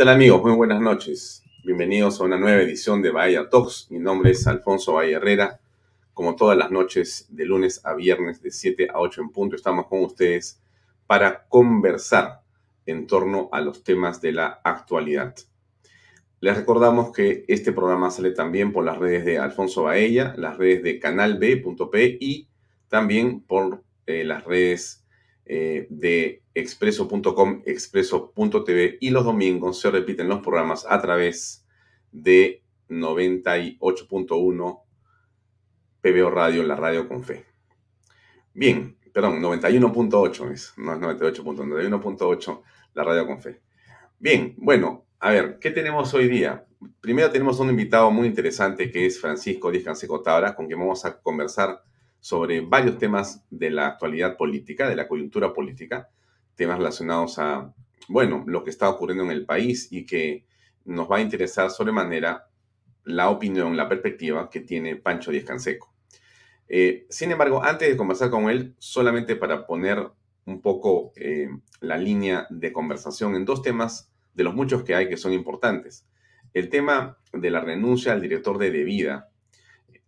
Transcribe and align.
tal 0.00 0.08
amigos? 0.08 0.42
Muy 0.42 0.52
buenas 0.52 0.80
noches. 0.80 1.44
Bienvenidos 1.62 2.18
a 2.18 2.24
una 2.24 2.38
nueva 2.38 2.62
edición 2.62 3.02
de 3.02 3.10
Bahía 3.10 3.50
Talks. 3.50 3.88
Mi 3.90 3.98
nombre 3.98 4.30
es 4.30 4.46
Alfonso 4.46 4.94
Bahía 4.94 5.18
Herrera. 5.18 5.60
Como 6.14 6.36
todas 6.36 6.56
las 6.56 6.70
noches, 6.70 7.26
de 7.28 7.44
lunes 7.44 7.84
a 7.84 7.92
viernes, 7.92 8.40
de 8.40 8.50
7 8.50 8.88
a 8.94 8.98
8 8.98 9.20
en 9.20 9.28
punto, 9.28 9.56
estamos 9.56 9.88
con 9.88 10.02
ustedes 10.02 10.58
para 11.06 11.46
conversar 11.48 12.40
en 12.86 13.06
torno 13.06 13.50
a 13.52 13.60
los 13.60 13.84
temas 13.84 14.22
de 14.22 14.32
la 14.32 14.62
actualidad. 14.64 15.34
Les 16.40 16.56
recordamos 16.56 17.12
que 17.12 17.44
este 17.46 17.70
programa 17.72 18.10
sale 18.10 18.30
también 18.30 18.72
por 18.72 18.86
las 18.86 18.96
redes 18.96 19.26
de 19.26 19.38
Alfonso 19.38 19.82
Baella, 19.82 20.32
las 20.38 20.56
redes 20.56 20.82
de 20.82 20.98
canalb.p 20.98 22.16
y 22.18 22.48
también 22.88 23.42
por 23.42 23.84
eh, 24.06 24.24
las 24.24 24.44
redes 24.46 25.04
eh, 25.44 25.86
de 25.90 26.39
expreso.com, 26.54 27.62
expreso.tv 27.64 28.98
y 29.00 29.10
los 29.10 29.24
domingos 29.24 29.80
se 29.80 29.90
repiten 29.90 30.28
los 30.28 30.40
programas 30.40 30.86
a 30.88 31.00
través 31.00 31.66
de 32.12 32.62
98.1 32.88 34.82
PBO 36.00 36.30
Radio, 36.30 36.62
la 36.62 36.76
radio 36.76 37.08
con 37.08 37.22
fe. 37.22 37.44
Bien, 38.52 38.96
perdón, 39.12 39.40
91.8 39.40 40.50
es, 40.52 40.74
no 40.76 40.94
es 40.94 41.00
98.91.8 41.00 42.62
la 42.94 43.04
radio 43.04 43.26
con 43.26 43.40
fe. 43.40 43.60
Bien, 44.18 44.54
bueno, 44.58 45.06
a 45.18 45.30
ver, 45.30 45.58
¿qué 45.60 45.70
tenemos 45.70 46.12
hoy 46.14 46.28
día? 46.28 46.66
Primero 47.00 47.30
tenemos 47.30 47.60
un 47.60 47.70
invitado 47.70 48.10
muy 48.10 48.26
interesante 48.26 48.90
que 48.90 49.06
es 49.06 49.20
Francisco 49.20 49.70
Díaz 49.70 49.84
Canseco 49.84 50.22
Tabra, 50.22 50.54
con 50.54 50.66
quien 50.66 50.78
vamos 50.78 51.04
a 51.04 51.20
conversar 51.20 51.82
sobre 52.18 52.60
varios 52.60 52.98
temas 52.98 53.44
de 53.50 53.70
la 53.70 53.86
actualidad 53.86 54.36
política, 54.36 54.88
de 54.88 54.96
la 54.96 55.06
coyuntura 55.06 55.52
política, 55.52 56.08
temas 56.60 56.76
relacionados 56.76 57.38
a, 57.38 57.72
bueno, 58.06 58.44
lo 58.46 58.62
que 58.62 58.68
está 58.68 58.90
ocurriendo 58.90 59.24
en 59.24 59.30
el 59.30 59.46
país 59.46 59.88
y 59.90 60.04
que 60.04 60.44
nos 60.84 61.10
va 61.10 61.16
a 61.16 61.22
interesar 61.22 61.70
sobremanera 61.70 62.50
la 63.04 63.30
opinión, 63.30 63.78
la 63.78 63.88
perspectiva 63.88 64.50
que 64.50 64.60
tiene 64.60 64.96
Pancho 64.96 65.30
Díaz 65.30 65.46
Canseco. 65.46 65.90
Eh, 66.68 67.06
sin 67.08 67.30
embargo, 67.30 67.64
antes 67.64 67.88
de 67.88 67.96
conversar 67.96 68.28
con 68.28 68.50
él, 68.50 68.74
solamente 68.78 69.36
para 69.36 69.66
poner 69.66 70.06
un 70.44 70.60
poco 70.60 71.14
eh, 71.16 71.48
la 71.80 71.96
línea 71.96 72.46
de 72.50 72.74
conversación 72.74 73.36
en 73.36 73.46
dos 73.46 73.62
temas 73.62 74.12
de 74.34 74.44
los 74.44 74.54
muchos 74.54 74.82
que 74.82 74.94
hay 74.94 75.08
que 75.08 75.16
son 75.16 75.32
importantes. 75.32 76.06
El 76.52 76.68
tema 76.68 77.16
de 77.32 77.50
la 77.50 77.60
renuncia 77.62 78.12
al 78.12 78.20
director 78.20 78.58
de 78.58 78.70
debida 78.70 79.30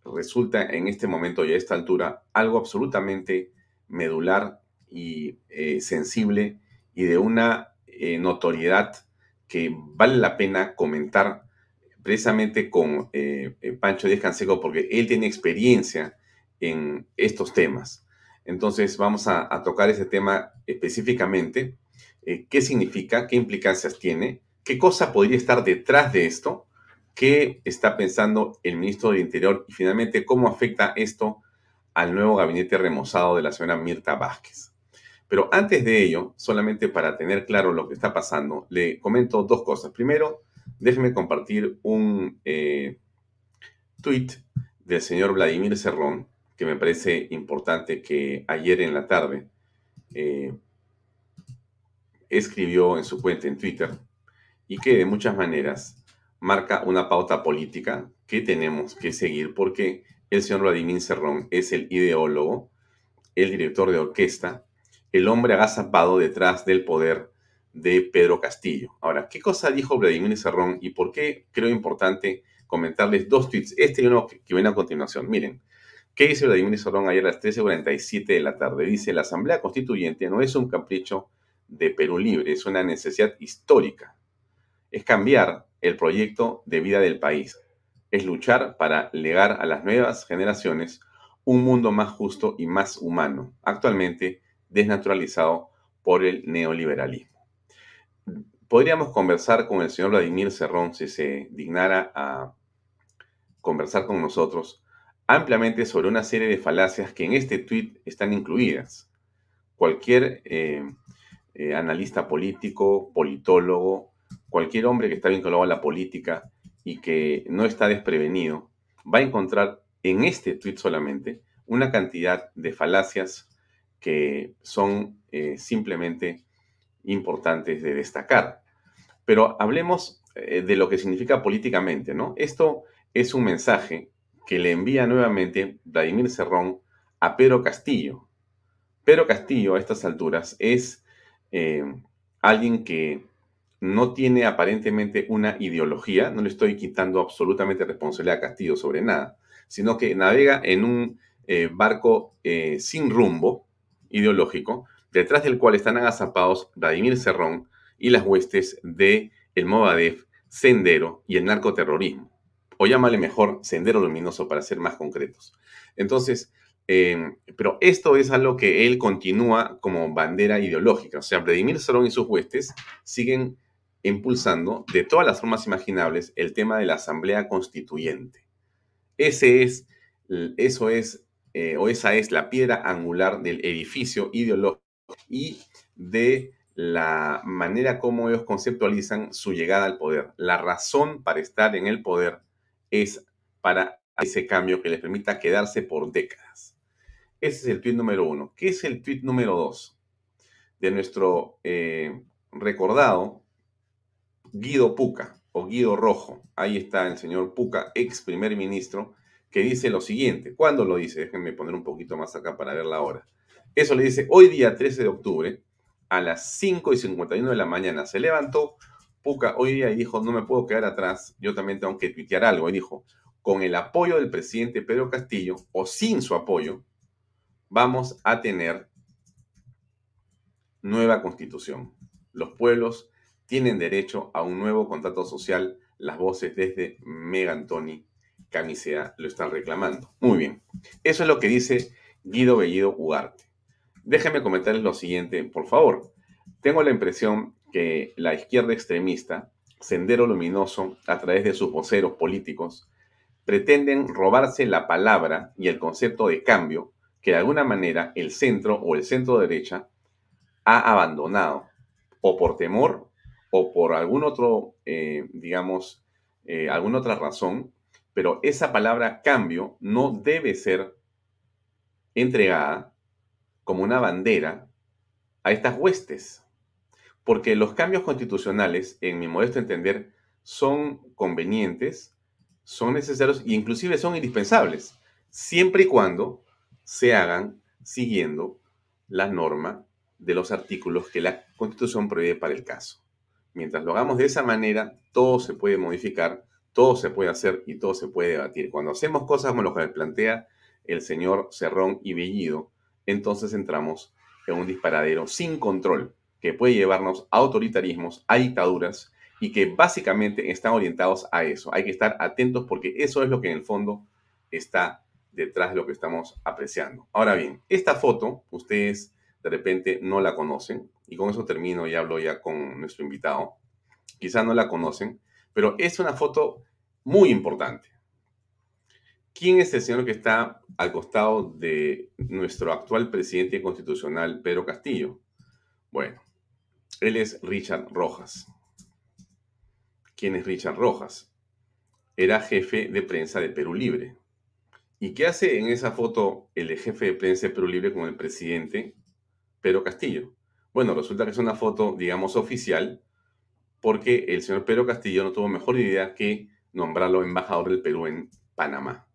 resulta 0.05 0.61
en 0.61 0.87
este 0.87 1.07
momento 1.07 1.45
y 1.45 1.53
a 1.53 1.57
esta 1.57 1.73
altura 1.73 2.21
algo 2.31 2.59
absolutamente 2.59 3.51
medular 3.87 4.61
y 4.93 5.39
eh, 5.49 5.81
sensible 5.81 6.59
y 6.93 7.03
de 7.03 7.17
una 7.17 7.73
eh, 7.87 8.19
notoriedad 8.19 8.95
que 9.47 9.75
vale 9.75 10.17
la 10.17 10.37
pena 10.37 10.75
comentar 10.75 11.45
precisamente 12.03 12.69
con 12.69 13.09
eh, 13.13 13.55
Pancho 13.79 14.07
Díaz 14.07 14.19
Canseco 14.19 14.59
porque 14.59 14.87
él 14.91 15.07
tiene 15.07 15.25
experiencia 15.25 16.17
en 16.59 17.07
estos 17.17 17.53
temas. 17.53 18.05
Entonces 18.45 18.97
vamos 18.97 19.27
a 19.27 19.61
tocar 19.63 19.89
ese 19.89 20.05
tema 20.05 20.51
específicamente 20.67 21.77
qué 22.49 22.61
significa, 22.61 23.27
qué 23.27 23.35
implicancias 23.35 23.99
tiene, 23.99 24.41
qué 24.63 24.77
cosa 24.77 25.13
podría 25.13 25.37
estar 25.37 25.63
detrás 25.63 26.11
de 26.13 26.25
esto, 26.25 26.67
qué 27.15 27.61
está 27.63 27.95
pensando 27.95 28.59
el 28.63 28.77
ministro 28.77 29.11
del 29.11 29.21
Interior 29.21 29.65
y 29.67 29.73
finalmente 29.73 30.25
cómo 30.25 30.47
afecta 30.47 30.93
esto 30.95 31.41
al 31.93 32.13
nuevo 32.13 32.35
gabinete 32.35 32.77
remozado 32.77 33.35
de 33.35 33.43
la 33.43 33.51
señora 33.51 33.77
Mirta 33.77 34.15
Vázquez. 34.15 34.72
Pero 35.27 35.49
antes 35.51 35.83
de 35.83 36.03
ello, 36.03 36.33
solamente 36.37 36.89
para 36.89 37.17
tener 37.17 37.45
claro 37.45 37.73
lo 37.73 37.87
que 37.87 37.95
está 37.95 38.13
pasando, 38.13 38.67
le 38.69 38.99
comento 38.99 39.43
dos 39.43 39.63
cosas. 39.63 39.91
Primero, 39.91 40.43
déjeme 40.79 41.13
compartir 41.13 41.79
un 41.81 42.39
eh, 42.45 42.99
tweet 44.01 44.27
del 44.85 45.01
señor 45.01 45.33
Vladimir 45.33 45.77
Cerrón, 45.77 46.27
que 46.55 46.65
me 46.65 46.75
parece 46.75 47.27
importante 47.31 48.01
que 48.01 48.45
ayer 48.47 48.81
en 48.81 48.93
la 48.93 49.07
tarde 49.07 49.47
eh, 50.13 50.53
escribió 52.29 52.97
en 52.97 53.03
su 53.03 53.21
cuenta 53.21 53.47
en 53.47 53.57
Twitter 53.57 53.91
y 54.67 54.77
que 54.77 54.97
de 54.97 55.05
muchas 55.05 55.35
maneras 55.35 56.03
marca 56.39 56.83
una 56.85 57.09
pauta 57.09 57.43
política 57.43 58.09
que 58.27 58.41
tenemos 58.41 58.95
que 58.95 59.13
seguir 59.13 59.53
porque 59.53 60.03
el 60.29 60.41
señor 60.41 60.61
Vladimir 60.61 61.01
Cerrón 61.01 61.47
es 61.51 61.71
el 61.71 61.87
ideólogo, 61.89 62.71
el 63.35 63.51
director 63.51 63.91
de 63.91 63.99
orquesta, 63.99 64.65
el 65.13 65.27
hombre 65.27 65.53
agazapado 65.53 66.17
detrás 66.17 66.65
del 66.65 66.83
poder 66.83 67.31
de 67.71 68.01
Pedro 68.01 68.41
Castillo. 68.41 68.89
Ahora, 68.99 69.29
¿qué 69.29 69.39
cosa 69.39 69.69
dijo 69.69 69.97
Vladimir 69.97 70.35
Cerrón 70.35 70.79
y 70.81 70.89
por 70.89 71.11
qué 71.11 71.45
creo 71.51 71.69
importante 71.69 72.43
comentarles 72.65 73.29
dos 73.29 73.49
tweets? 73.49 73.75
Este 73.77 74.01
y 74.01 74.07
uno 74.07 74.25
que, 74.25 74.41
viene 74.49 74.69
a 74.69 74.73
continuación. 74.73 75.29
Miren, 75.29 75.61
¿qué 76.15 76.27
dice 76.27 76.47
Vladimir 76.47 76.79
Cerrón 76.79 77.07
ayer 77.07 77.23
a 77.23 77.27
las 77.27 77.39
13.47 77.39 78.25
de 78.25 78.39
la 78.39 78.57
tarde? 78.57 78.85
Dice, 78.85 79.13
la 79.13 79.21
Asamblea 79.21 79.61
Constituyente 79.61 80.27
no 80.31 80.41
es 80.41 80.55
un 80.55 80.67
capricho 80.67 81.29
de 81.67 81.91
Perú 81.91 82.17
Libre, 82.17 82.51
es 82.51 82.65
una 82.65 82.83
necesidad 82.83 83.35
histórica. 83.39 84.15
Es 84.89 85.03
cambiar 85.03 85.67
el 85.81 85.95
proyecto 85.95 86.63
de 86.65 86.79
vida 86.79 86.99
del 86.99 87.19
país. 87.19 87.59
Es 88.09 88.25
luchar 88.25 88.77
para 88.77 89.11
legar 89.13 89.61
a 89.61 89.67
las 89.67 89.83
nuevas 89.83 90.25
generaciones 90.25 91.01
un 91.45 91.63
mundo 91.63 91.91
más 91.91 92.11
justo 92.11 92.55
y 92.57 92.65
más 92.65 92.97
humano, 92.97 93.53
actualmente 93.61 94.42
desnaturalizado 94.73 95.69
por 96.01 96.25
el 96.25 96.43
neoliberalismo. 96.45 97.39
Podríamos 98.67 99.09
conversar 99.09 99.67
con 99.67 99.81
el 99.81 99.89
señor 99.89 100.11
Vladimir 100.11 100.51
Cerrón 100.51 100.93
si 100.93 101.07
se 101.07 101.47
dignara 101.51 102.11
a 102.15 102.53
conversar 103.61 104.05
con 104.05 104.21
nosotros 104.21 104.83
ampliamente 105.27 105.85
sobre 105.85 106.07
una 106.07 106.23
serie 106.23 106.47
de 106.47 106.57
falacias 106.57 107.13
que 107.13 107.25
en 107.25 107.33
este 107.33 107.59
tuit 107.59 107.99
están 108.05 108.33
incluidas. 108.33 109.09
Cualquier 109.75 110.41
eh, 110.45 110.83
eh, 111.53 111.75
analista 111.75 112.27
político, 112.27 113.11
politólogo, 113.13 114.11
cualquier 114.49 114.85
hombre 114.85 115.07
que 115.07 115.15
está 115.15 115.29
vinculado 115.29 115.63
a 115.63 115.67
la 115.67 115.81
política 115.81 116.51
y 116.83 116.99
que 116.99 117.45
no 117.47 117.65
está 117.65 117.87
desprevenido, 117.87 118.69
va 119.11 119.19
a 119.19 119.23
encontrar 119.23 119.81
en 120.03 120.23
este 120.25 120.55
tweet 120.55 120.77
solamente 120.77 121.41
una 121.65 121.91
cantidad 121.91 122.51
de 122.55 122.73
falacias 122.73 123.49
que 124.03 124.53
son 124.61 125.21
eh, 125.31 125.57
simplemente 125.57 126.43
importantes 127.05 127.81
de 127.81 127.93
destacar. 127.93 128.61
Pero 129.23 129.55
hablemos 129.61 130.21
eh, 130.35 130.61
de 130.61 130.75
lo 130.75 130.89
que 130.89 130.97
significa 130.97 131.41
políticamente, 131.41 132.13
¿no? 132.13 132.33
Esto 132.35 132.83
es 133.13 133.33
un 133.33 133.45
mensaje 133.45 134.09
que 134.45 134.59
le 134.59 134.71
envía 134.71 135.07
nuevamente 135.07 135.79
Vladimir 135.85 136.29
Cerrón 136.29 136.81
a 137.21 137.37
Pedro 137.37 137.63
Castillo. 137.63 138.27
Pedro 139.05 139.25
Castillo 139.25 139.75
a 139.75 139.79
estas 139.79 140.03
alturas 140.03 140.57
es 140.59 141.05
eh, 141.53 141.85
alguien 142.41 142.83
que 142.83 143.23
no 143.79 144.13
tiene 144.13 144.45
aparentemente 144.45 145.27
una 145.29 145.55
ideología, 145.59 146.29
no 146.29 146.41
le 146.41 146.49
estoy 146.49 146.75
quitando 146.75 147.21
absolutamente 147.21 147.85
responsabilidad 147.85 148.37
a 148.39 148.41
Castillo 148.41 148.75
sobre 148.75 149.01
nada, 149.01 149.37
sino 149.69 149.97
que 149.97 150.13
navega 150.13 150.61
en 150.61 150.83
un 150.83 151.19
barco 151.71 152.37
sin 152.79 153.09
rumbo 153.09 153.67
ideológico, 154.13 154.85
detrás 155.11 155.43
del 155.43 155.57
cual 155.57 155.75
están 155.75 155.97
agazapados 155.97 156.69
Vladimir 156.75 157.17
Cerrón 157.17 157.67
y 157.97 158.09
las 158.09 158.25
huestes 158.25 158.79
de 158.83 159.31
el 159.55 159.67
Sendero 160.47 161.25
y 161.27 161.35
el 161.35 161.43
narcoterrorismo. 161.43 162.31
O 162.77 162.87
llámale 162.87 163.17
mejor 163.17 163.59
Sendero 163.63 163.99
Luminoso 163.99 164.47
para 164.47 164.61
ser 164.61 164.79
más 164.79 164.95
concretos. 164.95 165.53
Entonces, 165.97 166.51
Em, 166.87 167.37
pero 167.55 167.77
esto 167.79 168.17
es 168.17 168.29
algo 168.31 168.57
que 168.57 168.85
él 168.85 168.97
continúa 168.97 169.79
como 169.79 170.13
bandera 170.13 170.59
ideológica. 170.59 171.19
O 171.19 171.21
sea, 171.21 171.39
Vladimir 171.39 171.79
Cerrón 171.79 172.05
y 172.05 172.11
sus 172.11 172.27
huestes 172.27 172.73
siguen 173.03 173.57
impulsando 174.01 174.85
de 174.91 175.03
todas 175.05 175.25
las 175.25 175.39
formas 175.39 175.65
imaginables 175.65 176.33
el 176.35 176.53
tema 176.53 176.77
de 176.77 176.85
la 176.85 176.95
Asamblea 176.95 177.47
Constituyente. 177.47 178.45
Ese 179.17 179.63
es, 179.63 179.87
eso 180.57 180.89
es, 180.89 181.23
eh, 181.53 181.77
o 181.77 181.87
esa 181.87 182.15
es 182.15 182.31
la 182.31 182.49
piedra 182.49 182.81
angular 182.83 183.41
del 183.41 183.63
edificio 183.63 184.29
ideológico 184.33 184.83
y 185.29 185.61
de 185.95 186.53
la 186.75 187.41
manera 187.45 187.99
como 187.99 188.29
ellos 188.29 188.43
conceptualizan 188.43 189.33
su 189.33 189.53
llegada 189.53 189.85
al 189.85 189.97
poder. 189.97 190.33
La 190.37 190.57
razón 190.57 191.21
para 191.23 191.39
estar 191.39 191.75
en 191.75 191.87
el 191.87 192.01
poder 192.01 192.39
es 192.89 193.25
para 193.61 193.99
ese 194.17 194.47
cambio 194.47 194.81
que 194.81 194.89
les 194.89 194.99
permita 194.99 195.39
quedarse 195.39 195.81
por 195.81 196.11
décadas. 196.11 196.75
Ese 197.41 197.57
es 197.57 197.67
el 197.67 197.81
tweet 197.81 197.93
número 197.93 198.23
uno. 198.25 198.53
¿Qué 198.55 198.69
es 198.69 198.83
el 198.83 199.01
tweet 199.01 199.21
número 199.21 199.55
dos? 199.55 199.97
De 200.79 200.91
nuestro 200.91 201.59
eh, 201.63 202.21
recordado 202.51 203.41
Guido 204.51 204.95
Puca 204.95 205.35
o 205.51 205.67
Guido 205.67 205.95
Rojo. 205.95 206.41
Ahí 206.55 206.77
está 206.77 207.07
el 207.07 207.17
señor 207.17 207.53
Puca, 207.53 207.91
ex 207.95 208.21
primer 208.21 208.55
ministro, 208.55 209.13
que 209.53 209.61
dice 209.61 209.91
lo 209.91 210.01
siguiente. 210.01 210.55
¿Cuándo 210.55 210.83
lo 210.83 210.95
dice? 210.95 211.21
Déjenme 211.21 211.53
poner 211.53 211.75
un 211.75 211.83
poquito 211.83 212.17
más 212.17 212.35
acá 212.35 212.57
para 212.57 212.73
ver 212.73 212.85
la 212.85 213.01
hora. 213.01 213.27
Eso 213.75 213.93
le 213.93 214.03
dice, 214.03 214.25
hoy 214.31 214.47
día 214.49 214.75
13 214.75 215.03
de 215.03 215.07
octubre, 215.07 215.63
a 216.09 216.21
las 216.21 216.53
5 216.57 216.91
y 216.91 216.97
51 216.97 217.51
de 217.51 217.55
la 217.55 217.65
mañana, 217.67 218.07
se 218.07 218.19
levantó 218.19 218.77
Puca 219.21 219.55
hoy 219.57 219.75
día 219.75 219.87
dijo, 219.87 220.21
no 220.21 220.33
me 220.33 220.41
puedo 220.41 220.65
quedar 220.65 220.83
atrás, 220.83 221.33
yo 221.39 221.55
también 221.55 221.79
tengo 221.79 221.97
que 221.97 222.09
tuitear 222.09 222.43
algo. 222.43 222.67
Y 222.67 222.73
dijo, 222.73 223.05
con 223.41 223.61
el 223.61 223.73
apoyo 223.75 224.15
del 224.15 224.29
presidente 224.29 224.81
Pedro 224.81 225.09
Castillo 225.09 225.55
o 225.71 225.85
sin 225.85 226.21
su 226.21 226.35
apoyo, 226.35 226.83
vamos 227.69 228.19
a 228.23 228.41
tener 228.41 228.89
nueva 230.81 231.21
constitución. 231.21 231.93
Los 232.33 232.53
pueblos 232.57 233.09
tienen 233.45 233.79
derecho 233.79 234.29
a 234.33 234.41
un 234.41 234.59
nuevo 234.59 234.89
contrato 234.89 235.23
social. 235.23 235.79
Las 235.99 236.17
voces 236.17 236.53
desde 236.55 236.97
Megantoni 237.05 238.05
Camisea 238.53 239.15
lo 239.17 239.27
están 239.27 239.51
reclamando. 239.51 240.13
Muy 240.21 240.37
bien. 240.37 240.61
Eso 241.03 241.23
es 241.23 241.27
lo 241.27 241.39
que 241.39 241.47
dice 241.47 241.91
Guido 242.23 242.55
Bellido 242.55 242.95
Ugarte. 242.95 243.45
Déjenme 244.05 244.43
comentarles 244.43 244.83
lo 244.83 244.93
siguiente, 244.93 245.43
por 245.43 245.65
favor. 245.67 246.13
Tengo 246.61 246.83
la 246.83 246.91
impresión 246.91 247.55
que 247.73 248.13
la 248.15 248.35
izquierda 248.35 248.71
extremista, 248.71 249.51
Sendero 249.81 250.27
Luminoso, 250.27 250.97
a 251.07 251.19
través 251.19 251.43
de 251.43 251.53
sus 251.53 251.71
voceros 251.71 252.13
políticos, 252.13 252.87
pretenden 253.43 254.07
robarse 254.07 254.65
la 254.65 254.87
palabra 254.87 255.53
y 255.57 255.67
el 255.67 255.79
concepto 255.79 256.27
de 256.27 256.43
cambio 256.43 256.93
que 257.21 257.31
de 257.31 257.37
alguna 257.37 257.63
manera 257.63 258.11
el 258.15 258.31
centro 258.31 258.75
o 258.75 258.95
el 258.95 259.03
centro 259.03 259.39
derecha 259.39 259.89
ha 260.63 260.91
abandonado, 260.91 261.65
o 262.21 262.37
por 262.37 262.55
temor 262.55 263.09
o 263.51 263.73
por 263.73 263.93
algún 263.93 264.23
otro, 264.23 264.75
eh, 264.85 265.27
digamos, 265.33 266.03
eh, 266.45 266.69
alguna 266.69 266.99
otra 266.99 267.15
razón, 267.15 267.71
pero 268.13 268.39
esa 268.43 268.71
palabra 268.71 269.21
cambio 269.21 269.77
no 269.79 270.11
debe 270.11 270.55
ser 270.55 270.95
entregada 272.15 272.93
como 273.63 273.83
una 273.83 273.99
bandera 273.99 274.67
a 275.43 275.51
estas 275.51 275.77
huestes, 275.77 276.43
porque 277.23 277.55
los 277.55 277.73
cambios 277.73 278.03
constitucionales, 278.03 278.97
en 279.01 279.19
mi 279.19 279.27
modesto 279.27 279.59
entender, 279.59 280.13
son 280.43 280.97
convenientes, 281.15 282.15
son 282.63 282.93
necesarios 282.93 283.41
e 283.45 283.53
inclusive 283.53 283.97
son 283.97 284.15
indispensables, 284.15 284.99
siempre 285.29 285.83
y 285.83 285.87
cuando 285.87 286.43
se 286.83 287.15
hagan 287.15 287.61
siguiendo 287.81 288.59
la 289.07 289.27
norma 289.27 289.85
de 290.19 290.33
los 290.33 290.51
artículos 290.51 291.09
que 291.09 291.21
la 291.21 291.45
Constitución 291.57 292.07
prohíbe 292.07 292.35
para 292.35 292.53
el 292.53 292.63
caso. 292.63 293.03
Mientras 293.53 293.83
lo 293.83 293.91
hagamos 293.91 294.17
de 294.17 294.25
esa 294.25 294.43
manera, 294.43 294.99
todo 295.11 295.39
se 295.39 295.53
puede 295.53 295.77
modificar, 295.77 296.45
todo 296.73 296.95
se 296.95 297.09
puede 297.09 297.29
hacer 297.29 297.63
y 297.65 297.75
todo 297.75 297.93
se 297.93 298.07
puede 298.07 298.31
debatir. 298.31 298.69
Cuando 298.71 298.91
hacemos 298.91 299.23
cosas 299.23 299.51
como 299.51 299.61
lo 299.61 299.73
que 299.73 299.87
plantea 299.87 300.47
el 300.85 301.01
señor 301.01 301.49
Cerrón 301.51 301.99
y 302.03 302.13
Bellido, 302.13 302.71
entonces 303.05 303.53
entramos 303.53 304.13
en 304.47 304.55
un 304.55 304.67
disparadero 304.67 305.27
sin 305.27 305.59
control 305.59 306.13
que 306.41 306.53
puede 306.53 306.73
llevarnos 306.73 307.27
a 307.31 307.37
autoritarismos, 307.37 308.25
a 308.27 308.35
dictaduras 308.35 309.13
y 309.39 309.51
que 309.51 309.67
básicamente 309.67 310.51
están 310.51 310.73
orientados 310.73 311.27
a 311.31 311.43
eso. 311.43 311.73
Hay 311.73 311.83
que 311.83 311.91
estar 311.91 312.17
atentos 312.19 312.65
porque 312.67 312.93
eso 312.97 313.23
es 313.23 313.29
lo 313.29 313.39
que 313.39 313.51
en 313.51 313.57
el 313.57 313.63
fondo 313.63 314.05
está 314.51 315.03
detrás 315.31 315.69
de 315.69 315.75
lo 315.77 315.85
que 315.85 315.91
estamos 315.91 316.39
apreciando. 316.43 317.07
Ahora 317.13 317.35
bien, 317.35 317.61
esta 317.69 317.95
foto 317.95 318.43
ustedes 318.51 319.13
de 319.41 319.49
repente 319.49 319.99
no 320.01 320.21
la 320.21 320.35
conocen 320.35 320.89
y 321.07 321.17
con 321.17 321.29
eso 321.29 321.45
termino 321.45 321.87
y 321.87 321.95
hablo 321.95 322.19
ya 322.19 322.41
con 322.41 322.79
nuestro 322.79 323.03
invitado. 323.03 323.53
Quizás 324.19 324.45
no 324.45 324.53
la 324.53 324.67
conocen, 324.67 325.19
pero 325.53 325.75
es 325.77 325.99
una 325.99 326.13
foto 326.13 326.63
muy 327.03 327.29
importante. 327.29 327.89
¿Quién 329.33 329.59
es 329.59 329.73
el 329.73 329.81
señor 329.81 330.05
que 330.05 330.11
está 330.11 330.61
al 330.77 330.91
costado 330.91 331.53
de 331.57 332.11
nuestro 332.17 332.71
actual 332.71 333.09
presidente 333.09 333.61
constitucional, 333.61 334.41
Pedro 334.41 334.65
Castillo? 334.65 335.19
Bueno, 335.91 336.21
él 337.01 337.17
es 337.17 337.39
Richard 337.41 337.87
Rojas. 337.91 338.47
¿Quién 340.15 340.35
es 340.35 340.45
Richard 340.45 340.75
Rojas? 340.75 341.33
Era 342.15 342.41
jefe 342.41 342.87
de 342.89 343.01
prensa 343.01 343.39
de 343.39 343.49
Perú 343.49 343.73
Libre. 343.73 344.17
¿Y 344.99 345.13
qué 345.13 345.27
hace 345.27 345.59
en 345.59 345.67
esa 345.67 345.91
foto 345.91 346.49
el 346.55 346.77
jefe 346.77 347.07
de 347.07 347.13
prensa 347.13 347.47
de 347.47 347.53
Perú 347.53 347.67
Libre 347.67 347.91
con 347.91 348.07
el 348.07 348.15
presidente 348.15 348.95
Pedro 349.59 349.83
Castillo? 349.83 350.33
Bueno, 350.73 350.93
resulta 350.93 351.25
que 351.25 351.31
es 351.31 351.37
una 351.37 351.55
foto, 351.55 351.95
digamos, 351.97 352.35
oficial, 352.35 353.01
porque 353.83 354.23
el 354.29 354.41
señor 354.41 354.63
Pedro 354.63 354.85
Castillo 354.85 355.25
no 355.25 355.33
tuvo 355.33 355.49
mejor 355.49 355.77
idea 355.77 356.15
que 356.15 356.47
nombrarlo 356.71 357.21
embajador 357.21 357.69
del 357.69 357.81
Perú 357.81 358.07
en 358.07 358.29
Panamá. 358.55 359.05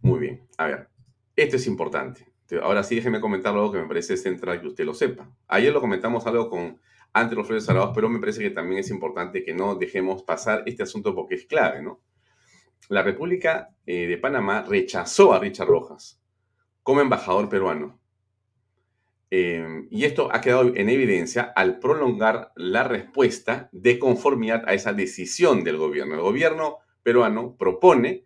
Muy 0.00 0.20
bien, 0.20 0.46
a 0.58 0.66
ver, 0.66 0.88
esto 1.34 1.56
es 1.56 1.66
importante. 1.66 2.32
Ahora 2.62 2.84
sí, 2.84 2.94
déjeme 2.94 3.20
comentar 3.20 3.52
algo 3.52 3.72
que 3.72 3.78
me 3.78 3.88
parece 3.88 4.16
central 4.16 4.60
que 4.60 4.68
usted 4.68 4.84
lo 4.84 4.94
sepa. 4.94 5.28
Ayer 5.48 5.72
lo 5.72 5.80
comentamos 5.80 6.24
algo 6.24 6.48
con 6.48 6.80
ante 7.12 7.34
los 7.34 7.48
Flores 7.48 7.66
pero 7.92 8.08
me 8.08 8.20
parece 8.20 8.42
que 8.42 8.50
también 8.50 8.78
es 8.78 8.90
importante 8.90 9.42
que 9.42 9.52
no 9.52 9.74
dejemos 9.74 10.22
pasar 10.22 10.62
este 10.66 10.84
asunto 10.84 11.12
porque 11.12 11.34
es 11.34 11.46
clave, 11.46 11.82
¿no? 11.82 12.00
La 12.88 13.02
República 13.02 13.70
eh, 13.86 14.06
de 14.06 14.18
Panamá 14.18 14.62
rechazó 14.62 15.34
a 15.34 15.40
Richard 15.40 15.66
Rojas 15.66 16.22
como 16.84 17.00
embajador 17.00 17.48
peruano. 17.48 17.98
Em, 19.38 19.86
y 19.90 20.06
esto 20.06 20.30
ha 20.32 20.40
quedado 20.40 20.74
en 20.74 20.88
evidencia 20.88 21.52
al 21.54 21.78
prolongar 21.78 22.52
la 22.56 22.84
respuesta 22.84 23.68
de 23.70 23.98
conformidad 23.98 24.66
a 24.66 24.72
esa 24.72 24.94
decisión 24.94 25.62
del 25.62 25.76
gobierno. 25.76 26.14
El 26.14 26.22
gobierno 26.22 26.78
peruano 27.02 27.54
propone 27.54 28.24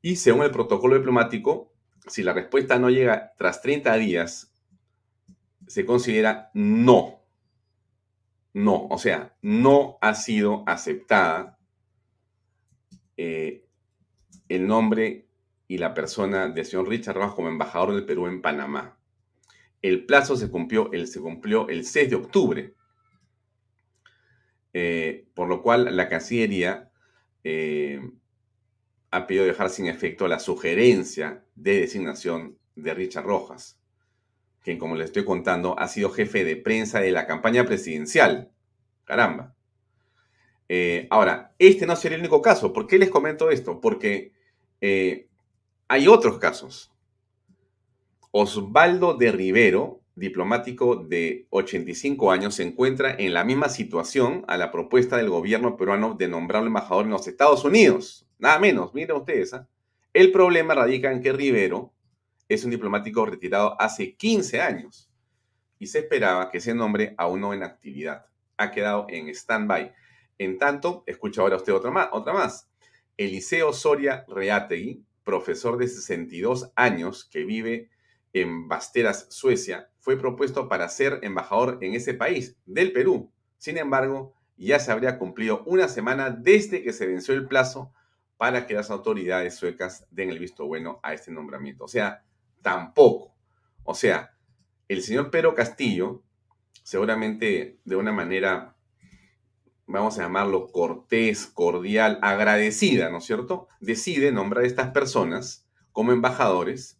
y 0.00 0.14
según 0.14 0.44
el 0.44 0.52
protocolo 0.52 0.94
diplomático, 0.94 1.72
si 2.06 2.22
la 2.22 2.32
respuesta 2.32 2.78
no 2.78 2.88
llega 2.88 3.32
tras 3.36 3.62
30 3.62 3.96
días, 3.96 4.54
se 5.66 5.84
considera 5.84 6.52
no. 6.54 7.24
No, 8.52 8.86
o 8.86 8.98
sea, 8.98 9.34
no 9.42 9.98
ha 10.02 10.14
sido 10.14 10.62
aceptada 10.68 11.58
eh, 13.16 13.66
el 14.48 14.68
nombre 14.68 15.26
y 15.66 15.78
la 15.78 15.94
persona 15.94 16.48
del 16.48 16.64
señor 16.64 16.88
Richard 16.88 17.16
Rojas 17.16 17.34
como 17.34 17.48
embajador 17.48 17.92
del 17.92 18.06
Perú 18.06 18.28
en 18.28 18.40
Panamá. 18.40 18.99
El 19.82 20.04
plazo 20.04 20.36
se 20.36 20.50
cumplió 20.50 20.92
el, 20.92 21.06
se 21.06 21.20
cumplió 21.20 21.68
el 21.68 21.84
6 21.84 22.10
de 22.10 22.16
octubre, 22.16 22.74
eh, 24.72 25.26
por 25.34 25.48
lo 25.48 25.62
cual 25.62 25.96
la 25.96 26.08
Cancillería 26.08 26.90
eh, 27.44 28.00
ha 29.10 29.26
pedido 29.26 29.44
dejar 29.44 29.70
sin 29.70 29.86
efecto 29.86 30.28
la 30.28 30.38
sugerencia 30.38 31.44
de 31.54 31.80
designación 31.80 32.58
de 32.76 32.94
Richard 32.94 33.24
Rojas, 33.24 33.80
quien, 34.62 34.78
como 34.78 34.94
les 34.94 35.06
estoy 35.06 35.24
contando, 35.24 35.78
ha 35.78 35.88
sido 35.88 36.10
jefe 36.10 36.44
de 36.44 36.56
prensa 36.56 37.00
de 37.00 37.10
la 37.10 37.26
campaña 37.26 37.64
presidencial. 37.64 38.52
Caramba. 39.04 39.56
Eh, 40.68 41.08
ahora, 41.10 41.54
este 41.58 41.86
no 41.86 41.96
sería 41.96 42.16
el 42.16 42.22
único 42.22 42.42
caso. 42.42 42.72
¿Por 42.72 42.86
qué 42.86 42.98
les 42.98 43.10
comento 43.10 43.50
esto? 43.50 43.80
Porque 43.80 44.32
hay 45.88 46.06
otros 46.06 46.38
casos. 46.38 46.89
Osvaldo 48.32 49.14
de 49.14 49.32
Rivero, 49.32 50.02
diplomático 50.14 50.96
de 50.96 51.48
85 51.50 52.30
años, 52.30 52.54
se 52.54 52.62
encuentra 52.62 53.12
en 53.18 53.34
la 53.34 53.42
misma 53.42 53.68
situación 53.68 54.44
a 54.46 54.56
la 54.56 54.70
propuesta 54.70 55.16
del 55.16 55.30
gobierno 55.30 55.76
peruano 55.76 56.14
de 56.14 56.28
nombrarlo 56.28 56.68
embajador 56.68 57.06
en 57.06 57.10
los 57.10 57.26
Estados 57.26 57.64
Unidos. 57.64 58.28
Nada 58.38 58.60
menos, 58.60 58.94
miren 58.94 59.16
ustedes. 59.16 59.52
¿ah? 59.54 59.68
El 60.12 60.30
problema 60.30 60.74
radica 60.74 61.10
en 61.10 61.20
que 61.20 61.32
Rivero 61.32 61.92
es 62.48 62.64
un 62.64 62.70
diplomático 62.70 63.26
retirado 63.26 63.80
hace 63.80 64.14
15 64.14 64.60
años 64.60 65.10
y 65.80 65.88
se 65.88 66.00
esperaba 66.00 66.50
que 66.50 66.58
ese 66.58 66.74
nombre 66.74 67.14
aún 67.18 67.40
no 67.40 67.52
en 67.52 67.64
actividad. 67.64 68.26
Ha 68.58 68.70
quedado 68.70 69.06
en 69.08 69.28
stand-by. 69.28 69.92
En 70.38 70.56
tanto, 70.56 71.02
escucha 71.06 71.42
ahora 71.42 71.56
usted 71.56 71.72
otra 71.72 71.90
más. 71.90 72.08
Otra 72.12 72.32
más. 72.32 72.70
Eliseo 73.16 73.72
Soria 73.72 74.24
Reategui, 74.28 75.04
profesor 75.24 75.78
de 75.78 75.88
62 75.88 76.70
años 76.76 77.24
que 77.24 77.44
vive 77.44 77.90
en 78.32 78.68
Basteras, 78.68 79.26
Suecia, 79.30 79.90
fue 79.98 80.18
propuesto 80.18 80.68
para 80.68 80.88
ser 80.88 81.20
embajador 81.22 81.78
en 81.80 81.94
ese 81.94 82.14
país, 82.14 82.56
del 82.66 82.92
Perú. 82.92 83.30
Sin 83.58 83.76
embargo, 83.76 84.34
ya 84.56 84.78
se 84.78 84.92
habría 84.92 85.18
cumplido 85.18 85.62
una 85.66 85.88
semana 85.88 86.30
desde 86.30 86.82
que 86.82 86.92
se 86.92 87.06
venció 87.06 87.34
el 87.34 87.46
plazo 87.46 87.92
para 88.36 88.66
que 88.66 88.74
las 88.74 88.90
autoridades 88.90 89.56
suecas 89.56 90.06
den 90.10 90.30
el 90.30 90.38
visto 90.38 90.66
bueno 90.66 91.00
a 91.02 91.12
este 91.12 91.30
nombramiento. 91.30 91.84
O 91.84 91.88
sea, 91.88 92.24
tampoco. 92.62 93.34
O 93.84 93.94
sea, 93.94 94.34
el 94.88 95.02
señor 95.02 95.30
Pedro 95.30 95.54
Castillo, 95.54 96.22
seguramente 96.82 97.78
de 97.84 97.96
una 97.96 98.12
manera, 98.12 98.76
vamos 99.86 100.18
a 100.18 100.22
llamarlo 100.22 100.70
cortés, 100.70 101.46
cordial, 101.46 102.18
agradecida, 102.22 103.10
¿no 103.10 103.18
es 103.18 103.24
cierto? 103.24 103.68
Decide 103.80 104.32
nombrar 104.32 104.64
a 104.64 104.66
estas 104.66 104.90
personas 104.90 105.66
como 105.92 106.12
embajadores 106.12 106.99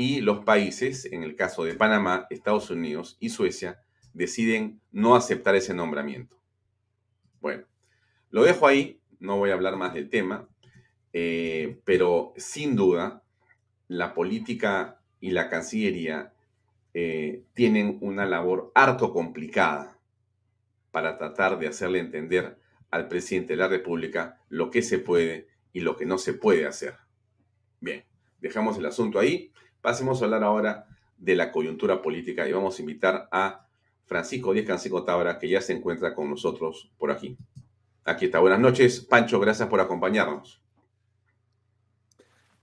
y 0.00 0.20
los 0.20 0.44
países, 0.44 1.06
en 1.06 1.24
el 1.24 1.34
caso 1.34 1.64
de 1.64 1.74
Panamá, 1.74 2.28
Estados 2.30 2.70
Unidos 2.70 3.16
y 3.18 3.30
Suecia, 3.30 3.82
deciden 4.12 4.80
no 4.92 5.16
aceptar 5.16 5.56
ese 5.56 5.74
nombramiento. 5.74 6.40
Bueno, 7.40 7.64
lo 8.30 8.44
dejo 8.44 8.68
ahí, 8.68 9.00
no 9.18 9.38
voy 9.38 9.50
a 9.50 9.54
hablar 9.54 9.76
más 9.76 9.94
del 9.94 10.08
tema, 10.08 10.48
eh, 11.12 11.80
pero 11.84 12.32
sin 12.36 12.76
duda 12.76 13.24
la 13.88 14.14
política 14.14 15.00
y 15.18 15.32
la 15.32 15.48
Cancillería 15.48 16.32
eh, 16.94 17.42
tienen 17.54 17.98
una 18.00 18.24
labor 18.24 18.70
harto 18.76 19.12
complicada 19.12 19.98
para 20.92 21.18
tratar 21.18 21.58
de 21.58 21.66
hacerle 21.66 21.98
entender 21.98 22.56
al 22.92 23.08
presidente 23.08 23.54
de 23.54 23.56
la 23.56 23.66
República 23.66 24.40
lo 24.48 24.70
que 24.70 24.82
se 24.82 25.00
puede 25.00 25.48
y 25.72 25.80
lo 25.80 25.96
que 25.96 26.06
no 26.06 26.18
se 26.18 26.34
puede 26.34 26.66
hacer. 26.66 26.94
Bien, 27.80 28.04
dejamos 28.38 28.78
el 28.78 28.86
asunto 28.86 29.18
ahí. 29.18 29.52
Pasemos 29.80 30.20
a 30.20 30.24
hablar 30.24 30.44
ahora 30.44 30.86
de 31.16 31.34
la 31.34 31.52
coyuntura 31.52 32.02
política 32.02 32.48
y 32.48 32.52
vamos 32.52 32.78
a 32.78 32.82
invitar 32.82 33.28
a 33.30 33.66
Francisco 34.06 34.52
Díaz 34.52 34.66
Canseco 34.66 35.04
Tabra, 35.04 35.38
que 35.38 35.48
ya 35.48 35.60
se 35.60 35.72
encuentra 35.74 36.14
con 36.14 36.30
nosotros 36.30 36.90
por 36.98 37.10
aquí. 37.10 37.36
Aquí 38.04 38.26
está. 38.26 38.38
Buenas 38.38 38.60
noches, 38.60 39.00
Pancho, 39.00 39.38
gracias 39.38 39.68
por 39.68 39.80
acompañarnos. 39.80 40.62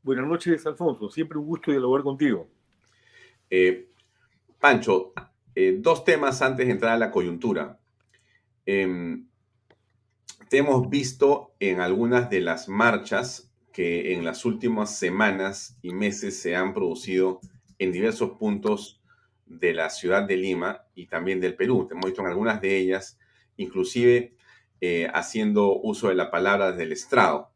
Buenas 0.01 0.27
noches, 0.27 0.65
Alfonso. 0.65 1.09
Siempre 1.09 1.37
un 1.37 1.45
gusto 1.45 1.71
dialogar 1.71 2.03
contigo. 2.03 2.47
Eh, 3.49 3.89
Pancho, 4.59 5.13
eh, 5.53 5.77
dos 5.79 6.03
temas 6.03 6.41
antes 6.41 6.65
de 6.65 6.71
entrar 6.71 6.93
a 6.93 6.97
la 6.97 7.11
coyuntura. 7.11 7.79
Em, 8.65 9.27
te 10.49 10.57
hemos 10.57 10.89
visto 10.89 11.53
en 11.59 11.79
algunas 11.79 12.29
de 12.29 12.41
las 12.41 12.67
marchas 12.67 13.51
que 13.75 14.13
en 14.13 14.23
las 14.23 14.45
últimas 14.45 14.97
semanas 14.97 15.77
y 15.81 15.93
meses 15.93 16.39
se 16.39 16.55
han 16.55 16.73
producido 16.73 17.41
en 17.77 17.91
diversos 17.91 18.37
puntos 18.39 19.01
de 19.45 19.73
la 19.73 19.89
ciudad 19.89 20.23
de 20.23 20.37
Lima 20.37 20.85
y 20.95 21.07
también 21.07 21.41
del 21.41 21.57
Perú. 21.57 21.85
Te 21.85 21.93
hemos 21.93 22.05
visto 22.05 22.21
en 22.21 22.27
algunas 22.27 22.61
de 22.61 22.77
ellas, 22.77 23.19
inclusive 23.57 24.33
eh, 24.79 25.09
haciendo 25.13 25.77
uso 25.77 26.07
de 26.07 26.15
la 26.15 26.31
palabra 26.31 26.71
del 26.71 26.93
estrado. 26.93 27.51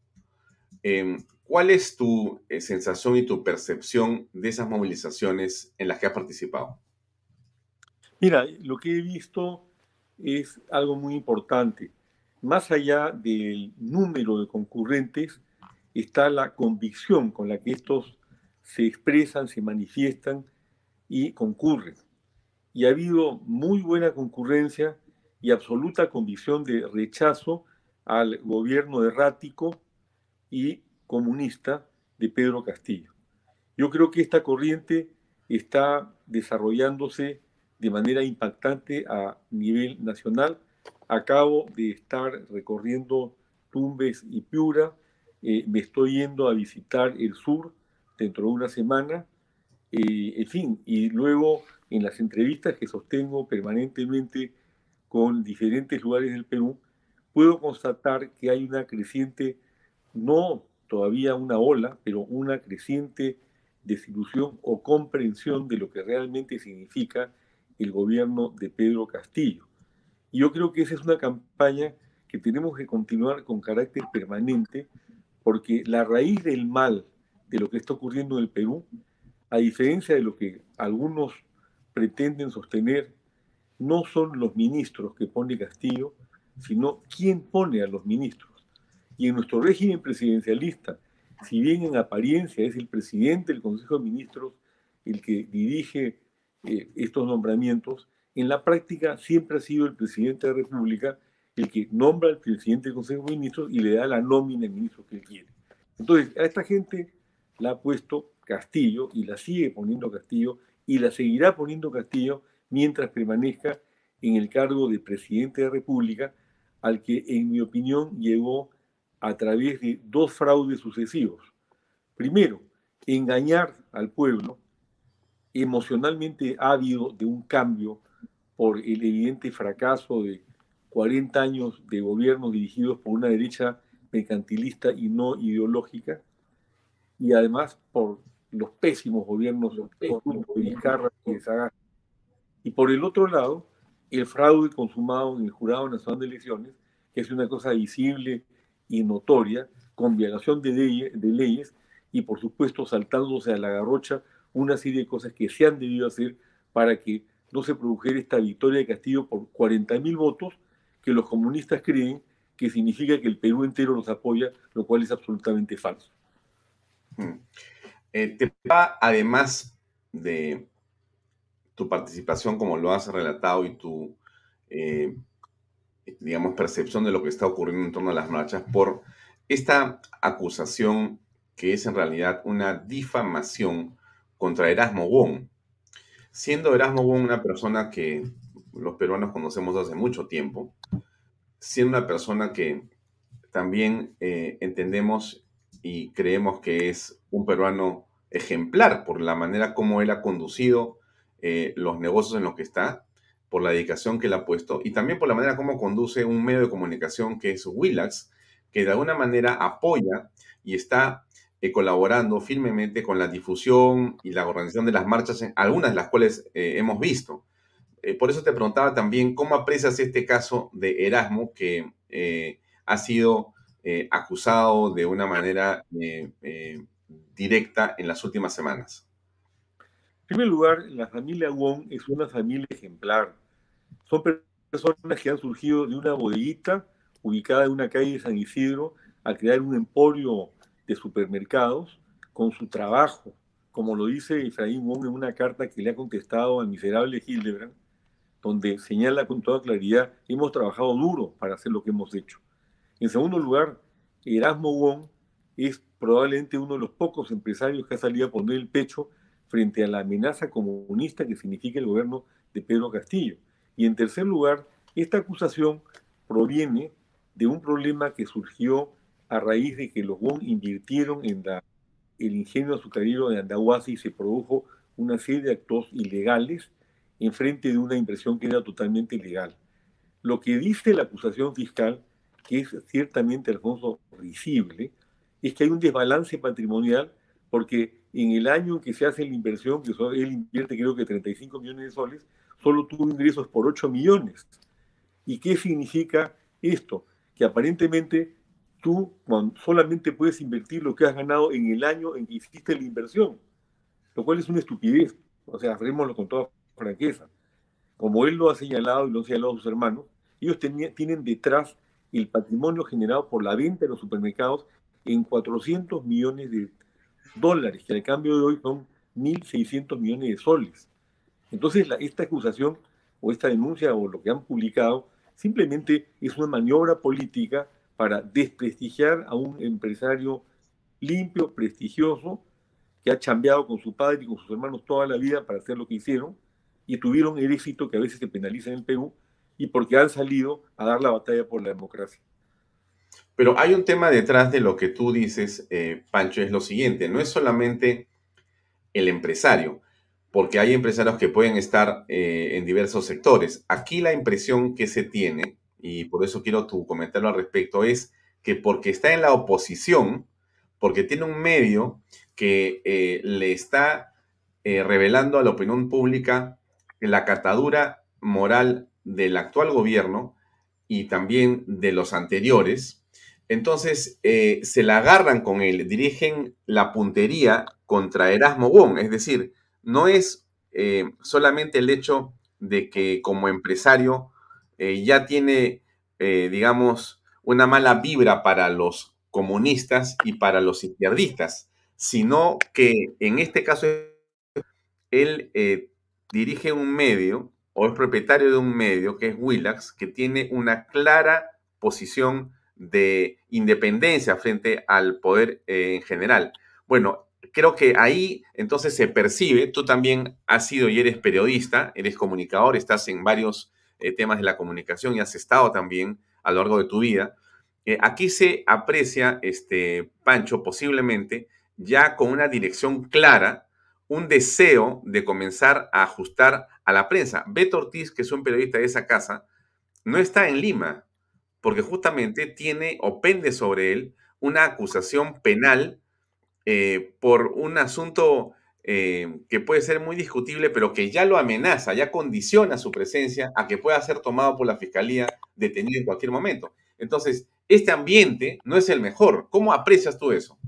Em, 0.82 1.24
¿Cuál 1.42 1.70
es 1.70 1.96
tu 1.96 2.42
eh, 2.50 2.60
sensación 2.60 3.16
y 3.16 3.24
tu 3.24 3.42
percepción 3.42 4.28
de 4.34 4.50
esas 4.50 4.68
movilizaciones 4.68 5.72
en 5.78 5.88
las 5.88 5.98
que 5.98 6.04
has 6.04 6.12
participado? 6.12 6.78
Mira, 8.20 8.44
lo 8.60 8.76
que 8.76 8.90
he 8.90 9.00
visto 9.00 9.64
es 10.22 10.60
algo 10.70 10.96
muy 10.96 11.14
importante. 11.14 11.90
Más 12.42 12.70
allá 12.70 13.10
del 13.10 13.72
número 13.78 14.38
de 14.38 14.46
concurrentes, 14.46 15.40
está 15.94 16.30
la 16.30 16.54
convicción 16.54 17.30
con 17.30 17.48
la 17.48 17.58
que 17.58 17.72
estos 17.72 18.18
se 18.62 18.86
expresan, 18.86 19.48
se 19.48 19.62
manifiestan 19.62 20.46
y 21.08 21.32
concurren. 21.32 21.96
Y 22.72 22.84
ha 22.84 22.90
habido 22.90 23.38
muy 23.38 23.82
buena 23.82 24.12
concurrencia 24.14 24.96
y 25.40 25.50
absoluta 25.50 26.10
convicción 26.10 26.64
de 26.64 26.86
rechazo 26.86 27.64
al 28.04 28.38
gobierno 28.38 29.04
errático 29.04 29.80
y 30.50 30.82
comunista 31.06 31.88
de 32.18 32.28
Pedro 32.28 32.62
Castillo. 32.62 33.12
Yo 33.76 33.90
creo 33.90 34.10
que 34.10 34.20
esta 34.20 34.42
corriente 34.42 35.10
está 35.48 36.14
desarrollándose 36.26 37.40
de 37.78 37.90
manera 37.90 38.22
impactante 38.22 39.04
a 39.08 39.38
nivel 39.50 40.04
nacional. 40.04 40.60
Acabo 41.08 41.66
de 41.74 41.90
estar 41.90 42.30
recorriendo 42.50 43.34
Tumbes 43.70 44.24
y 44.28 44.42
Piura, 44.42 44.94
eh, 45.42 45.64
me 45.66 45.80
estoy 45.80 46.18
yendo 46.18 46.48
a 46.48 46.54
visitar 46.54 47.14
el 47.18 47.34
sur 47.34 47.72
dentro 48.18 48.46
de 48.46 48.52
una 48.52 48.68
semana, 48.68 49.26
eh, 49.92 50.34
en 50.36 50.46
fin, 50.46 50.82
y 50.84 51.08
luego 51.10 51.62
en 51.88 52.02
las 52.02 52.20
entrevistas 52.20 52.76
que 52.76 52.86
sostengo 52.86 53.48
permanentemente 53.48 54.52
con 55.08 55.42
diferentes 55.42 56.02
lugares 56.02 56.32
del 56.32 56.44
Perú, 56.44 56.78
puedo 57.32 57.58
constatar 57.58 58.30
que 58.32 58.50
hay 58.50 58.64
una 58.64 58.86
creciente, 58.86 59.58
no 60.12 60.64
todavía 60.88 61.34
una 61.34 61.58
ola, 61.58 61.98
pero 62.04 62.20
una 62.20 62.60
creciente 62.60 63.38
desilusión 63.82 64.58
o 64.62 64.82
comprensión 64.82 65.68
de 65.68 65.78
lo 65.78 65.90
que 65.90 66.02
realmente 66.02 66.58
significa 66.58 67.32
el 67.78 67.92
gobierno 67.92 68.50
de 68.50 68.68
Pedro 68.68 69.06
Castillo. 69.06 69.66
Y 70.30 70.40
yo 70.40 70.52
creo 70.52 70.72
que 70.72 70.82
esa 70.82 70.94
es 70.94 71.00
una 71.00 71.18
campaña 71.18 71.94
que 72.28 72.38
tenemos 72.38 72.76
que 72.76 72.86
continuar 72.86 73.42
con 73.44 73.60
carácter 73.60 74.04
permanente, 74.12 74.86
porque 75.42 75.82
la 75.86 76.04
raíz 76.04 76.42
del 76.42 76.66
mal 76.66 77.06
de 77.48 77.58
lo 77.58 77.68
que 77.68 77.78
está 77.78 77.94
ocurriendo 77.94 78.38
en 78.38 78.44
el 78.44 78.50
Perú, 78.50 78.84
a 79.50 79.58
diferencia 79.58 80.14
de 80.14 80.22
lo 80.22 80.36
que 80.36 80.62
algunos 80.78 81.32
pretenden 81.92 82.50
sostener, 82.50 83.14
no 83.78 84.04
son 84.04 84.38
los 84.38 84.54
ministros 84.54 85.14
que 85.14 85.26
pone 85.26 85.58
Castillo, 85.58 86.14
sino 86.58 87.02
quién 87.14 87.40
pone 87.40 87.82
a 87.82 87.86
los 87.86 88.04
ministros. 88.04 88.50
Y 89.16 89.28
en 89.28 89.34
nuestro 89.34 89.60
régimen 89.60 90.00
presidencialista, 90.00 90.98
si 91.42 91.60
bien 91.60 91.82
en 91.82 91.96
apariencia 91.96 92.64
es 92.64 92.76
el 92.76 92.86
presidente 92.86 93.52
del 93.52 93.62
Consejo 93.62 93.98
de 93.98 94.04
Ministros 94.04 94.54
el 95.04 95.22
que 95.22 95.44
dirige 95.44 96.20
eh, 96.64 96.90
estos 96.94 97.26
nombramientos, 97.26 98.08
en 98.34 98.48
la 98.48 98.64
práctica 98.64 99.16
siempre 99.16 99.58
ha 99.58 99.60
sido 99.60 99.86
el 99.86 99.96
presidente 99.96 100.46
de 100.46 100.52
la 100.52 100.58
República 100.58 101.18
el 101.60 101.70
que 101.70 101.88
nombra 101.90 102.30
al 102.30 102.38
presidente 102.38 102.88
del 102.88 102.94
Consejo 102.94 103.24
de 103.26 103.32
Ministros 103.36 103.70
y 103.70 103.80
le 103.80 103.94
da 103.94 104.06
la 104.06 104.20
nómina 104.20 104.62
de 104.62 104.70
ministros 104.70 105.06
que 105.06 105.16
él 105.16 105.22
quiere. 105.22 105.46
Entonces, 105.98 106.36
a 106.36 106.42
esta 106.42 106.64
gente 106.64 107.12
la 107.58 107.72
ha 107.72 107.80
puesto 107.80 108.32
Castillo 108.44 109.10
y 109.12 109.24
la 109.24 109.36
sigue 109.36 109.70
poniendo 109.70 110.10
Castillo 110.10 110.58
y 110.86 110.98
la 110.98 111.10
seguirá 111.10 111.54
poniendo 111.54 111.90
Castillo 111.90 112.42
mientras 112.70 113.10
permanezca 113.10 113.78
en 114.22 114.36
el 114.36 114.48
cargo 114.48 114.88
de 114.88 114.98
presidente 114.98 115.60
de 115.60 115.66
la 115.66 115.72
República, 115.72 116.34
al 116.80 117.02
que, 117.02 117.24
en 117.28 117.50
mi 117.50 117.60
opinión, 117.60 118.18
llegó 118.18 118.70
a 119.20 119.36
través 119.36 119.80
de 119.80 120.00
dos 120.04 120.32
fraudes 120.32 120.80
sucesivos. 120.80 121.42
Primero, 122.16 122.62
engañar 123.06 123.76
al 123.92 124.10
pueblo 124.10 124.58
emocionalmente 125.52 126.56
ávido 126.58 127.10
de 127.10 127.26
un 127.26 127.42
cambio 127.42 128.00
por 128.56 128.78
el 128.78 129.02
evidente 129.02 129.50
fracaso 129.50 130.22
de 130.22 130.42
40 130.90 131.40
años 131.40 131.82
de 131.88 132.00
gobierno 132.00 132.50
dirigidos 132.50 132.98
por 132.98 133.14
una 133.14 133.28
derecha 133.28 133.80
mercantilista 134.12 134.92
y 134.92 135.08
no 135.08 135.40
ideológica, 135.40 136.20
y 137.18 137.32
además 137.32 137.78
por 137.92 138.20
los 138.50 138.70
pésimos 138.70 139.26
gobiernos 139.26 139.76
de 139.76 140.18
Vizcarra 140.56 141.12
y 141.24 141.32
de 141.34 141.70
Y 142.64 142.70
por 142.72 142.90
el 142.90 143.04
otro 143.04 143.28
lado, 143.28 143.66
el 144.10 144.26
fraude 144.26 144.70
consumado 144.70 145.38
en 145.38 145.44
el 145.44 145.50
Jurado 145.50 145.88
Nacional 145.88 146.20
de 146.20 146.26
Elecciones, 146.26 146.74
que 147.14 147.20
es 147.20 147.30
una 147.30 147.48
cosa 147.48 147.70
visible 147.70 148.44
y 148.88 149.04
notoria, 149.04 149.68
con 149.94 150.16
violación 150.16 150.60
de, 150.62 150.72
de 151.14 151.28
leyes 151.28 151.74
y 152.10 152.22
por 152.22 152.40
supuesto 152.40 152.86
saltándose 152.86 153.52
a 153.52 153.58
la 153.58 153.68
garrocha 153.68 154.22
una 154.52 154.76
serie 154.76 155.00
de 155.00 155.06
cosas 155.06 155.32
que 155.32 155.48
se 155.48 155.66
han 155.66 155.78
debido 155.78 156.06
hacer 156.06 156.36
para 156.72 157.00
que 157.00 157.24
no 157.52 157.62
se 157.62 157.74
produjera 157.74 158.18
esta 158.18 158.38
victoria 158.38 158.78
de 158.78 158.86
Castillo 158.86 159.26
por 159.26 159.52
40.000 159.52 160.16
votos 160.16 160.54
que 161.02 161.12
los 161.12 161.28
comunistas 161.28 161.82
creen 161.82 162.22
que 162.56 162.68
significa 162.68 163.20
que 163.20 163.28
el 163.28 163.38
Perú 163.38 163.64
entero 163.64 163.94
los 163.94 164.08
apoya, 164.08 164.52
lo 164.74 164.84
cual 164.86 165.02
es 165.02 165.10
absolutamente 165.10 165.76
falso. 165.76 166.10
Hmm. 167.16 167.38
Eh, 168.12 168.36
te 168.36 168.52
va, 168.68 168.98
además 169.00 169.74
de 170.12 170.68
tu 171.74 171.88
participación, 171.88 172.58
como 172.58 172.76
lo 172.76 172.92
has 172.92 173.06
relatado, 173.08 173.64
y 173.64 173.76
tu, 173.76 174.14
eh, 174.68 175.16
digamos, 176.18 176.54
percepción 176.54 177.04
de 177.04 177.12
lo 177.12 177.22
que 177.22 177.30
está 177.30 177.46
ocurriendo 177.46 177.86
en 177.86 177.92
torno 177.92 178.10
a 178.10 178.14
las 178.14 178.28
marchas, 178.28 178.62
por 178.70 179.02
esta 179.48 180.00
acusación 180.20 181.18
que 181.56 181.72
es 181.72 181.86
en 181.86 181.94
realidad 181.94 182.42
una 182.44 182.74
difamación 182.74 183.96
contra 184.38 184.70
Erasmo 184.70 185.08
Wong. 185.08 185.46
Siendo 186.30 186.74
Erasmo 186.74 187.02
Wong 187.02 187.24
una 187.24 187.42
persona 187.42 187.90
que 187.90 188.24
los 188.72 188.96
peruanos 188.96 189.32
conocemos 189.32 189.76
hace 189.76 189.94
mucho 189.94 190.26
tiempo, 190.26 190.72
siendo 191.60 191.98
una 191.98 192.06
persona 192.06 192.52
que 192.52 192.82
también 193.52 194.16
eh, 194.20 194.56
entendemos 194.60 195.44
y 195.82 196.10
creemos 196.10 196.60
que 196.60 196.88
es 196.88 197.20
un 197.30 197.46
peruano 197.46 198.06
ejemplar 198.30 199.04
por 199.04 199.20
la 199.20 199.34
manera 199.34 199.74
como 199.74 200.02
él 200.02 200.10
ha 200.10 200.22
conducido 200.22 200.98
eh, 201.42 201.74
los 201.76 202.00
negocios 202.00 202.36
en 202.36 202.44
los 202.44 202.54
que 202.54 202.62
está, 202.62 203.04
por 203.48 203.62
la 203.62 203.70
dedicación 203.70 204.18
que 204.18 204.28
él 204.28 204.32
ha 204.32 204.44
puesto 204.44 204.80
y 204.84 204.92
también 204.92 205.18
por 205.18 205.28
la 205.28 205.34
manera 205.34 205.56
como 205.56 205.78
conduce 205.78 206.24
un 206.24 206.44
medio 206.44 206.60
de 206.60 206.70
comunicación 206.70 207.38
que 207.38 207.50
es 207.52 207.66
Willax, 207.66 208.30
que 208.72 208.84
de 208.84 208.90
alguna 208.92 209.14
manera 209.14 209.54
apoya 209.54 210.30
y 210.64 210.74
está 210.74 211.26
eh, 211.60 211.72
colaborando 211.72 212.40
firmemente 212.40 213.02
con 213.02 213.18
la 213.18 213.28
difusión 213.28 214.16
y 214.22 214.30
la 214.30 214.46
organización 214.46 214.86
de 214.86 214.92
las 214.92 215.06
marchas, 215.06 215.44
algunas 215.56 215.90
de 215.90 215.96
las 215.96 216.08
cuales 216.08 216.48
hemos 216.54 216.98
visto. 217.00 217.44
Eh, 218.02 218.14
por 218.14 218.30
eso 218.30 218.42
te 218.42 218.52
preguntaba 218.52 218.94
también 218.94 219.34
cómo 219.34 219.54
aprecias 219.54 219.98
este 219.98 220.24
caso 220.24 220.70
de 220.72 221.06
Erasmo, 221.06 221.52
que 221.54 221.92
ha 222.86 222.96
sido 222.96 223.54
acusado 224.10 224.92
de 224.92 225.06
una 225.06 225.26
manera 225.26 225.84
directa 227.34 227.94
en 227.96 228.08
las 228.08 228.24
últimas 228.24 228.54
semanas. 228.54 229.06
En 230.22 230.36
primer 230.36 230.48
lugar, 230.48 230.82
la 230.90 231.06
familia 231.08 231.50
Wong 231.50 231.86
es 231.90 232.08
una 232.08 232.28
familia 232.28 232.66
ejemplar. 232.70 233.34
Son 234.04 234.22
personas 234.70 235.20
que 235.20 235.30
han 235.30 235.38
surgido 235.38 235.86
de 235.86 235.96
una 235.96 236.12
bodeguita 236.12 236.86
ubicada 237.22 237.64
en 237.64 237.72
una 237.72 237.88
calle 237.88 238.12
de 238.12 238.20
San 238.20 238.38
Isidro 238.38 238.94
a 239.24 239.34
crear 239.34 239.60
un 239.60 239.74
emporio 239.74 240.50
de 240.86 240.94
supermercados 240.94 242.00
con 242.32 242.52
su 242.52 242.66
trabajo, 242.68 243.34
como 243.72 243.94
lo 243.94 244.06
dice 244.06 244.46
Efraín 244.46 244.86
Wong 244.86 245.04
en 245.04 245.12
una 245.12 245.34
carta 245.34 245.68
que 245.68 245.82
le 245.82 245.90
ha 245.90 245.94
contestado 245.94 246.60
al 246.60 246.68
miserable 246.68 247.22
Hildebrand, 247.24 247.74
donde 248.42 248.78
señala 248.78 249.26
con 249.26 249.42
toda 249.42 249.62
claridad, 249.62 250.12
hemos 250.28 250.52
trabajado 250.52 250.94
duro 250.94 251.34
para 251.38 251.54
hacer 251.54 251.72
lo 251.72 251.82
que 251.82 251.90
hemos 251.90 252.14
hecho. 252.14 252.38
En 252.98 253.08
segundo 253.08 253.38
lugar, 253.38 253.80
Erasmo 254.24 254.72
Wong 254.74 255.06
es 255.56 255.82
probablemente 255.98 256.58
uno 256.58 256.74
de 256.74 256.80
los 256.80 256.90
pocos 256.90 257.30
empresarios 257.30 257.86
que 257.86 257.94
ha 257.94 257.98
salido 257.98 258.28
a 258.28 258.30
poner 258.30 258.56
el 258.56 258.68
pecho 258.68 259.10
frente 259.48 259.84
a 259.84 259.88
la 259.88 260.00
amenaza 260.00 260.48
comunista 260.48 261.26
que 261.26 261.36
significa 261.36 261.78
el 261.78 261.86
gobierno 261.86 262.24
de 262.54 262.62
Pedro 262.62 262.90
Castillo. 262.90 263.36
Y 263.76 263.86
en 263.86 263.96
tercer 263.96 264.24
lugar, 264.24 264.66
esta 264.94 265.18
acusación 265.18 265.82
proviene 266.26 266.92
de 267.34 267.46
un 267.46 267.60
problema 267.60 268.14
que 268.14 268.26
surgió 268.26 268.90
a 269.28 269.40
raíz 269.40 269.76
de 269.76 269.90
que 269.90 270.02
los 270.02 270.18
Wong 270.20 270.42
invirtieron 270.42 271.24
en 271.24 271.44
el 272.18 272.34
ingenio 272.34 272.74
azucarero 272.74 273.28
de 273.28 273.38
Andahuasi 273.38 273.92
y 273.92 273.96
se 273.96 274.10
produjo 274.10 274.64
una 274.96 275.18
serie 275.18 275.42
de 275.42 275.52
actos 275.52 275.88
ilegales 275.92 276.70
en 277.20 277.32
frente 277.32 277.68
de 277.68 277.78
una 277.78 277.96
impresión 277.96 278.38
que 278.38 278.46
era 278.46 278.64
totalmente 278.64 279.14
ilegal. 279.14 279.56
Lo 280.22 280.40
que 280.40 280.58
dice 280.58 280.94
la 280.94 281.02
acusación 281.02 281.54
fiscal, 281.54 282.02
que 282.48 282.60
es 282.60 282.74
ciertamente, 282.88 283.50
Alfonso, 283.50 284.00
risible, 284.18 284.92
es 285.42 285.54
que 285.54 285.64
hay 285.64 285.70
un 285.70 285.78
desbalance 285.78 286.36
patrimonial 286.38 287.12
porque 287.50 288.00
en 288.12 288.32
el 288.32 288.48
año 288.48 288.76
en 288.76 288.80
que 288.80 288.92
se 288.92 289.06
hace 289.06 289.24
la 289.24 289.34
inversión, 289.34 289.82
que 289.82 289.92
él 289.92 290.32
invierte 290.32 290.76
creo 290.76 290.96
que 290.96 291.04
35 291.04 291.60
millones 291.60 291.84
de 291.86 291.90
soles, 291.90 292.26
solo 292.62 292.86
tuvo 292.86 293.08
ingresos 293.10 293.48
por 293.48 293.66
8 293.66 293.88
millones. 293.88 294.46
¿Y 295.26 295.38
qué 295.38 295.56
significa 295.56 296.34
esto? 296.62 297.04
Que 297.34 297.44
aparentemente 297.44 298.36
tú 298.82 299.12
solamente 299.64 300.12
puedes 300.12 300.40
invertir 300.40 300.82
lo 300.82 300.94
que 300.94 301.04
has 301.04 301.14
ganado 301.14 301.52
en 301.52 301.72
el 301.72 301.84
año 301.84 302.16
en 302.16 302.26
que 302.26 302.34
hiciste 302.34 302.74
la 302.74 302.82
inversión, 302.82 303.38
lo 304.14 304.24
cual 304.24 304.38
es 304.38 304.48
una 304.48 304.58
estupidez. 304.58 305.14
O 305.46 305.58
sea, 305.58 305.74
hagámoslo 305.74 306.14
con 306.14 306.28
toda 306.28 306.50
franqueza. 306.80 307.28
Como 307.96 308.26
él 308.26 308.34
lo 308.34 308.50
ha 308.50 308.54
señalado 308.54 309.06
y 309.06 309.10
lo 309.10 309.20
han 309.20 309.26
señalado 309.26 309.56
sus 309.56 309.66
hermanos, 309.66 310.06
ellos 310.40 310.58
tienen 310.58 311.22
detrás 311.22 311.76
el 312.12 312.26
patrimonio 312.26 312.82
generado 312.82 313.28
por 313.28 313.44
la 313.44 313.54
venta 313.54 313.84
de 313.84 313.90
los 313.90 314.00
supermercados 314.00 314.66
en 315.04 315.22
400 315.22 316.04
millones 316.04 316.50
de 316.50 316.70
dólares, 317.34 317.84
que 317.86 317.92
al 317.92 318.02
cambio 318.02 318.36
de 318.36 318.42
hoy 318.42 318.58
son 318.62 318.86
1.600 319.16 319.98
millones 319.98 320.30
de 320.30 320.36
soles. 320.38 320.88
Entonces, 321.50 321.86
esta 322.00 322.22
acusación 322.22 322.78
o 323.20 323.30
esta 323.30 323.48
denuncia 323.48 323.94
o 323.94 324.08
lo 324.08 324.22
que 324.22 324.30
han 324.30 324.42
publicado 324.42 325.06
simplemente 325.34 326.08
es 326.20 326.36
una 326.38 326.46
maniobra 326.46 326.98
política 326.98 327.68
para 327.96 328.22
desprestigiar 328.22 329.26
a 329.28 329.34
un 329.34 329.62
empresario 329.62 330.42
limpio, 331.00 331.52
prestigioso, 331.52 332.40
que 333.04 333.10
ha 333.10 333.18
chambeado 333.18 333.66
con 333.66 333.78
su 333.78 333.92
padre 333.92 334.24
y 334.24 334.26
con 334.26 334.38
sus 334.38 334.50
hermanos 334.50 334.84
toda 334.86 335.06
la 335.06 335.16
vida 335.16 335.44
para 335.44 335.58
hacer 335.58 335.76
lo 335.76 335.86
que 335.86 335.94
hicieron 335.94 336.34
y 336.90 336.98
tuvieron 336.98 337.38
el 337.38 337.52
éxito 337.52 337.88
que 337.88 337.98
a 337.98 338.00
veces 338.00 338.18
se 338.18 338.26
penaliza 338.26 338.70
en 338.70 338.78
el 338.78 338.84
Perú 338.84 339.14
y 339.56 339.68
porque 339.68 339.96
han 339.96 340.10
salido 340.10 340.64
a 340.76 340.84
dar 340.84 341.00
la 341.00 341.10
batalla 341.10 341.46
por 341.46 341.62
la 341.62 341.68
democracia. 341.68 342.20
Pero 343.36 343.56
hay 343.56 343.74
un 343.74 343.84
tema 343.84 344.10
detrás 344.10 344.50
de 344.50 344.58
lo 344.58 344.74
que 344.74 344.88
tú 344.88 345.12
dices, 345.12 345.68
eh, 345.70 346.02
Pancho, 346.10 346.42
es 346.42 346.50
lo 346.50 346.60
siguiente, 346.60 347.08
no 347.08 347.20
es 347.20 347.28
solamente 347.28 348.08
el 348.92 349.06
empresario, 349.06 349.82
porque 350.32 350.58
hay 350.58 350.72
empresarios 350.74 351.16
que 351.16 351.28
pueden 351.28 351.56
estar 351.56 352.06
eh, 352.08 352.56
en 352.56 352.66
diversos 352.66 353.06
sectores. 353.06 353.64
Aquí 353.68 354.00
la 354.00 354.12
impresión 354.12 354.74
que 354.74 354.88
se 354.88 355.04
tiene, 355.04 355.58
y 355.78 356.06
por 356.06 356.24
eso 356.24 356.42
quiero 356.42 356.66
tu 356.66 356.86
comentario 356.86 357.28
al 357.28 357.36
respecto, 357.36 357.84
es 357.84 358.12
que 358.42 358.56
porque 358.56 358.90
está 358.90 359.12
en 359.12 359.22
la 359.22 359.32
oposición, 359.32 360.26
porque 360.80 361.04
tiene 361.04 361.22
un 361.22 361.40
medio 361.40 362.00
que 362.34 362.82
eh, 362.84 363.20
le 363.22 363.52
está 363.52 364.08
revelando 364.64 365.38
a 365.38 365.42
la 365.42 365.50
opinión 365.50 365.88
pública 365.88 366.59
la 367.00 367.24
catadura 367.24 368.02
moral 368.20 368.88
del 369.04 369.36
actual 369.36 369.70
gobierno 369.70 370.36
y 370.88 371.04
también 371.04 371.64
de 371.66 371.92
los 371.92 372.12
anteriores, 372.12 373.00
entonces 373.50 374.20
eh, 374.22 374.60
se 374.62 374.84
la 374.84 374.98
agarran 374.98 375.40
con 375.40 375.60
él, 375.60 375.88
dirigen 375.88 376.54
la 376.66 376.92
puntería 376.92 377.66
contra 377.84 378.32
Erasmo 378.32 378.70
Wong. 378.70 378.98
Es 378.98 379.10
decir, 379.10 379.52
no 379.82 380.06
es 380.06 380.46
eh, 380.72 381.10
solamente 381.20 381.78
el 381.78 381.90
hecho 381.90 382.32
de 382.60 382.90
que 382.90 383.20
como 383.22 383.48
empresario 383.48 384.30
eh, 384.78 385.02
ya 385.04 385.26
tiene, 385.26 385.82
digamos, 386.18 387.22
una 387.42 387.66
mala 387.66 387.94
vibra 387.94 388.42
para 388.42 388.68
los 388.68 389.16
comunistas 389.30 390.16
y 390.22 390.34
para 390.34 390.60
los 390.60 390.84
izquierdistas, 390.84 391.70
sino 391.96 392.58
que 392.74 392.92
en 393.20 393.38
este 393.38 393.64
caso 393.64 393.86
él 395.10 395.50
dirige 396.32 396.72
un 396.72 396.94
medio 396.94 397.52
o 397.72 397.86
es 397.86 397.92
propietario 397.92 398.50
de 398.50 398.56
un 398.56 398.76
medio 398.76 399.16
que 399.16 399.28
es 399.28 399.36
Willax, 399.38 399.92
que 399.92 400.06
tiene 400.06 400.48
una 400.50 400.86
clara 400.86 401.50
posición 401.78 402.52
de 402.76 403.38
independencia 403.48 404.36
frente 404.36 404.84
al 404.88 405.20
poder 405.20 405.62
eh, 405.66 405.96
en 405.96 406.02
general. 406.02 406.52
Bueno, 406.86 407.26
creo 407.52 407.74
que 407.74 407.94
ahí 407.96 408.42
entonces 408.54 408.96
se 408.96 409.08
percibe, 409.08 409.66
tú 409.66 409.84
también 409.84 410.36
has 410.46 410.66
sido 410.66 410.88
y 410.88 411.00
eres 411.00 411.18
periodista, 411.18 411.92
eres 411.94 412.16
comunicador, 412.16 412.76
estás 412.76 413.06
en 413.08 413.22
varios 413.24 413.72
eh, 413.98 414.12
temas 414.12 414.38
de 414.38 414.44
la 414.44 414.56
comunicación 414.56 415.14
y 415.14 415.20
has 415.20 415.34
estado 415.34 415.72
también 415.72 416.18
a 416.42 416.52
lo 416.52 416.60
largo 416.60 416.78
de 416.78 416.84
tu 416.84 417.00
vida. 417.00 417.36
Eh, 417.84 417.98
aquí 418.00 418.28
se 418.28 418.64
aprecia, 418.66 419.38
este, 419.42 420.10
Pancho, 420.24 420.62
posiblemente 420.62 421.48
ya 421.76 422.16
con 422.16 422.30
una 422.30 422.48
dirección 422.48 423.04
clara, 423.04 423.66
un 424.10 424.26
deseo 424.26 425.02
de 425.04 425.24
comenzar 425.24 425.88
a 425.92 426.02
ajustar 426.02 426.66
a 426.84 426.92
la 426.92 427.08
prensa. 427.08 427.44
Beto 427.46 427.78
Ortiz, 427.78 428.10
que 428.10 428.22
es 428.22 428.32
un 428.32 428.42
periodista 428.42 428.78
de 428.78 428.84
esa 428.84 429.06
casa, 429.06 429.46
no 430.04 430.18
está 430.18 430.48
en 430.48 430.60
Lima, 430.60 431.06
porque 431.60 431.80
justamente 431.80 432.46
tiene 432.46 432.98
o 433.02 433.20
pende 433.20 433.52
sobre 433.52 433.92
él 433.92 434.16
una 434.40 434.64
acusación 434.64 435.40
penal 435.42 436.00
eh, 436.66 437.14
por 437.20 437.52
un 437.54 437.78
asunto 437.78 438.50
eh, 438.82 439.42
que 439.48 439.60
puede 439.60 439.80
ser 439.80 440.00
muy 440.00 440.16
discutible, 440.16 440.70
pero 440.70 440.92
que 440.92 441.12
ya 441.12 441.24
lo 441.24 441.38
amenaza, 441.38 441.94
ya 441.94 442.10
condiciona 442.10 442.78
su 442.78 442.90
presencia 442.90 443.52
a 443.54 443.68
que 443.68 443.78
pueda 443.78 444.02
ser 444.02 444.18
tomado 444.18 444.56
por 444.56 444.66
la 444.66 444.76
fiscalía 444.76 445.28
detenido 445.54 446.00
en 446.00 446.04
cualquier 446.04 446.32
momento. 446.32 446.74
Entonces, 446.98 447.46
este 447.68 447.92
ambiente 447.92 448.58
no 448.64 448.76
es 448.76 448.88
el 448.88 449.00
mejor. 449.00 449.46
¿Cómo 449.50 449.72
aprecias 449.72 450.18
tú 450.18 450.32
eso? 450.32 450.58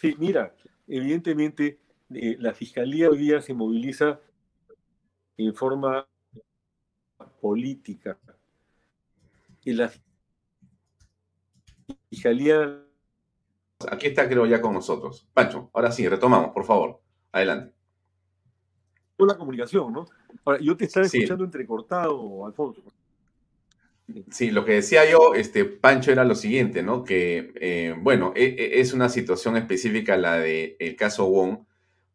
Sí, 0.00 0.14
mira, 0.16 0.54
evidentemente 0.86 1.80
eh, 2.14 2.36
la 2.38 2.54
fiscalía 2.54 3.10
hoy 3.10 3.18
día 3.18 3.40
se 3.40 3.52
moviliza 3.52 4.20
en 5.36 5.52
forma 5.54 6.06
política. 7.40 8.16
Y 9.64 9.72
la 9.72 9.90
fiscalía. 12.08 12.80
Aquí 13.90 14.06
está, 14.06 14.28
creo, 14.28 14.46
ya 14.46 14.60
con 14.60 14.72
nosotros. 14.72 15.28
Pancho, 15.34 15.68
ahora 15.74 15.90
sí, 15.90 16.08
retomamos, 16.08 16.52
por 16.52 16.64
favor. 16.64 17.00
Adelante. 17.32 17.74
La 19.18 19.36
comunicación, 19.36 19.92
¿no? 19.92 20.06
Ahora, 20.44 20.60
yo 20.60 20.76
te 20.76 20.84
estaba 20.84 21.06
escuchando 21.06 21.42
entrecortado, 21.42 22.46
Alfonso. 22.46 22.84
Sí, 24.30 24.50
lo 24.50 24.64
que 24.64 24.72
decía 24.72 25.08
yo, 25.10 25.34
este, 25.34 25.66
Pancho, 25.66 26.10
era 26.10 26.24
lo 26.24 26.34
siguiente, 26.34 26.82
¿no? 26.82 27.04
Que, 27.04 27.52
eh, 27.60 27.94
bueno, 27.98 28.32
e, 28.34 28.44
e, 28.58 28.80
es 28.80 28.94
una 28.94 29.10
situación 29.10 29.56
específica 29.58 30.16
la 30.16 30.38
del 30.38 30.76
el 30.78 30.96
caso 30.96 31.26
Wong 31.26 31.58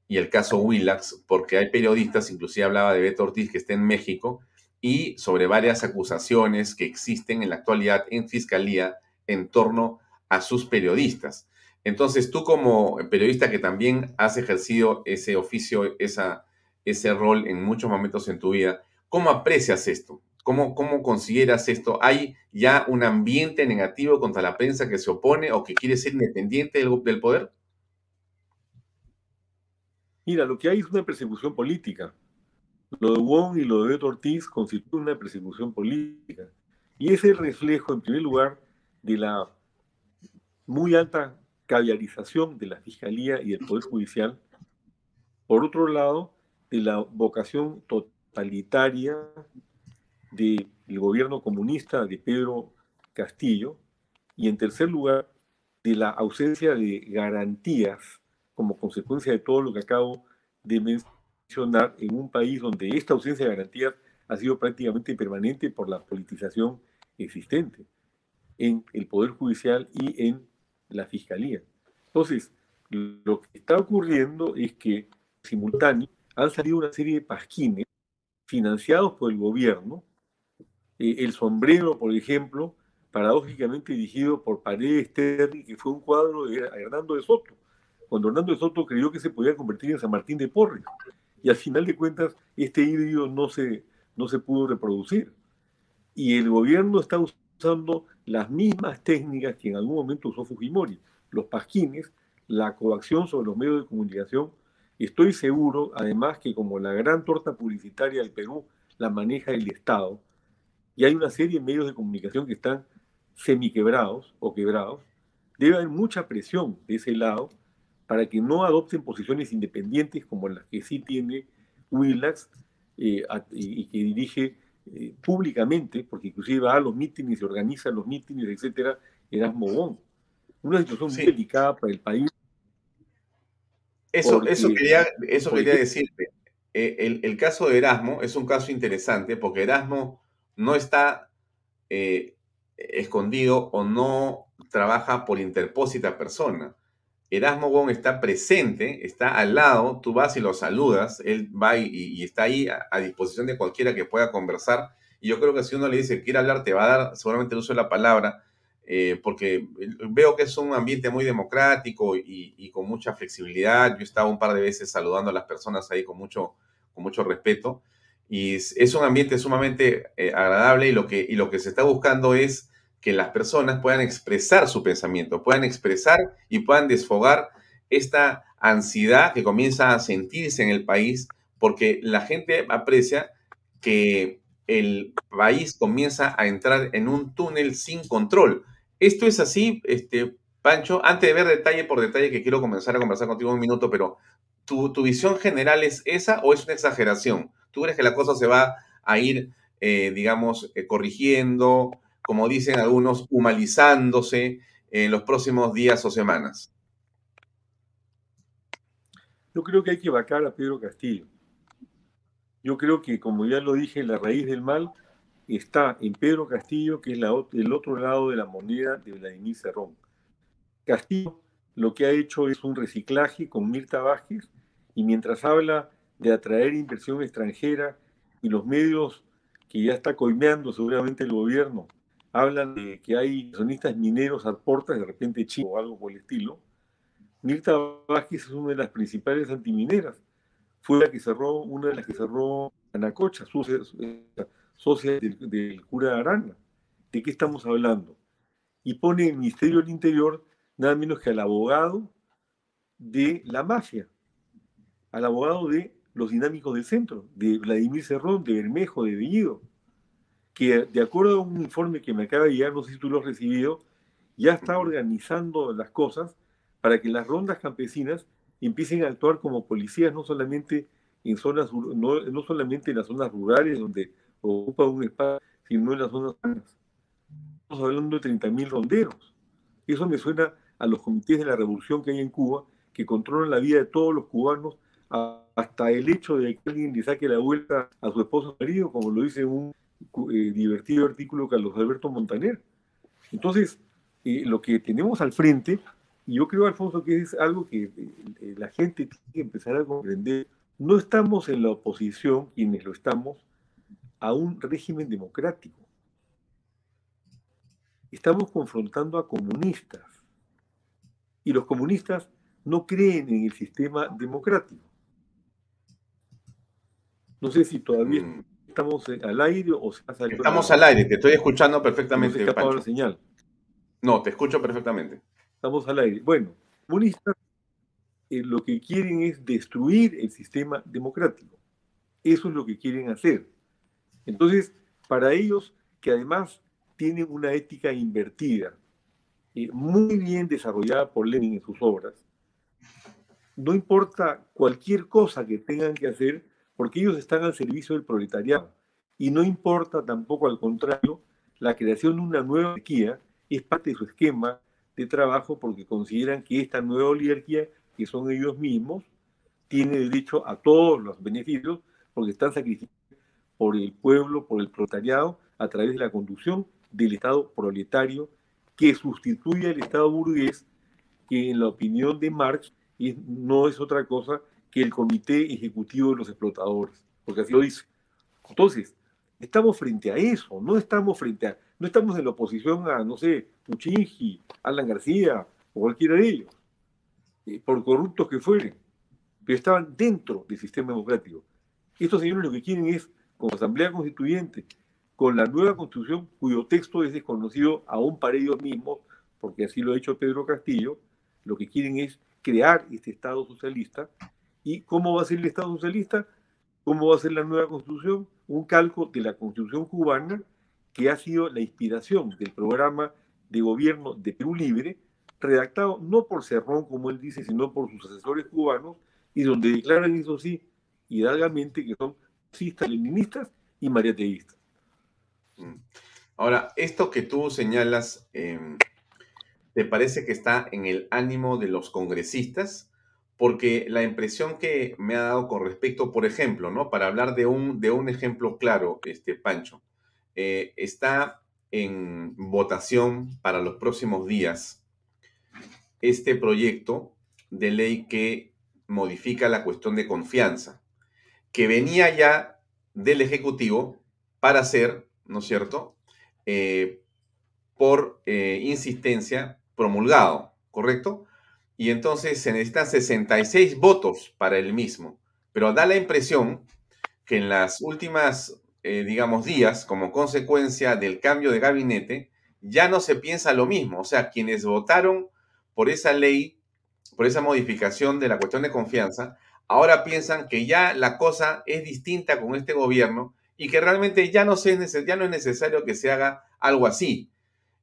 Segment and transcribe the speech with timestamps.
[0.07, 3.85] y el caso Willax, porque hay periodistas, inclusive hablaba de Beto Ortiz, que está en
[3.85, 4.41] México,
[4.81, 10.65] y sobre varias acusaciones que existen en la actualidad en fiscalía en torno a sus
[10.65, 11.47] periodistas.
[11.83, 16.45] Entonces, tú como periodista que también has ejercido ese oficio, esa,
[16.85, 20.21] ese rol en muchos momentos en tu vida, ¿cómo aprecias esto?
[20.43, 21.99] ¿Cómo, ¿Cómo consideras esto?
[22.03, 26.13] ¿Hay ya un ambiente negativo contra la prensa que se opone o que quiere ser
[26.13, 27.51] independiente del, del poder?
[30.25, 32.13] Mira, lo que hay es una persecución política.
[32.99, 36.49] Lo de Wong y lo de Beto Ortiz constituyen una persecución política.
[36.97, 38.59] Y es el reflejo, en primer lugar,
[39.01, 39.49] de la
[40.65, 44.39] muy alta caviarización de la Fiscalía y del Poder Judicial.
[45.47, 46.33] Por otro lado,
[46.69, 49.17] de la vocación totalitaria
[50.35, 52.73] del gobierno comunista de Pedro
[53.13, 53.77] Castillo.
[54.35, 55.29] Y en tercer lugar,
[55.83, 58.21] de la ausencia de garantías
[58.55, 60.25] como consecuencia de todo lo que acabo
[60.63, 63.93] de mencionar en un país donde esta ausencia de garantías
[64.27, 66.79] ha sido prácticamente permanente por la politización
[67.17, 67.85] existente
[68.57, 70.47] en el Poder Judicial y en
[70.89, 71.61] la Fiscalía.
[72.07, 72.53] Entonces,
[72.89, 75.09] lo que está ocurriendo es que
[75.43, 77.85] simultáneo han salido una serie de pasquines
[78.45, 80.03] financiados por el gobierno.
[81.11, 82.75] El sombrero, por ejemplo,
[83.11, 87.55] paradójicamente dirigido por Paredes Terry, que fue un cuadro de Hernando de Soto,
[88.07, 90.83] cuando Hernando de Soto creyó que se podía convertir en San Martín de Porres.
[91.41, 93.83] Y al final de cuentas, este híbrido no se,
[94.15, 95.33] no se pudo reproducir.
[96.15, 100.99] Y el gobierno está usando las mismas técnicas que en algún momento usó Fujimori,
[101.31, 102.13] los pasquines,
[102.47, 104.51] la coacción sobre los medios de comunicación.
[104.99, 108.63] Estoy seguro, además, que como la gran torta publicitaria del Perú
[108.97, 110.21] la maneja el Estado,
[110.95, 112.85] y hay una serie de medios de comunicación que están
[113.35, 115.01] semiquebrados o quebrados,
[115.57, 117.49] debe haber mucha presión de ese lado
[118.07, 121.47] para que no adopten posiciones independientes como las que sí tiene
[121.89, 122.49] Willax
[122.97, 124.57] eh, y, que dirige
[124.93, 128.99] eh, públicamente, porque inclusive va a los mítines, se organiza los mítines, etcétera,
[129.31, 129.99] Erasmo Bon.
[130.61, 132.29] Una situación muy delicada para el país.
[134.11, 136.29] Eso, eso quería, eso quería decirte.
[136.73, 140.22] Eh, el, el, caso de Erasmo es un caso interesante porque Erasmo
[140.55, 141.29] no está
[142.77, 146.75] escondido o no trabaja por interpósita persona.
[147.29, 152.21] Erasmo Wong está presente, está al lado, tú vas y lo saludas, él va y,
[152.23, 154.95] está ahí a, disposición de cualquiera que pueda conversar.
[155.19, 157.55] Y yo creo que si uno le dice quiere hablar, te va a dar seguramente
[157.55, 158.43] el uso de la palabra,
[158.85, 159.67] eh, porque
[160.09, 163.91] veo que es un ambiente muy democrático y, con mucha flexibilidad.
[163.93, 166.53] Yo he estado un par de veces saludando a las personas ahí con mucho,
[166.93, 167.81] con mucho respeto.
[168.35, 171.83] Y es, un ambiente sumamente eh, agradable y lo, que, y lo que se está
[171.83, 172.67] buscando es
[172.99, 176.17] que las personas puedan expresar su pensamiento, puedan expresar
[176.49, 177.49] y puedan desfogar
[177.91, 181.27] esta ansiedad que comienza a sentirse en el país
[181.59, 183.29] porque la gente aprecia
[183.81, 188.65] que el país comienza a entrar en un túnel sin control.
[188.99, 192.99] Esto es así, este, Pancho, antes de ver detalle por detalle, que quiero comenzar a
[192.99, 194.17] conversar contigo un minuto, pero
[194.65, 197.51] ¿tu, tu visión general es esa o es una exageración?
[197.73, 202.79] ¿Tú crees que la cosa se va a ir, eh, digamos, eh, corrigiendo, como dicen
[202.79, 206.71] algunos, humanizándose en los próximos días o semanas?
[209.53, 211.25] Yo creo que hay que vacar a Pedro Castillo.
[212.63, 214.91] Yo creo que, como ya lo dije, la raíz del mal
[215.47, 219.55] está en Pedro Castillo, que es la, el otro lado de la moneda de Vladimir
[219.55, 219.97] Cerrón.
[220.85, 221.43] Castillo
[221.75, 224.47] lo que ha hecho es un reciclaje con Mirta Vázquez
[224.93, 227.97] y mientras habla de atraer inversión extranjera
[228.41, 229.23] y los medios
[229.69, 231.87] que ya está coimeando seguramente el gobierno
[232.33, 236.17] hablan de que hay inversionistas mineros a puertas, de repente chico o algo por el
[236.17, 236.59] estilo.
[237.43, 237.73] Mirta
[238.07, 240.21] Vázquez es una de las principales antimineras.
[240.81, 246.57] Fue la que cerró, una de las que cerró Anacocha, socia del, cura Arana.
[247.11, 248.17] ¿De qué estamos hablando?
[248.83, 250.43] Y pone el Ministerio del Interior
[250.75, 252.09] nada menos que al abogado
[252.97, 254.07] de la mafia,
[255.11, 259.61] al abogado de los dinámicos del centro, de Vladimir Cerrón, de Bermejo, de Bellido
[260.53, 263.09] que de acuerdo a un informe que me acaba de llegar, no sé si tú
[263.09, 263.81] lo has recibido,
[264.37, 266.35] ya está organizando las cosas
[266.81, 268.27] para que las rondas campesinas
[268.61, 270.87] empiecen a actuar como policías, no solamente
[271.23, 275.99] en zonas, no, no solamente en las zonas rurales donde ocupa un espacio, sino en
[275.99, 276.77] las zonas urbanas.
[277.61, 279.33] Estamos hablando de 30.000 ronderos.
[279.87, 283.49] Eso me suena a los comités de la revolución que hay en Cuba, que controlan
[283.49, 284.77] la vida de todos los cubanos,
[285.55, 289.11] hasta el hecho de que alguien le saque la vuelta a su esposo marido, como
[289.11, 289.73] lo dice un
[290.31, 292.61] eh, divertido artículo Carlos Alberto Montaner.
[293.31, 293.79] Entonces,
[294.23, 295.79] eh, lo que tenemos al frente,
[296.25, 299.85] y yo creo, Alfonso, que es algo que eh, la gente tiene que empezar a
[299.85, 300.47] comprender,
[300.79, 303.37] no estamos en la oposición, quienes lo estamos,
[304.19, 305.79] a un régimen democrático.
[308.11, 310.05] Estamos confrontando a comunistas.
[311.43, 312.29] Y los comunistas
[312.63, 314.92] no creen en el sistema democrático.
[317.43, 321.33] No sé si todavía mm estamos al aire o se Estamos al aire, te estoy
[321.33, 322.43] escuchando perfectamente.
[322.43, 323.19] No la señal.
[324.01, 325.21] No, te escucho perfectamente.
[325.53, 326.21] Estamos al aire.
[326.21, 326.55] Bueno,
[326.87, 327.35] comunistas
[328.31, 331.55] eh, lo que quieren es destruir el sistema democrático.
[332.23, 333.47] Eso es lo que quieren hacer.
[334.25, 334.73] Entonces,
[335.07, 336.63] para ellos, que además
[336.95, 338.75] tienen una ética invertida,
[339.53, 342.25] eh, muy bien desarrollada por Lenin en sus obras,
[343.55, 346.52] no importa cualquier cosa que tengan que hacer,
[346.83, 348.75] porque ellos están al servicio del proletariado.
[349.17, 351.21] Y no importa tampoco, al contrario,
[351.59, 354.59] la creación de una nueva oligarquía es parte de su esquema
[354.97, 359.05] de trabajo porque consideran que esta nueva oligarquía, que son ellos mismos,
[359.69, 361.79] tiene derecho a todos los beneficios
[362.13, 362.93] porque están sacrificados
[363.57, 368.29] por el pueblo, por el proletariado, a través de la conducción del Estado proletario
[368.75, 370.65] que sustituye al Estado burgués,
[371.29, 374.41] que en la opinión de Marx no es otra cosa
[374.73, 377.83] que el comité ejecutivo de los explotadores, porque así lo dice.
[378.49, 378.95] Entonces,
[379.39, 383.15] estamos frente a eso, no estamos frente a, no estamos en la oposición a, no
[383.15, 386.55] sé, Puchingi, Alan García o cualquiera de ellos,
[387.45, 388.73] eh, por corruptos que fueren,
[389.45, 391.43] pero estaban dentro del sistema democrático.
[391.99, 393.07] Estos señores lo que quieren es,
[393.37, 394.65] como Asamblea Constituyente,
[395.15, 398.99] con la nueva constitución cuyo texto es desconocido aún para ellos mismos,
[399.39, 400.97] porque así lo ha hecho Pedro Castillo,
[401.45, 404.09] lo que quieren es crear este Estado socialista.
[404.63, 406.27] ¿Y cómo va a ser el Estado socialista?
[406.83, 408.27] ¿Cómo va a ser la nueva constitución?
[408.47, 410.41] Un calco de la constitución cubana
[410.93, 413.13] que ha sido la inspiración del programa
[413.49, 414.97] de gobierno de Perú Libre,
[415.39, 418.97] redactado no por Cerrón, como él dice, sino por sus asesores cubanos,
[419.33, 420.61] y donde declaran, eso sí,
[421.09, 422.15] hidalgamente que son
[422.51, 424.57] fascistas, leninistas y mariateístas.
[425.57, 425.73] Mm.
[426.37, 428.77] Ahora, esto que tú señalas, em,
[429.73, 432.91] ¿te parece que está en el ánimo de los congresistas?
[433.37, 436.89] Porque la impresión que me ha dado con respecto, por ejemplo, ¿no?
[436.89, 439.81] Para hablar de un, de un ejemplo claro, este Pancho,
[440.35, 441.41] eh, está
[441.71, 444.83] en votación para los próximos días
[446.01, 447.15] este proyecto
[447.49, 448.53] de ley que
[448.87, 450.83] modifica la cuestión de confianza,
[451.51, 452.59] que venía ya
[452.93, 453.97] del Ejecutivo
[454.39, 455.95] para ser ¿no es cierto?
[456.45, 457.01] Eh,
[457.77, 461.25] por eh, insistencia promulgado, ¿correcto?
[461.77, 465.19] Y entonces se necesitan 66 votos para el mismo.
[465.51, 466.65] Pero da la impresión
[467.25, 472.31] que en las últimas, eh, digamos, días, como consecuencia del cambio de gabinete,
[472.61, 473.99] ya no se piensa lo mismo.
[473.99, 475.27] O sea, quienes votaron
[475.73, 476.59] por esa ley,
[477.15, 481.83] por esa modificación de la cuestión de confianza, ahora piensan que ya la cosa es
[481.83, 486.11] distinta con este gobierno y que realmente ya no, ya no es necesario que se
[486.11, 487.29] haga algo así.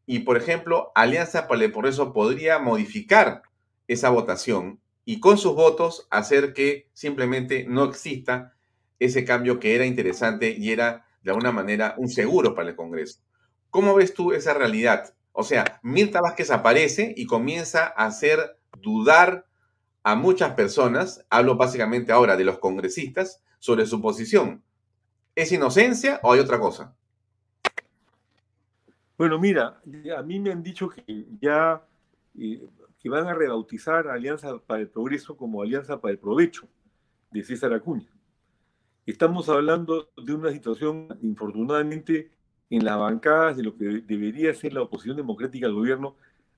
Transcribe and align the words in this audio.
Y, 0.07 0.20
por 0.20 0.37
ejemplo, 0.37 0.90
Alianza 0.94 1.46
para 1.46 1.64
el 1.64 1.72
podría 1.72 2.59
modificar 2.59 3.42
esa 3.90 4.09
votación 4.09 4.81
y 5.05 5.18
con 5.18 5.37
sus 5.37 5.57
votos 5.57 6.07
hacer 6.11 6.55
que 6.55 6.88
simplemente 6.92 7.64
no 7.68 7.85
exista 7.85 8.55
ese 9.00 9.24
cambio 9.24 9.59
que 9.59 9.74
era 9.74 9.85
interesante 9.85 10.55
y 10.57 10.70
era 10.70 11.07
de 11.22 11.33
alguna 11.33 11.50
manera 11.50 11.96
un 11.98 12.09
seguro 12.09 12.55
para 12.55 12.68
el 12.68 12.76
Congreso. 12.76 13.20
¿Cómo 13.68 13.92
ves 13.96 14.14
tú 14.14 14.33
esa 14.33 14.55
realidad? 14.55 15.12
O 15.33 15.42
sea, 15.42 15.81
Mirta 15.83 16.20
Vázquez 16.20 16.53
aparece 16.53 17.12
y 17.16 17.26
comienza 17.26 17.92
a 17.96 18.07
hacer 18.07 18.59
dudar 18.81 19.46
a 20.05 20.14
muchas 20.14 20.55
personas, 20.55 21.26
hablo 21.29 21.57
básicamente 21.57 22.12
ahora 22.12 22.37
de 22.37 22.44
los 22.44 22.59
congresistas, 22.59 23.42
sobre 23.59 23.87
su 23.87 24.00
posición. 24.00 24.62
¿Es 25.35 25.50
inocencia 25.50 26.20
o 26.22 26.33
hay 26.33 26.38
otra 26.38 26.61
cosa? 26.61 26.94
Bueno, 29.18 29.37
mira, 29.38 29.81
a 30.16 30.22
mí 30.22 30.38
me 30.38 30.53
han 30.53 30.62
dicho 30.62 30.88
que 30.88 31.26
ya 31.40 31.83
eh, 32.38 32.62
que 33.00 33.08
van 33.08 33.26
a 33.26 33.34
rebautizar 33.34 34.08
Alianza 34.08 34.58
para 34.58 34.82
el 34.82 34.88
Progreso 34.88 35.36
como 35.36 35.62
Alianza 35.62 36.00
para 36.00 36.12
el 36.12 36.18
Provecho 36.18 36.68
de 37.30 37.42
César 37.42 37.72
Acuña. 37.72 38.10
Estamos 39.06 39.48
hablando 39.48 40.10
de 40.22 40.34
una 40.34 40.52
situación, 40.52 41.08
infortunadamente, 41.22 42.30
en 42.68 42.84
las 42.84 42.98
bancadas 42.98 43.56
de 43.56 43.62
lo 43.62 43.76
que 43.76 43.84
debería 44.06 44.54
ser 44.54 44.74
la 44.74 44.82
oposición 44.82 45.16
democrática 45.16 45.66
al 45.66 45.74
gobierno, 45.74 46.14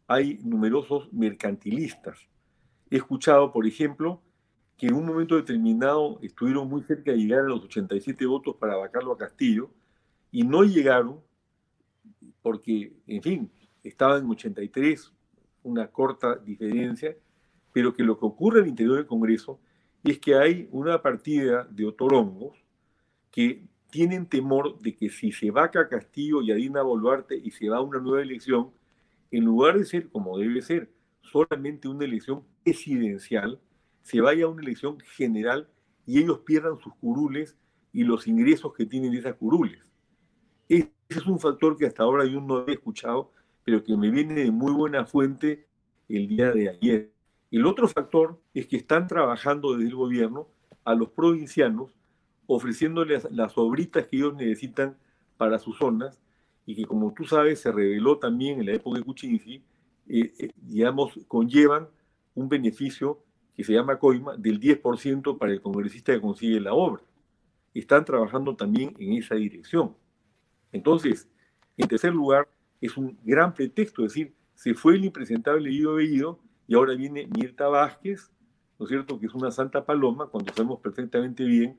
hay 0.08 0.38
numerosos 0.42 1.10
mercantilistas. 1.12 2.18
He 2.90 2.96
escuchado, 2.96 3.52
por 3.52 3.66
ejemplo, 3.66 4.20
que 4.76 4.88
en 4.88 4.94
un 4.94 5.06
momento 5.06 5.36
determinado 5.36 6.18
estuvieron 6.22 6.68
muy 6.68 6.82
cerca 6.82 7.12
de 7.12 7.18
llegar 7.18 7.40
a 7.40 7.48
los 7.48 7.64
87 7.64 8.26
votos 8.26 8.56
para 8.56 8.76
vacarlo 8.76 9.12
a 9.12 9.18
Castillo 9.18 9.70
y 10.32 10.42
no 10.42 10.64
llegaron 10.64 11.20
porque, 12.42 12.92
en 13.06 13.22
fin, 13.22 13.52
estaban 13.84 14.24
en 14.24 14.30
83, 14.30 15.12
una 15.62 15.88
corta 15.88 16.36
diferencia, 16.36 17.16
pero 17.72 17.94
que 17.94 18.02
lo 18.02 18.18
que 18.18 18.26
ocurre 18.26 18.60
al 18.60 18.68
interior 18.68 18.96
del 18.96 19.06
Congreso 19.06 19.60
es 20.04 20.18
que 20.18 20.34
hay 20.34 20.68
una 20.72 21.00
partida 21.00 21.64
de 21.70 21.86
otorongos 21.86 22.58
que 23.30 23.66
tienen 23.90 24.26
temor 24.26 24.78
de 24.80 24.94
que 24.94 25.10
si 25.10 25.32
se 25.32 25.50
vaca 25.50 25.80
a 25.80 25.88
Castillo 25.88 26.42
y 26.42 26.50
a 26.50 26.54
Dina 26.54 26.82
Boluarte 26.82 27.36
y 27.36 27.50
se 27.50 27.68
va 27.68 27.76
a 27.76 27.82
una 27.82 28.00
nueva 28.00 28.22
elección, 28.22 28.70
en 29.30 29.44
lugar 29.44 29.78
de 29.78 29.84
ser 29.84 30.08
como 30.08 30.38
debe 30.38 30.62
ser 30.62 30.90
solamente 31.20 31.88
una 31.88 32.04
elección 32.04 32.42
presidencial, 32.62 33.60
se 34.02 34.20
vaya 34.20 34.44
a 34.44 34.48
una 34.48 34.62
elección 34.62 34.98
general 35.00 35.68
y 36.06 36.18
ellos 36.18 36.40
pierdan 36.40 36.78
sus 36.78 36.94
curules 36.96 37.56
y 37.92 38.04
los 38.04 38.26
ingresos 38.26 38.72
que 38.74 38.86
tienen 38.86 39.14
esas 39.14 39.34
curules. 39.34 39.92
Ese 40.68 40.90
es 41.08 41.26
un 41.26 41.38
factor 41.38 41.76
que 41.76 41.86
hasta 41.86 42.02
ahora 42.02 42.24
yo 42.24 42.40
no 42.40 42.56
había 42.56 42.74
escuchado, 42.74 43.30
pero 43.64 43.82
que 43.82 43.96
me 43.96 44.10
viene 44.10 44.34
de 44.34 44.50
muy 44.50 44.72
buena 44.72 45.04
fuente 45.06 45.66
el 46.08 46.28
día 46.28 46.52
de 46.52 46.68
ayer. 46.68 47.12
El 47.50 47.66
otro 47.66 47.86
factor 47.88 48.40
es 48.54 48.66
que 48.66 48.76
están 48.76 49.06
trabajando 49.06 49.72
desde 49.72 49.90
el 49.90 49.96
gobierno 49.96 50.48
a 50.84 50.94
los 50.94 51.10
provincianos, 51.10 51.94
ofreciéndoles 52.46 53.28
las 53.30 53.56
obritas 53.56 54.06
que 54.06 54.16
ellos 54.16 54.34
necesitan 54.34 54.96
para 55.36 55.58
sus 55.58 55.78
zonas, 55.78 56.20
y 56.64 56.74
que 56.74 56.84
como 56.84 57.12
tú 57.12 57.24
sabes 57.24 57.60
se 57.60 57.72
reveló 57.72 58.18
también 58.18 58.60
en 58.60 58.66
la 58.66 58.72
época 58.72 58.98
de 58.98 59.04
Kuczynski, 59.04 59.62
eh, 60.08 60.32
eh, 60.38 60.50
digamos, 60.56 61.18
conllevan 61.28 61.88
un 62.34 62.48
beneficio 62.48 63.22
que 63.54 63.64
se 63.64 63.72
llama 63.72 63.98
COIMA, 63.98 64.36
del 64.36 64.58
10% 64.58 65.38
para 65.38 65.52
el 65.52 65.60
congresista 65.60 66.12
que 66.12 66.20
consigue 66.20 66.60
la 66.60 66.72
obra. 66.72 67.02
Están 67.74 68.04
trabajando 68.04 68.56
también 68.56 68.94
en 68.98 69.12
esa 69.14 69.34
dirección. 69.34 69.94
Entonces, 70.72 71.28
en 71.76 71.88
tercer 71.88 72.14
lugar, 72.14 72.48
es 72.82 72.98
un 72.98 73.18
gran 73.24 73.54
pretexto, 73.54 74.04
es 74.04 74.12
decir, 74.12 74.34
se 74.54 74.74
fue 74.74 74.96
el 74.96 75.06
impresentable 75.06 75.70
Guido 75.70 75.94
Bellido 75.94 76.38
y 76.68 76.74
ahora 76.74 76.94
viene 76.94 77.26
Mirta 77.34 77.68
Vázquez, 77.68 78.30
¿no 78.78 78.84
es 78.84 78.90
cierto?, 78.90 79.18
que 79.18 79.26
es 79.26 79.34
una 79.34 79.50
santa 79.50 79.86
paloma, 79.86 80.26
cuando 80.26 80.52
sabemos 80.52 80.80
perfectamente 80.80 81.44
bien 81.44 81.78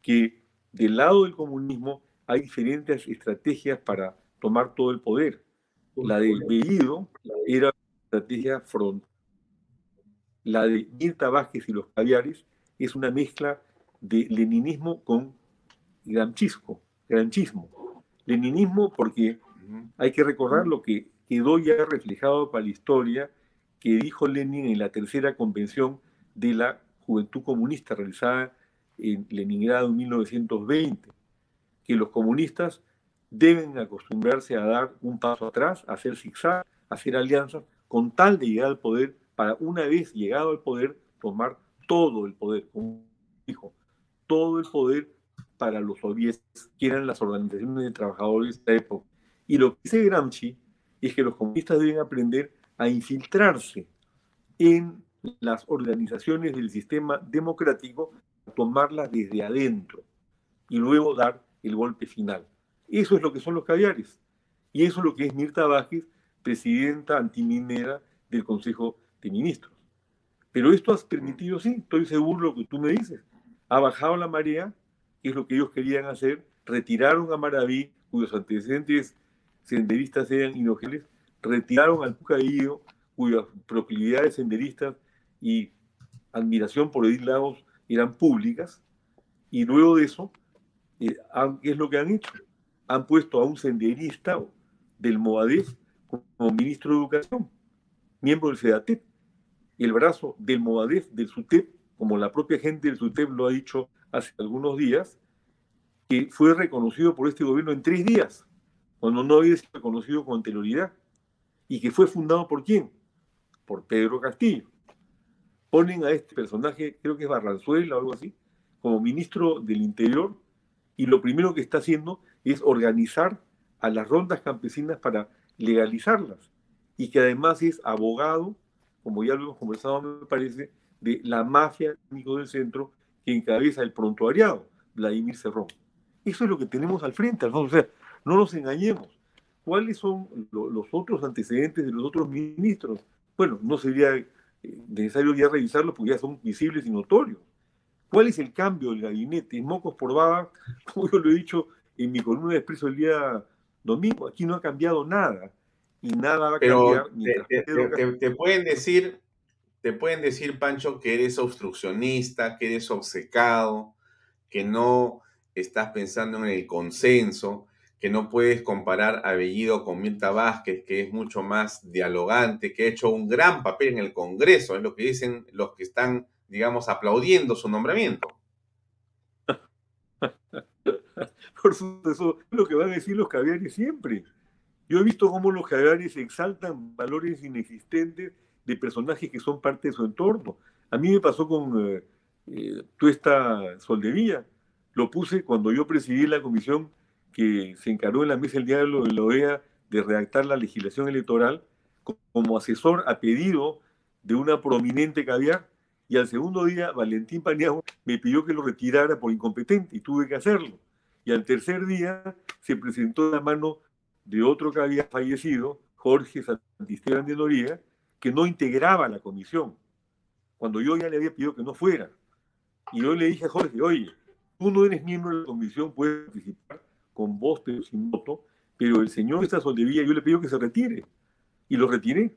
que 0.00 0.44
del 0.70 0.96
lado 0.96 1.24
del 1.24 1.34
comunismo 1.34 2.02
hay 2.26 2.42
diferentes 2.42 3.08
estrategias 3.08 3.80
para 3.80 4.16
tomar 4.40 4.76
todo 4.76 4.92
el 4.92 5.00
poder. 5.00 5.42
La 5.96 6.20
de 6.20 6.38
Bellido 6.48 7.08
era 7.46 7.68
una 7.68 8.04
estrategia 8.04 8.60
frontal 8.60 9.08
la 10.44 10.66
de 10.66 10.86
Mirta 10.92 11.30
Vázquez 11.30 11.68
y 11.68 11.72
los 11.72 11.86
caviares 11.88 12.44
es 12.78 12.94
una 12.94 13.10
mezcla 13.10 13.60
de 14.00 14.26
leninismo 14.28 15.02
con 15.02 15.34
granchismo. 16.04 16.82
Leninismo 18.26 18.92
porque 18.92 19.40
hay 19.96 20.12
que 20.12 20.24
recordar 20.24 20.66
lo 20.66 20.82
que 20.82 21.08
quedó 21.28 21.58
ya 21.58 21.84
reflejado 21.84 22.50
para 22.50 22.64
la 22.64 22.70
historia 22.70 23.30
que 23.80 23.96
dijo 23.96 24.26
Lenin 24.26 24.66
en 24.66 24.78
la 24.78 24.90
tercera 24.90 25.36
convención 25.36 26.00
de 26.34 26.54
la 26.54 26.80
Juventud 27.00 27.42
Comunista 27.42 27.94
realizada 27.94 28.56
en 28.98 29.26
Leningrado 29.30 29.88
en 29.88 29.96
1920, 29.96 31.10
que 31.84 31.94
los 31.94 32.08
comunistas 32.10 32.80
deben 33.30 33.78
acostumbrarse 33.78 34.56
a 34.56 34.64
dar 34.64 34.94
un 35.02 35.18
paso 35.18 35.46
atrás, 35.46 35.84
a 35.86 35.94
hacer 35.94 36.16
zigzag, 36.16 36.64
a 36.88 36.94
hacer 36.94 37.16
alianzas, 37.16 37.64
con 37.88 38.10
tal 38.10 38.38
de 38.38 38.46
llegar 38.46 38.68
al 38.68 38.78
poder 38.78 39.16
para 39.34 39.56
una 39.60 39.82
vez 39.82 40.12
llegado 40.14 40.50
al 40.50 40.60
poder 40.60 40.98
tomar 41.20 41.58
todo 41.88 42.26
el 42.26 42.34
poder, 42.34 42.68
como 42.72 43.04
dijo, 43.46 43.74
todo 44.26 44.58
el 44.58 44.66
poder 44.70 45.10
para 45.58 45.80
los 45.80 45.98
soviets, 46.00 46.40
que 46.78 46.86
eran 46.86 47.06
las 47.06 47.20
organizaciones 47.20 47.84
de 47.84 47.90
trabajadores 47.90 48.64
de 48.64 48.76
esa 48.76 48.84
época. 48.84 49.06
Y 49.46 49.58
lo 49.58 49.74
que 49.74 49.80
dice 49.84 50.04
Gramsci 50.04 50.56
es 51.00 51.14
que 51.14 51.22
los 51.22 51.36
comunistas 51.36 51.78
deben 51.78 51.98
aprender 51.98 52.52
a 52.76 52.88
infiltrarse 52.88 53.86
en 54.58 55.02
las 55.40 55.64
organizaciones 55.68 56.54
del 56.54 56.70
sistema 56.70 57.18
democrático, 57.18 58.12
tomarlas 58.54 59.10
desde 59.10 59.42
adentro 59.42 60.02
y 60.68 60.78
luego 60.78 61.14
dar 61.14 61.44
el 61.62 61.76
golpe 61.76 62.06
final. 62.06 62.46
Eso 62.88 63.16
es 63.16 63.22
lo 63.22 63.32
que 63.32 63.40
son 63.40 63.54
los 63.54 63.64
caviares. 63.64 64.20
Y 64.72 64.84
eso 64.84 65.00
es 65.00 65.04
lo 65.04 65.14
que 65.14 65.26
es 65.26 65.34
Mirta 65.34 65.66
Vázquez, 65.66 66.04
presidenta 66.42 67.16
antiminera 67.16 68.02
del 68.30 68.44
Consejo 68.44 68.98
de 69.22 69.30
Ministros. 69.30 69.72
Pero 70.52 70.72
esto 70.72 70.92
ha 70.92 70.98
permitido, 71.08 71.58
sí, 71.58 71.76
estoy 71.78 72.06
seguro 72.06 72.38
de 72.38 72.44
lo 72.44 72.54
que 72.54 72.64
tú 72.64 72.78
me 72.78 72.90
dices. 72.92 73.20
Ha 73.68 73.80
bajado 73.80 74.16
la 74.16 74.28
marea, 74.28 74.72
que 75.22 75.30
es 75.30 75.34
lo 75.34 75.46
que 75.46 75.54
ellos 75.54 75.70
querían 75.70 76.06
hacer, 76.06 76.46
retiraron 76.64 77.32
a 77.32 77.36
Maraví, 77.36 77.92
cuyos 78.10 78.32
antecedentes 78.34 79.16
senderistas 79.64 80.30
eran 80.30 80.56
inogeles, 80.56 81.04
retiraron 81.42 82.04
al 82.04 82.16
Pucaío, 82.16 82.82
cuyas 83.16 83.44
proclividades 83.66 84.36
senderistas 84.36 84.96
y 85.40 85.72
admiración 86.32 86.90
por 86.90 87.06
Edith 87.06 87.22
Lagos 87.22 87.64
eran 87.88 88.14
públicas, 88.14 88.82
y 89.50 89.64
luego 89.64 89.96
de 89.96 90.04
eso, 90.04 90.32
eh, 90.98 91.16
¿qué 91.62 91.70
es 91.70 91.76
lo 91.76 91.88
que 91.88 91.98
han 91.98 92.10
hecho? 92.10 92.32
Han 92.88 93.06
puesto 93.06 93.40
a 93.40 93.44
un 93.44 93.56
senderista 93.56 94.42
del 94.98 95.18
Movadez 95.18 95.76
como 96.08 96.50
ministro 96.50 96.90
de 96.90 96.96
Educación, 96.96 97.50
miembro 98.20 98.48
del 98.48 98.58
SEDATEP. 98.58 99.02
Y 99.78 99.84
el 99.84 99.92
brazo 99.92 100.34
del 100.38 100.60
Movadez, 100.60 101.08
del 101.14 101.28
SUTEP, 101.28 101.68
como 101.96 102.16
la 102.16 102.32
propia 102.32 102.58
gente 102.58 102.88
del 102.88 102.96
SUTEP 102.96 103.30
lo 103.30 103.46
ha 103.46 103.50
dicho 103.50 103.90
hace 104.10 104.32
algunos 104.38 104.76
días, 104.76 105.20
que 106.08 106.28
fue 106.32 106.54
reconocido 106.54 107.14
por 107.14 107.28
este 107.28 107.44
gobierno 107.44 107.70
en 107.70 107.82
tres 107.82 108.04
días, 108.04 108.46
cuando 109.04 109.22
no 109.22 109.34
había 109.34 109.54
sido 109.54 109.68
reconocido 109.74 110.24
con 110.24 110.36
anterioridad, 110.36 110.90
y 111.68 111.78
que 111.78 111.90
fue 111.90 112.06
fundado 112.06 112.48
por 112.48 112.64
quién? 112.64 112.90
Por 113.66 113.84
Pedro 113.84 114.18
Castillo. 114.18 114.64
Ponen 115.68 116.04
a 116.04 116.10
este 116.10 116.34
personaje, 116.34 116.98
creo 117.02 117.14
que 117.14 117.24
es 117.24 117.28
Barranzuela 117.28 117.96
o 117.96 117.98
algo 117.98 118.14
así, 118.14 118.34
como 118.80 119.00
ministro 119.00 119.60
del 119.60 119.82
Interior, 119.82 120.34
y 120.96 121.04
lo 121.04 121.20
primero 121.20 121.52
que 121.52 121.60
está 121.60 121.76
haciendo 121.76 122.22
es 122.44 122.62
organizar 122.64 123.42
a 123.78 123.90
las 123.90 124.08
rondas 124.08 124.40
campesinas 124.40 124.98
para 125.00 125.28
legalizarlas, 125.58 126.50
y 126.96 127.08
que 127.08 127.20
además 127.20 127.60
es 127.60 127.82
abogado, 127.84 128.56
como 129.02 129.22
ya 129.22 129.34
lo 129.34 129.42
hemos 129.42 129.58
conversado, 129.58 130.00
me 130.00 130.24
parece, 130.24 130.70
de 131.02 131.20
la 131.24 131.44
mafia 131.44 131.94
del 132.08 132.48
centro 132.48 132.90
que 133.26 133.34
encabeza 133.34 133.82
el 133.82 133.92
prontuariado, 133.92 134.66
Vladimir 134.94 135.36
Cerrón. 135.36 135.66
Eso 136.24 136.44
es 136.44 136.48
lo 136.48 136.56
que 136.56 136.64
tenemos 136.64 137.02
al 137.02 137.12
frente, 137.12 137.44
Alfonso. 137.44 137.76
O 137.76 137.80
no 138.24 138.36
nos 138.36 138.54
engañemos. 138.54 139.08
¿Cuáles 139.64 139.98
son 139.98 140.28
los 140.52 140.86
otros 140.90 141.24
antecedentes 141.24 141.86
de 141.86 141.92
los 141.92 142.04
otros 142.04 142.28
ministros? 142.28 143.00
Bueno, 143.36 143.58
no 143.62 143.78
sería 143.78 144.14
eh, 144.14 144.26
necesario 144.88 145.34
ya 145.34 145.48
revisarlos 145.48 145.94
porque 145.94 146.12
ya 146.12 146.18
son 146.18 146.40
visibles 146.42 146.86
y 146.86 146.90
notorios. 146.90 147.38
¿Cuál 148.10 148.28
es 148.28 148.38
el 148.38 148.52
cambio 148.52 148.90
del 148.90 149.00
gabinete? 149.00 149.60
Mocos 149.62 149.94
por 149.94 150.14
baba, 150.14 150.50
como 150.92 151.10
yo 151.10 151.18
lo 151.18 151.30
he 151.30 151.34
dicho 151.34 151.68
en 151.96 152.12
mi 152.12 152.20
columna 152.20 152.52
de 152.52 152.58
expreso 152.58 152.88
el 152.88 152.96
día 152.96 153.44
domingo, 153.82 154.26
aquí 154.26 154.44
no 154.46 154.54
ha 154.54 154.60
cambiado 154.60 155.04
nada 155.04 155.52
y 156.00 156.08
nada 156.10 156.50
va 156.50 156.56
a 156.56 156.60
cambiar. 156.60 157.06
te, 158.18 158.30
pueden 158.32 158.64
decir, 158.64 159.20
te 159.80 159.92
pueden 159.92 160.22
decir, 160.22 160.58
Pancho, 160.58 161.00
que 161.00 161.14
eres 161.14 161.38
obstruccionista, 161.38 162.58
que 162.58 162.66
eres 162.66 162.90
obcecado, 162.90 163.94
que 164.50 164.64
no 164.64 165.22
estás 165.54 165.90
pensando 165.90 166.38
en 166.38 166.46
el 166.46 166.66
consenso, 166.66 167.66
que 168.04 168.10
no 168.10 168.28
puedes 168.28 168.60
comparar 168.60 169.22
a 169.24 169.32
Bellido 169.32 169.82
con 169.82 169.98
Mirta 169.98 170.30
Vázquez, 170.30 170.84
que 170.84 171.00
es 171.00 171.10
mucho 171.10 171.42
más 171.42 171.90
dialogante, 171.90 172.74
que 172.74 172.82
ha 172.82 172.88
hecho 172.88 173.08
un 173.08 173.26
gran 173.26 173.62
papel 173.62 173.94
en 173.94 173.98
el 173.98 174.12
Congreso, 174.12 174.76
es 174.76 174.82
lo 174.82 174.94
que 174.94 175.04
dicen 175.04 175.46
los 175.52 175.74
que 175.74 175.84
están, 175.84 176.26
digamos, 176.46 176.90
aplaudiendo 176.90 177.56
su 177.56 177.66
nombramiento. 177.66 178.28
Por 181.62 181.72
eso 181.72 182.02
es 182.04 182.18
lo 182.50 182.66
que 182.66 182.74
van 182.74 182.90
a 182.90 182.94
decir 182.94 183.16
los 183.16 183.26
caviares 183.26 183.72
siempre. 183.72 184.22
Yo 184.86 184.98
he 184.98 185.02
visto 185.02 185.30
cómo 185.30 185.50
los 185.50 185.66
caviares 185.66 186.14
exaltan 186.18 186.94
valores 186.94 187.42
inexistentes 187.42 188.34
de 188.66 188.76
personajes 188.76 189.30
que 189.30 189.40
son 189.40 189.62
parte 189.62 189.88
de 189.88 189.94
su 189.94 190.04
entorno. 190.04 190.58
A 190.90 190.98
mí 190.98 191.10
me 191.10 191.20
pasó 191.20 191.48
con 191.48 191.88
eh, 191.88 192.04
eh, 192.48 192.82
esta 193.00 193.80
Soldevilla. 193.80 194.44
Lo 194.92 195.10
puse 195.10 195.42
cuando 195.42 195.72
yo 195.72 195.86
presidí 195.86 196.26
la 196.26 196.42
comisión 196.42 196.90
que 197.34 197.74
se 197.76 197.90
encaró 197.90 198.22
en 198.22 198.30
la 198.30 198.36
mesa 198.36 198.54
del 198.54 198.66
diálogo 198.66 199.04
de 199.04 199.12
la 199.12 199.22
OEA 199.22 199.62
de 199.90 200.02
redactar 200.02 200.46
la 200.46 200.56
legislación 200.56 201.08
electoral 201.08 201.64
como 202.32 202.56
asesor 202.56 203.04
a 203.06 203.20
pedido 203.20 203.80
de 204.22 204.34
una 204.34 204.62
prominente 204.62 205.24
caviar 205.24 205.68
y 206.08 206.16
al 206.16 206.28
segundo 206.28 206.64
día 206.64 206.92
Valentín 206.92 207.42
Paniagua 207.42 207.82
me 208.04 208.18
pidió 208.18 208.44
que 208.44 208.54
lo 208.54 208.62
retirara 208.62 209.18
por 209.18 209.32
incompetente 209.32 209.96
y 209.96 210.00
tuve 210.00 210.28
que 210.28 210.36
hacerlo. 210.36 210.78
Y 211.24 211.32
al 211.32 211.44
tercer 211.44 211.86
día 211.86 212.36
se 212.60 212.76
presentó 212.76 213.30
la 213.30 213.40
mano 213.40 213.78
de 214.24 214.42
otro 214.42 214.70
que 214.70 214.80
había 214.80 215.04
fallecido, 215.04 215.80
Jorge 215.96 216.42
Santisteban 216.42 217.26
de 217.26 217.34
Noriega, 217.34 217.80
que 218.20 218.30
no 218.30 218.46
integraba 218.46 219.08
la 219.08 219.18
comisión, 219.18 219.74
cuando 220.58 220.80
yo 220.80 220.96
ya 220.96 221.08
le 221.08 221.16
había 221.16 221.34
pedido 221.34 221.54
que 221.54 221.62
no 221.62 221.74
fuera. 221.74 222.10
Y 222.92 223.02
yo 223.02 223.14
le 223.14 223.26
dije 223.26 223.46
a 223.46 223.48
Jorge, 223.48 223.80
oye, 223.80 224.10
tú 224.58 224.70
no 224.70 224.84
eres 224.84 225.02
miembro 225.02 225.30
de 225.30 225.40
la 225.40 225.46
comisión, 225.46 225.92
puedes 225.92 226.26
participar 226.26 226.83
con 227.14 227.38
voz 227.38 227.62
pero 227.64 227.82
sin 227.82 228.10
voto, 228.10 228.44
pero 228.76 229.00
el 229.00 229.08
señor 229.08 229.42
esta 229.42 229.60
Soldevilla 229.60 230.02
yo 230.02 230.12
le 230.12 230.22
pido 230.22 230.40
que 230.40 230.48
se 230.48 230.58
retire. 230.58 231.06
Y 231.68 231.76
lo 231.76 231.88
retiré. 231.88 232.36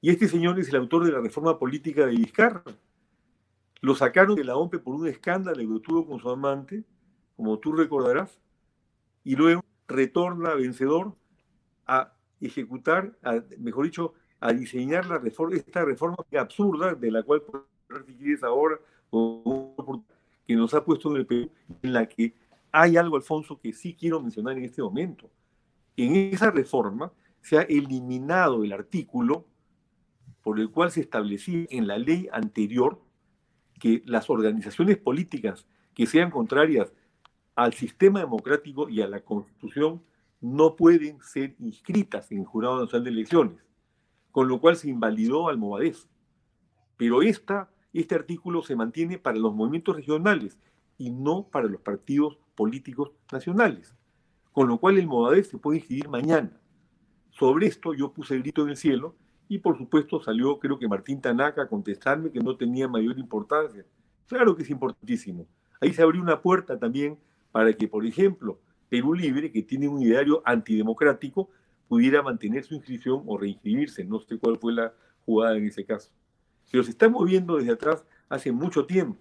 Y 0.00 0.10
este 0.10 0.28
señor 0.28 0.58
es 0.58 0.68
el 0.70 0.76
autor 0.76 1.04
de 1.04 1.12
la 1.12 1.20
reforma 1.20 1.58
política 1.58 2.06
de 2.06 2.12
Vizcarra. 2.12 2.64
Lo 3.80 3.94
sacaron 3.94 4.34
de 4.36 4.44
la 4.44 4.56
OMPE 4.56 4.78
por 4.78 4.94
un 4.94 5.06
escándalo 5.06 5.58
que 5.58 5.80
tuvo 5.80 6.06
con 6.06 6.20
su 6.20 6.30
amante, 6.30 6.84
como 7.36 7.58
tú 7.58 7.72
recordarás, 7.72 8.38
y 9.24 9.36
luego 9.36 9.62
retorna 9.88 10.54
vencedor 10.54 11.14
a 11.86 12.14
ejecutar, 12.40 13.16
mejor 13.58 13.84
dicho, 13.84 14.14
a 14.40 14.52
diseñar 14.52 15.06
la 15.06 15.18
reforma, 15.18 15.56
esta 15.56 15.84
reforma 15.84 16.16
absurda 16.38 16.94
de 16.94 17.10
la 17.10 17.22
cual 17.22 17.42
si 18.06 18.14
quieres 18.14 18.42
ahora, 18.42 18.78
que 20.46 20.56
nos 20.56 20.74
ha 20.74 20.84
puesto 20.84 21.10
en 21.10 21.16
el 21.18 21.26
Perú, 21.26 21.50
en 21.82 21.92
la 21.92 22.06
que 22.06 22.34
hay 22.72 22.96
algo, 22.96 23.16
Alfonso, 23.16 23.60
que 23.60 23.72
sí 23.74 23.94
quiero 23.94 24.20
mencionar 24.20 24.56
en 24.56 24.64
este 24.64 24.82
momento. 24.82 25.30
En 25.96 26.16
esa 26.34 26.50
reforma 26.50 27.12
se 27.42 27.58
ha 27.58 27.62
eliminado 27.62 28.64
el 28.64 28.72
artículo 28.72 29.46
por 30.42 30.58
el 30.58 30.70
cual 30.70 30.90
se 30.90 31.02
establecía 31.02 31.66
en 31.70 31.86
la 31.86 31.98
ley 31.98 32.28
anterior 32.32 33.00
que 33.78 34.02
las 34.06 34.30
organizaciones 34.30 34.96
políticas 34.96 35.66
que 35.94 36.06
sean 36.06 36.30
contrarias 36.30 36.92
al 37.54 37.74
sistema 37.74 38.20
democrático 38.20 38.88
y 38.88 39.02
a 39.02 39.08
la 39.08 39.20
constitución 39.20 40.02
no 40.40 40.74
pueden 40.74 41.20
ser 41.20 41.54
inscritas 41.60 42.32
en 42.32 42.38
el 42.38 42.46
Jurado 42.46 42.80
Nacional 42.80 43.04
de 43.04 43.10
Elecciones, 43.10 43.64
con 44.30 44.48
lo 44.48 44.60
cual 44.60 44.76
se 44.76 44.88
invalidó 44.88 45.48
al 45.48 45.58
Movadez. 45.58 46.08
Pero 46.96 47.22
esta, 47.22 47.70
este 47.92 48.14
artículo 48.14 48.62
se 48.62 48.76
mantiene 48.76 49.18
para 49.18 49.38
los 49.38 49.54
movimientos 49.54 49.94
regionales 49.94 50.58
y 50.96 51.10
no 51.10 51.48
para 51.48 51.68
los 51.68 51.80
partidos 51.80 52.38
políticos 52.54 53.12
nacionales, 53.30 53.94
con 54.52 54.68
lo 54.68 54.78
cual 54.78 54.98
el 54.98 55.06
Movadez 55.06 55.48
se 55.48 55.58
puede 55.58 55.78
inscribir 55.78 56.08
mañana. 56.08 56.60
Sobre 57.30 57.66
esto 57.66 57.94
yo 57.94 58.12
puse 58.12 58.34
el 58.34 58.42
grito 58.42 58.62
en 58.62 58.70
el 58.70 58.76
cielo 58.76 59.16
y 59.48 59.58
por 59.58 59.76
supuesto 59.76 60.20
salió 60.20 60.58
creo 60.58 60.78
que 60.78 60.88
Martín 60.88 61.20
Tanaka 61.20 61.62
a 61.62 61.68
contestarme 61.68 62.30
que 62.30 62.40
no 62.40 62.56
tenía 62.56 62.88
mayor 62.88 63.18
importancia. 63.18 63.84
Claro 64.26 64.56
que 64.56 64.62
es 64.62 64.70
importantísimo. 64.70 65.46
Ahí 65.80 65.92
se 65.92 66.02
abrió 66.02 66.22
una 66.22 66.40
puerta 66.40 66.78
también 66.78 67.18
para 67.50 67.72
que, 67.72 67.88
por 67.88 68.06
ejemplo, 68.06 68.60
Perú 68.88 69.14
Libre, 69.14 69.50
que 69.50 69.62
tiene 69.62 69.88
un 69.88 70.00
ideario 70.00 70.42
antidemocrático, 70.44 71.50
pudiera 71.88 72.22
mantener 72.22 72.64
su 72.64 72.74
inscripción 72.74 73.22
o 73.26 73.36
reinscribirse. 73.36 74.04
No 74.04 74.20
sé 74.20 74.38
cuál 74.38 74.58
fue 74.58 74.72
la 74.72 74.94
jugada 75.24 75.56
en 75.56 75.66
ese 75.66 75.84
caso. 75.84 76.10
Pero 76.70 76.84
se 76.84 76.90
está 76.90 77.08
moviendo 77.08 77.56
desde 77.56 77.72
atrás 77.72 78.04
hace 78.28 78.52
mucho 78.52 78.86
tiempo. 78.86 79.20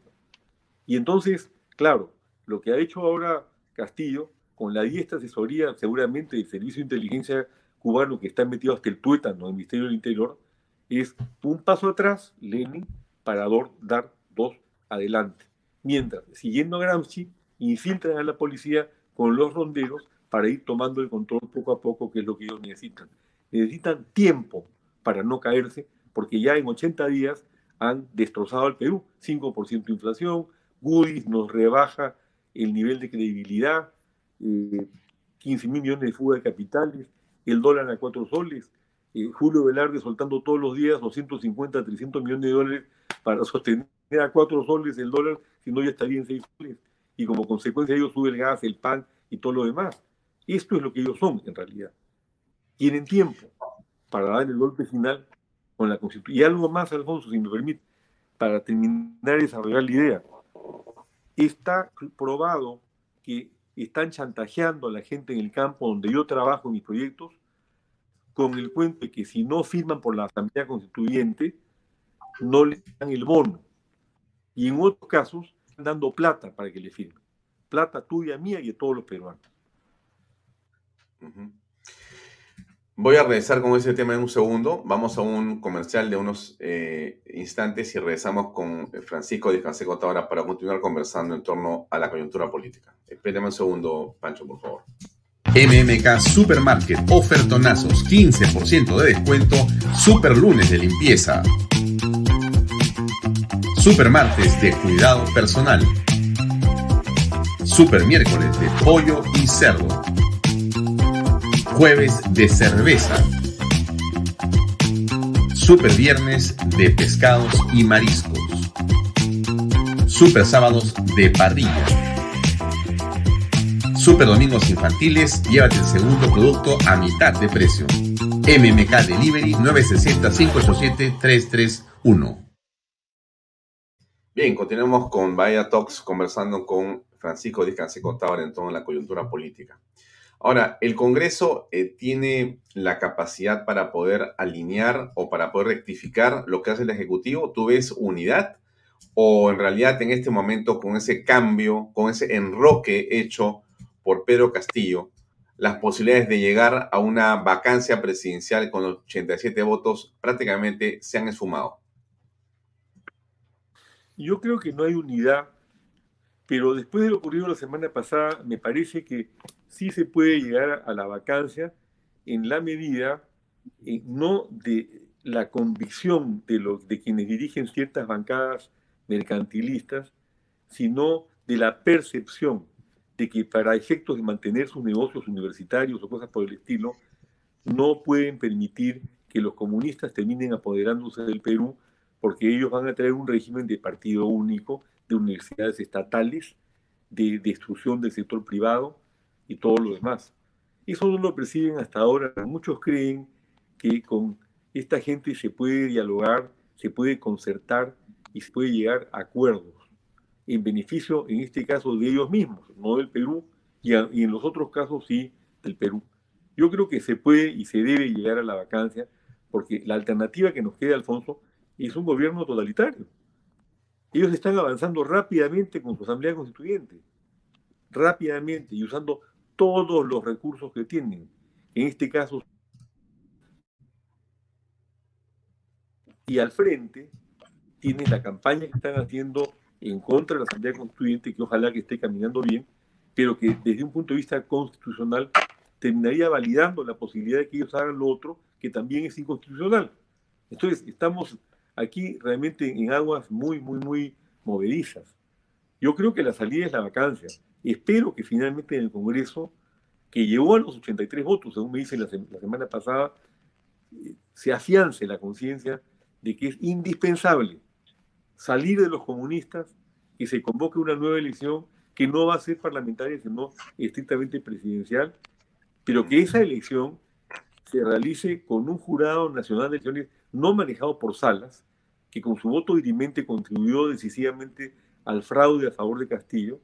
Y 0.85 0.95
entonces, 0.95 1.51
claro, 1.75 2.13
lo 2.51 2.61
que 2.61 2.71
ha 2.71 2.77
hecho 2.77 2.99
ahora 2.99 3.47
Castillo, 3.73 4.29
con 4.55 4.73
la 4.73 4.83
diestra 4.83 5.17
asesoría 5.17 5.73
seguramente 5.73 6.35
del 6.35 6.45
Servicio 6.45 6.81
de 6.81 6.83
Inteligencia 6.83 7.47
cubano 7.79 8.19
que 8.19 8.27
está 8.27 8.45
metido 8.45 8.75
hasta 8.75 8.89
el 8.89 8.99
tuétano 8.99 9.47
del 9.47 9.55
Ministerio 9.55 9.85
del 9.85 9.95
Interior, 9.95 10.37
es 10.89 11.15
un 11.41 11.63
paso 11.63 11.89
atrás, 11.89 12.33
Lenin, 12.41 12.85
para 13.23 13.47
dar 13.81 14.13
dos 14.29 14.57
adelante. 14.89 15.45
Mientras, 15.81 16.23
siguiendo 16.33 16.77
a 16.77 16.81
Gramsci, 16.81 17.29
infiltran 17.57 18.17
a 18.17 18.23
la 18.23 18.37
policía 18.37 18.89
con 19.15 19.35
los 19.35 19.53
ronderos 19.53 20.09
para 20.29 20.49
ir 20.49 20.63
tomando 20.65 21.01
el 21.01 21.09
control 21.09 21.41
poco 21.51 21.71
a 21.71 21.81
poco, 21.81 22.11
que 22.11 22.19
es 22.19 22.25
lo 22.25 22.37
que 22.37 22.43
ellos 22.45 22.61
necesitan. 22.61 23.07
Necesitan 23.51 24.05
tiempo 24.13 24.65
para 25.01 25.23
no 25.23 25.39
caerse, 25.39 25.87
porque 26.13 26.39
ya 26.41 26.55
en 26.57 26.67
80 26.67 27.07
días 27.07 27.45
han 27.79 28.07
destrozado 28.13 28.65
al 28.65 28.77
Perú. 28.77 29.03
5% 29.21 29.85
de 29.85 29.93
inflación, 29.93 30.47
Goodies 30.81 31.27
nos 31.27 31.51
rebaja 31.51 32.15
el 32.53 32.73
nivel 32.73 32.99
de 32.99 33.09
credibilidad, 33.09 33.91
15 34.39 35.67
mil 35.67 35.81
millones 35.81 36.01
de 36.01 36.13
fuga 36.13 36.37
de 36.37 36.43
capitales, 36.43 37.07
el 37.45 37.61
dólar 37.61 37.89
a 37.89 37.97
4 37.97 38.25
soles, 38.27 38.71
eh, 39.13 39.29
Julio 39.33 39.65
Velarde 39.65 39.99
soltando 39.99 40.41
todos 40.41 40.59
los 40.59 40.75
días 40.75 41.01
250, 41.01 41.83
300 41.83 42.23
millones 42.23 42.43
de 42.43 42.51
dólares 42.51 42.83
para 43.23 43.43
sostener 43.43 43.87
a 44.21 44.31
4 44.31 44.63
soles 44.63 44.97
el 44.97 45.11
dólar, 45.11 45.39
si 45.63 45.71
no 45.71 45.81
ya 45.83 45.89
estaría 45.89 46.19
en 46.19 46.25
6 46.25 46.41
soles. 46.57 46.77
Y 47.17 47.25
como 47.25 47.47
consecuencia 47.47 47.93
de 47.93 48.01
ello 48.01 48.09
sube 48.09 48.29
el 48.29 48.37
gas, 48.37 48.63
el 48.63 48.75
pan 48.75 49.05
y 49.29 49.37
todo 49.37 49.53
lo 49.53 49.65
demás. 49.65 50.01
Esto 50.47 50.75
es 50.75 50.81
lo 50.81 50.91
que 50.91 51.01
ellos 51.01 51.19
son 51.19 51.41
en 51.45 51.53
realidad. 51.53 51.91
Tienen 52.77 53.05
tiempo 53.05 53.47
para 54.09 54.27
dar 54.27 54.41
el 54.43 54.57
golpe 54.57 54.85
final 54.85 55.25
con 55.77 55.89
la 55.89 55.97
Constitución. 55.97 56.37
Y 56.37 56.43
algo 56.43 56.69
más, 56.69 56.91
Alfonso, 56.93 57.29
si 57.29 57.39
me 57.39 57.49
permite, 57.49 57.81
para 58.37 58.63
terminar 58.63 59.11
de 59.21 59.37
desarrollar 59.37 59.83
la 59.83 59.91
idea. 59.91 60.23
Está 61.35 61.91
probado 62.17 62.81
que 63.23 63.51
están 63.75 64.11
chantajeando 64.11 64.87
a 64.87 64.91
la 64.91 65.01
gente 65.01 65.33
en 65.33 65.39
el 65.39 65.51
campo 65.51 65.87
donde 65.87 66.11
yo 66.11 66.25
trabajo 66.25 66.69
en 66.69 66.73
mis 66.73 66.83
proyectos 66.83 67.33
con 68.33 68.57
el 68.57 68.71
cuento 68.71 68.99
de 69.01 69.11
que 69.11 69.25
si 69.25 69.43
no 69.43 69.63
firman 69.63 70.01
por 70.01 70.15
la 70.15 70.25
Asamblea 70.25 70.67
Constituyente, 70.67 71.55
no 72.39 72.65
le 72.65 72.81
dan 72.99 73.11
el 73.11 73.25
bono. 73.25 73.59
Y 74.55 74.67
en 74.67 74.79
otros 74.79 75.09
casos, 75.09 75.55
están 75.67 75.85
dando 75.85 76.13
plata 76.13 76.53
para 76.53 76.71
que 76.71 76.79
le 76.79 76.91
firmen. 76.91 77.21
Plata 77.69 78.05
tuya, 78.05 78.37
mía 78.37 78.59
y 78.59 78.67
de 78.67 78.73
todos 78.73 78.95
los 78.95 79.05
peruanos. 79.05 79.41
Voy 83.03 83.15
a 83.15 83.23
regresar 83.23 83.63
con 83.63 83.75
ese 83.75 83.95
tema 83.95 84.13
en 84.13 84.19
un 84.19 84.29
segundo. 84.29 84.83
Vamos 84.85 85.17
a 85.17 85.21
un 85.21 85.59
comercial 85.59 86.07
de 86.11 86.17
unos 86.17 86.55
eh, 86.59 87.19
instantes 87.33 87.95
y 87.95 87.97
regresamos 87.97 88.53
con 88.53 88.91
Francisco 89.07 89.51
de 89.51 89.59
Canseco 89.59 89.99
ahora 89.99 90.29
para 90.29 90.43
continuar 90.43 90.79
conversando 90.79 91.33
en 91.33 91.41
torno 91.41 91.87
a 91.89 91.97
la 91.97 92.11
coyuntura 92.11 92.51
política. 92.51 92.93
Espérame 93.07 93.45
un 93.45 93.51
segundo, 93.51 94.15
Pancho, 94.19 94.45
por 94.45 94.61
favor. 94.61 94.83
MMK 95.45 96.19
Supermarket, 96.19 96.99
ofertonazos, 97.09 98.05
15% 98.05 98.95
de 98.95 99.13
descuento, 99.15 99.55
super 99.97 100.37
lunes 100.37 100.69
de 100.69 100.77
limpieza. 100.77 101.41
Super 103.77 104.11
martes 104.11 104.61
de 104.61 104.73
cuidado 104.73 105.25
personal. 105.33 105.83
Super 107.63 108.05
miércoles 108.05 108.59
de 108.59 108.69
pollo 108.85 109.23
y 109.33 109.47
cerdo 109.47 109.87
Jueves 111.73 112.21
de 112.33 112.47
cerveza. 112.47 113.21
Super 115.55 115.91
viernes 115.93 116.55
de 116.77 116.91
pescados 116.91 117.51
y 117.73 117.83
mariscos. 117.83 118.37
Super 120.07 120.45
sábados 120.45 120.93
de 121.15 121.31
parrilla. 121.31 121.83
Super 123.97 124.27
domingos 124.27 124.69
infantiles, 124.69 125.41
llévate 125.43 125.77
el 125.77 125.85
segundo 125.85 126.31
producto 126.31 126.77
a 126.87 126.95
mitad 126.97 127.33
de 127.39 127.49
precio. 127.49 127.87
MMK 127.87 129.07
Delivery 129.07 129.53
960-587-331. 129.53 132.45
Bien, 134.33 134.55
continuamos 134.55 135.09
con 135.09 135.35
Vaya 135.35 135.69
Talks 135.69 136.01
conversando 136.01 136.65
con 136.65 137.03
Francisco 137.17 137.63
Díaz 137.63 137.77
Canseco 137.77 138.17
en 138.39 138.53
toda 138.53 138.71
la 138.71 138.83
coyuntura 138.83 139.29
política. 139.29 139.79
Ahora, 140.43 140.79
¿el 140.81 140.95
Congreso 140.95 141.67
eh, 141.71 141.85
tiene 141.85 142.59
la 142.73 142.97
capacidad 142.97 143.63
para 143.63 143.91
poder 143.91 144.33
alinear 144.37 145.11
o 145.13 145.29
para 145.29 145.51
poder 145.51 145.67
rectificar 145.67 146.45
lo 146.47 146.63
que 146.63 146.71
hace 146.71 146.83
el 146.83 146.89
Ejecutivo? 146.89 147.51
¿Tú 147.51 147.67
ves 147.67 147.91
unidad? 147.91 148.57
¿O 149.13 149.51
en 149.51 149.59
realidad 149.59 150.01
en 150.01 150.11
este 150.11 150.31
momento 150.31 150.79
con 150.79 150.95
ese 150.95 151.23
cambio, 151.23 151.89
con 151.93 152.09
ese 152.09 152.35
enroque 152.35 153.07
hecho 153.11 153.61
por 154.01 154.25
Pedro 154.25 154.51
Castillo, 154.51 155.11
las 155.57 155.77
posibilidades 155.77 156.27
de 156.27 156.39
llegar 156.39 156.89
a 156.91 156.97
una 156.97 157.35
vacancia 157.35 158.01
presidencial 158.01 158.71
con 158.71 158.81
los 158.81 158.97
87 159.03 159.61
votos 159.61 160.15
prácticamente 160.21 160.97
se 161.01 161.19
han 161.19 161.27
esfumado? 161.27 161.77
Yo 164.17 164.41
creo 164.41 164.59
que 164.59 164.73
no 164.73 164.85
hay 164.85 164.95
unidad 164.95 165.49
pero 166.51 166.73
después 166.73 167.05
de 167.05 167.09
lo 167.09 167.15
ocurrido 167.15 167.47
la 167.47 167.55
semana 167.55 167.87
pasada, 167.87 168.41
me 168.43 168.57
parece 168.57 169.05
que 169.05 169.29
sí 169.71 169.89
se 169.89 170.05
puede 170.05 170.39
llegar 170.41 170.83
a 170.85 170.93
la 170.93 171.07
vacancia 171.07 171.73
en 172.25 172.47
la 172.49 172.61
medida 172.61 173.23
eh, 173.85 174.03
no 174.05 174.47
de 174.51 175.01
la 175.23 175.49
convicción 175.49 176.43
de, 176.45 176.59
los, 176.59 176.87
de 176.87 176.99
quienes 176.99 177.27
dirigen 177.27 177.67
ciertas 177.67 178.05
bancadas 178.05 178.69
mercantilistas, 179.07 180.13
sino 180.67 181.25
de 181.47 181.57
la 181.57 181.83
percepción 181.83 182.65
de 183.17 183.29
que 183.29 183.45
para 183.45 183.75
efectos 183.75 184.17
de 184.17 184.23
mantener 184.23 184.67
sus 184.67 184.83
negocios 184.83 185.27
universitarios 185.27 186.03
o 186.03 186.09
cosas 186.09 186.29
por 186.29 186.47
el 186.47 186.55
estilo, 186.55 186.95
no 187.63 188.03
pueden 188.03 188.39
permitir 188.39 189.01
que 189.29 189.39
los 189.39 189.53
comunistas 189.53 190.13
terminen 190.13 190.53
apoderándose 190.53 191.21
del 191.21 191.39
Perú 191.39 191.77
porque 192.19 192.53
ellos 192.53 192.71
van 192.71 192.87
a 192.87 192.93
traer 192.93 193.13
un 193.13 193.27
régimen 193.27 193.67
de 193.67 193.77
partido 193.77 194.25
único 194.25 194.83
de 195.07 195.15
universidades 195.15 195.79
estatales, 195.79 196.55
de 197.09 197.39
destrucción 197.39 198.01
del 198.01 198.11
sector 198.11 198.43
privado 198.43 199.00
y 199.51 199.57
todo 199.57 199.75
lo 199.77 199.95
demás. 199.95 200.33
Eso 200.85 201.07
no 201.07 201.17
lo 201.17 201.35
perciben 201.35 201.77
hasta 201.77 201.99
ahora. 201.99 202.33
Muchos 202.45 202.79
creen 202.79 203.27
que 203.77 204.01
con 204.01 204.39
esta 204.73 204.99
gente 204.99 205.35
se 205.35 205.49
puede 205.49 205.87
dialogar, 205.87 206.51
se 206.75 206.89
puede 206.89 207.19
concertar 207.19 207.95
y 208.33 208.41
se 208.41 208.51
puede 208.51 208.71
llegar 208.71 209.09
a 209.11 209.19
acuerdos 209.19 209.73
en 210.47 210.63
beneficio, 210.63 211.25
en 211.29 211.41
este 211.41 211.65
caso, 211.65 211.95
de 211.97 212.07
ellos 212.07 212.29
mismos, 212.29 212.61
no 212.77 212.97
del 212.97 213.09
Perú, 213.09 213.45
y, 213.81 213.93
y 213.93 214.23
en 214.23 214.31
los 214.31 214.43
otros 214.43 214.69
casos 214.71 215.05
sí 215.05 215.33
del 215.63 215.75
Perú. 215.75 216.01
Yo 216.57 216.69
creo 216.69 216.87
que 216.87 216.99
se 216.99 217.15
puede 217.15 217.49
y 217.49 217.65
se 217.65 217.83
debe 217.83 218.09
llegar 218.09 218.37
a 218.37 218.43
la 218.43 218.55
vacancia, 218.55 219.07
porque 219.49 219.83
la 219.85 219.95
alternativa 219.95 220.53
que 220.53 220.61
nos 220.61 220.77
queda, 220.77 220.95
Alfonso, 220.95 221.41
es 221.77 221.95
un 221.95 222.05
gobierno 222.05 222.45
totalitario. 222.45 223.05
Ellos 224.13 224.33
están 224.33 224.57
avanzando 224.57 225.03
rápidamente 225.03 225.81
con 225.81 225.97
su 225.97 226.03
Asamblea 226.03 226.35
Constituyente, 226.35 227.01
rápidamente 227.89 228.75
y 228.75 228.83
usando 228.83 229.21
todos 229.61 230.07
los 230.07 230.25
recursos 230.25 230.71
que 230.73 230.85
tienen. 230.85 231.29
En 231.75 231.85
este 231.85 232.09
caso, 232.09 232.41
y 236.25 236.39
al 236.39 236.51
frente 236.51 237.11
tienen 237.79 238.09
la 238.09 238.23
campaña 238.23 238.61
que 238.61 238.71
están 238.73 238.95
haciendo 238.95 239.53
en 239.79 239.99
contra 239.99 240.33
de 240.33 240.39
la 240.39 240.45
Asamblea 240.49 240.73
Constituyente, 240.73 241.35
que 241.35 241.43
ojalá 241.43 241.71
que 241.71 241.77
esté 241.77 241.99
caminando 241.99 242.41
bien, 242.41 242.65
pero 243.13 243.37
que 243.37 243.55
desde 243.63 243.83
un 243.83 243.91
punto 243.91 244.15
de 244.15 244.17
vista 244.17 244.43
constitucional 244.43 245.29
terminaría 245.77 246.27
validando 246.27 246.83
la 246.83 246.95
posibilidad 246.95 247.37
de 247.37 247.47
que 247.47 247.57
ellos 247.57 247.75
hagan 247.75 247.99
lo 247.99 248.07
otro, 248.07 248.39
que 248.59 248.71
también 248.71 249.05
es 249.05 249.15
inconstitucional. 249.19 249.91
Entonces, 250.49 250.83
estamos 250.87 251.37
aquí 251.75 252.17
realmente 252.17 252.67
en 252.67 252.91
aguas 252.91 253.29
muy, 253.29 253.59
muy, 253.59 253.77
muy 253.77 254.15
movedizas. 254.43 255.20
Yo 255.81 255.95
creo 255.95 256.13
que 256.13 256.21
la 256.21 256.31
salida 256.31 256.67
es 256.67 256.71
la 256.71 256.81
vacancia. 256.81 257.27
Espero 257.63 258.13
que 258.13 258.23
finalmente 258.23 258.75
en 258.75 258.83
el 258.83 258.91
Congreso, 258.91 259.51
que 260.11 260.27
llegó 260.27 260.55
a 260.55 260.59
los 260.59 260.77
83 260.77 261.25
votos, 261.25 261.55
según 261.55 261.71
me 261.71 261.79
dice 261.79 261.97
la, 261.97 262.07
la 262.29 262.39
semana 262.39 262.67
pasada, 262.67 263.15
eh, 263.91 264.15
se 264.33 264.53
afiance 264.53 265.05
la 265.07 265.17
conciencia 265.17 265.81
de 266.21 266.35
que 266.35 266.49
es 266.49 266.57
indispensable 266.61 267.59
salir 268.35 268.79
de 268.79 268.89
los 268.89 269.03
comunistas, 269.03 269.75
que 270.17 270.27
se 270.27 270.41
convoque 270.41 270.77
una 270.77 270.95
nueva 270.95 271.17
elección 271.17 271.65
que 271.95 272.07
no 272.07 272.27
va 272.27 272.35
a 272.35 272.39
ser 272.39 272.59
parlamentaria, 272.59 273.19
sino 273.19 273.49
estrictamente 273.77 274.39
presidencial, 274.39 275.15
pero 275.83 276.05
que 276.05 276.19
esa 276.19 276.39
elección 276.39 276.99
se 277.65 277.83
realice 277.83 278.43
con 278.45 278.69
un 278.69 278.77
jurado 278.77 279.29
nacional 279.29 279.69
de 279.69 279.77
elecciones 279.77 280.07
no 280.31 280.53
manejado 280.53 280.99
por 280.99 281.15
salas, 281.15 281.65
que 282.11 282.21
con 282.21 282.37
su 282.37 282.49
voto 282.49 282.75
dirimente 282.75 283.25
contribuyó 283.25 283.87
decisivamente 283.87 284.75
al 285.05 285.23
fraude 285.23 285.67
a 285.67 285.71
favor 285.71 285.99
de 285.99 286.07
Castillo, 286.07 286.59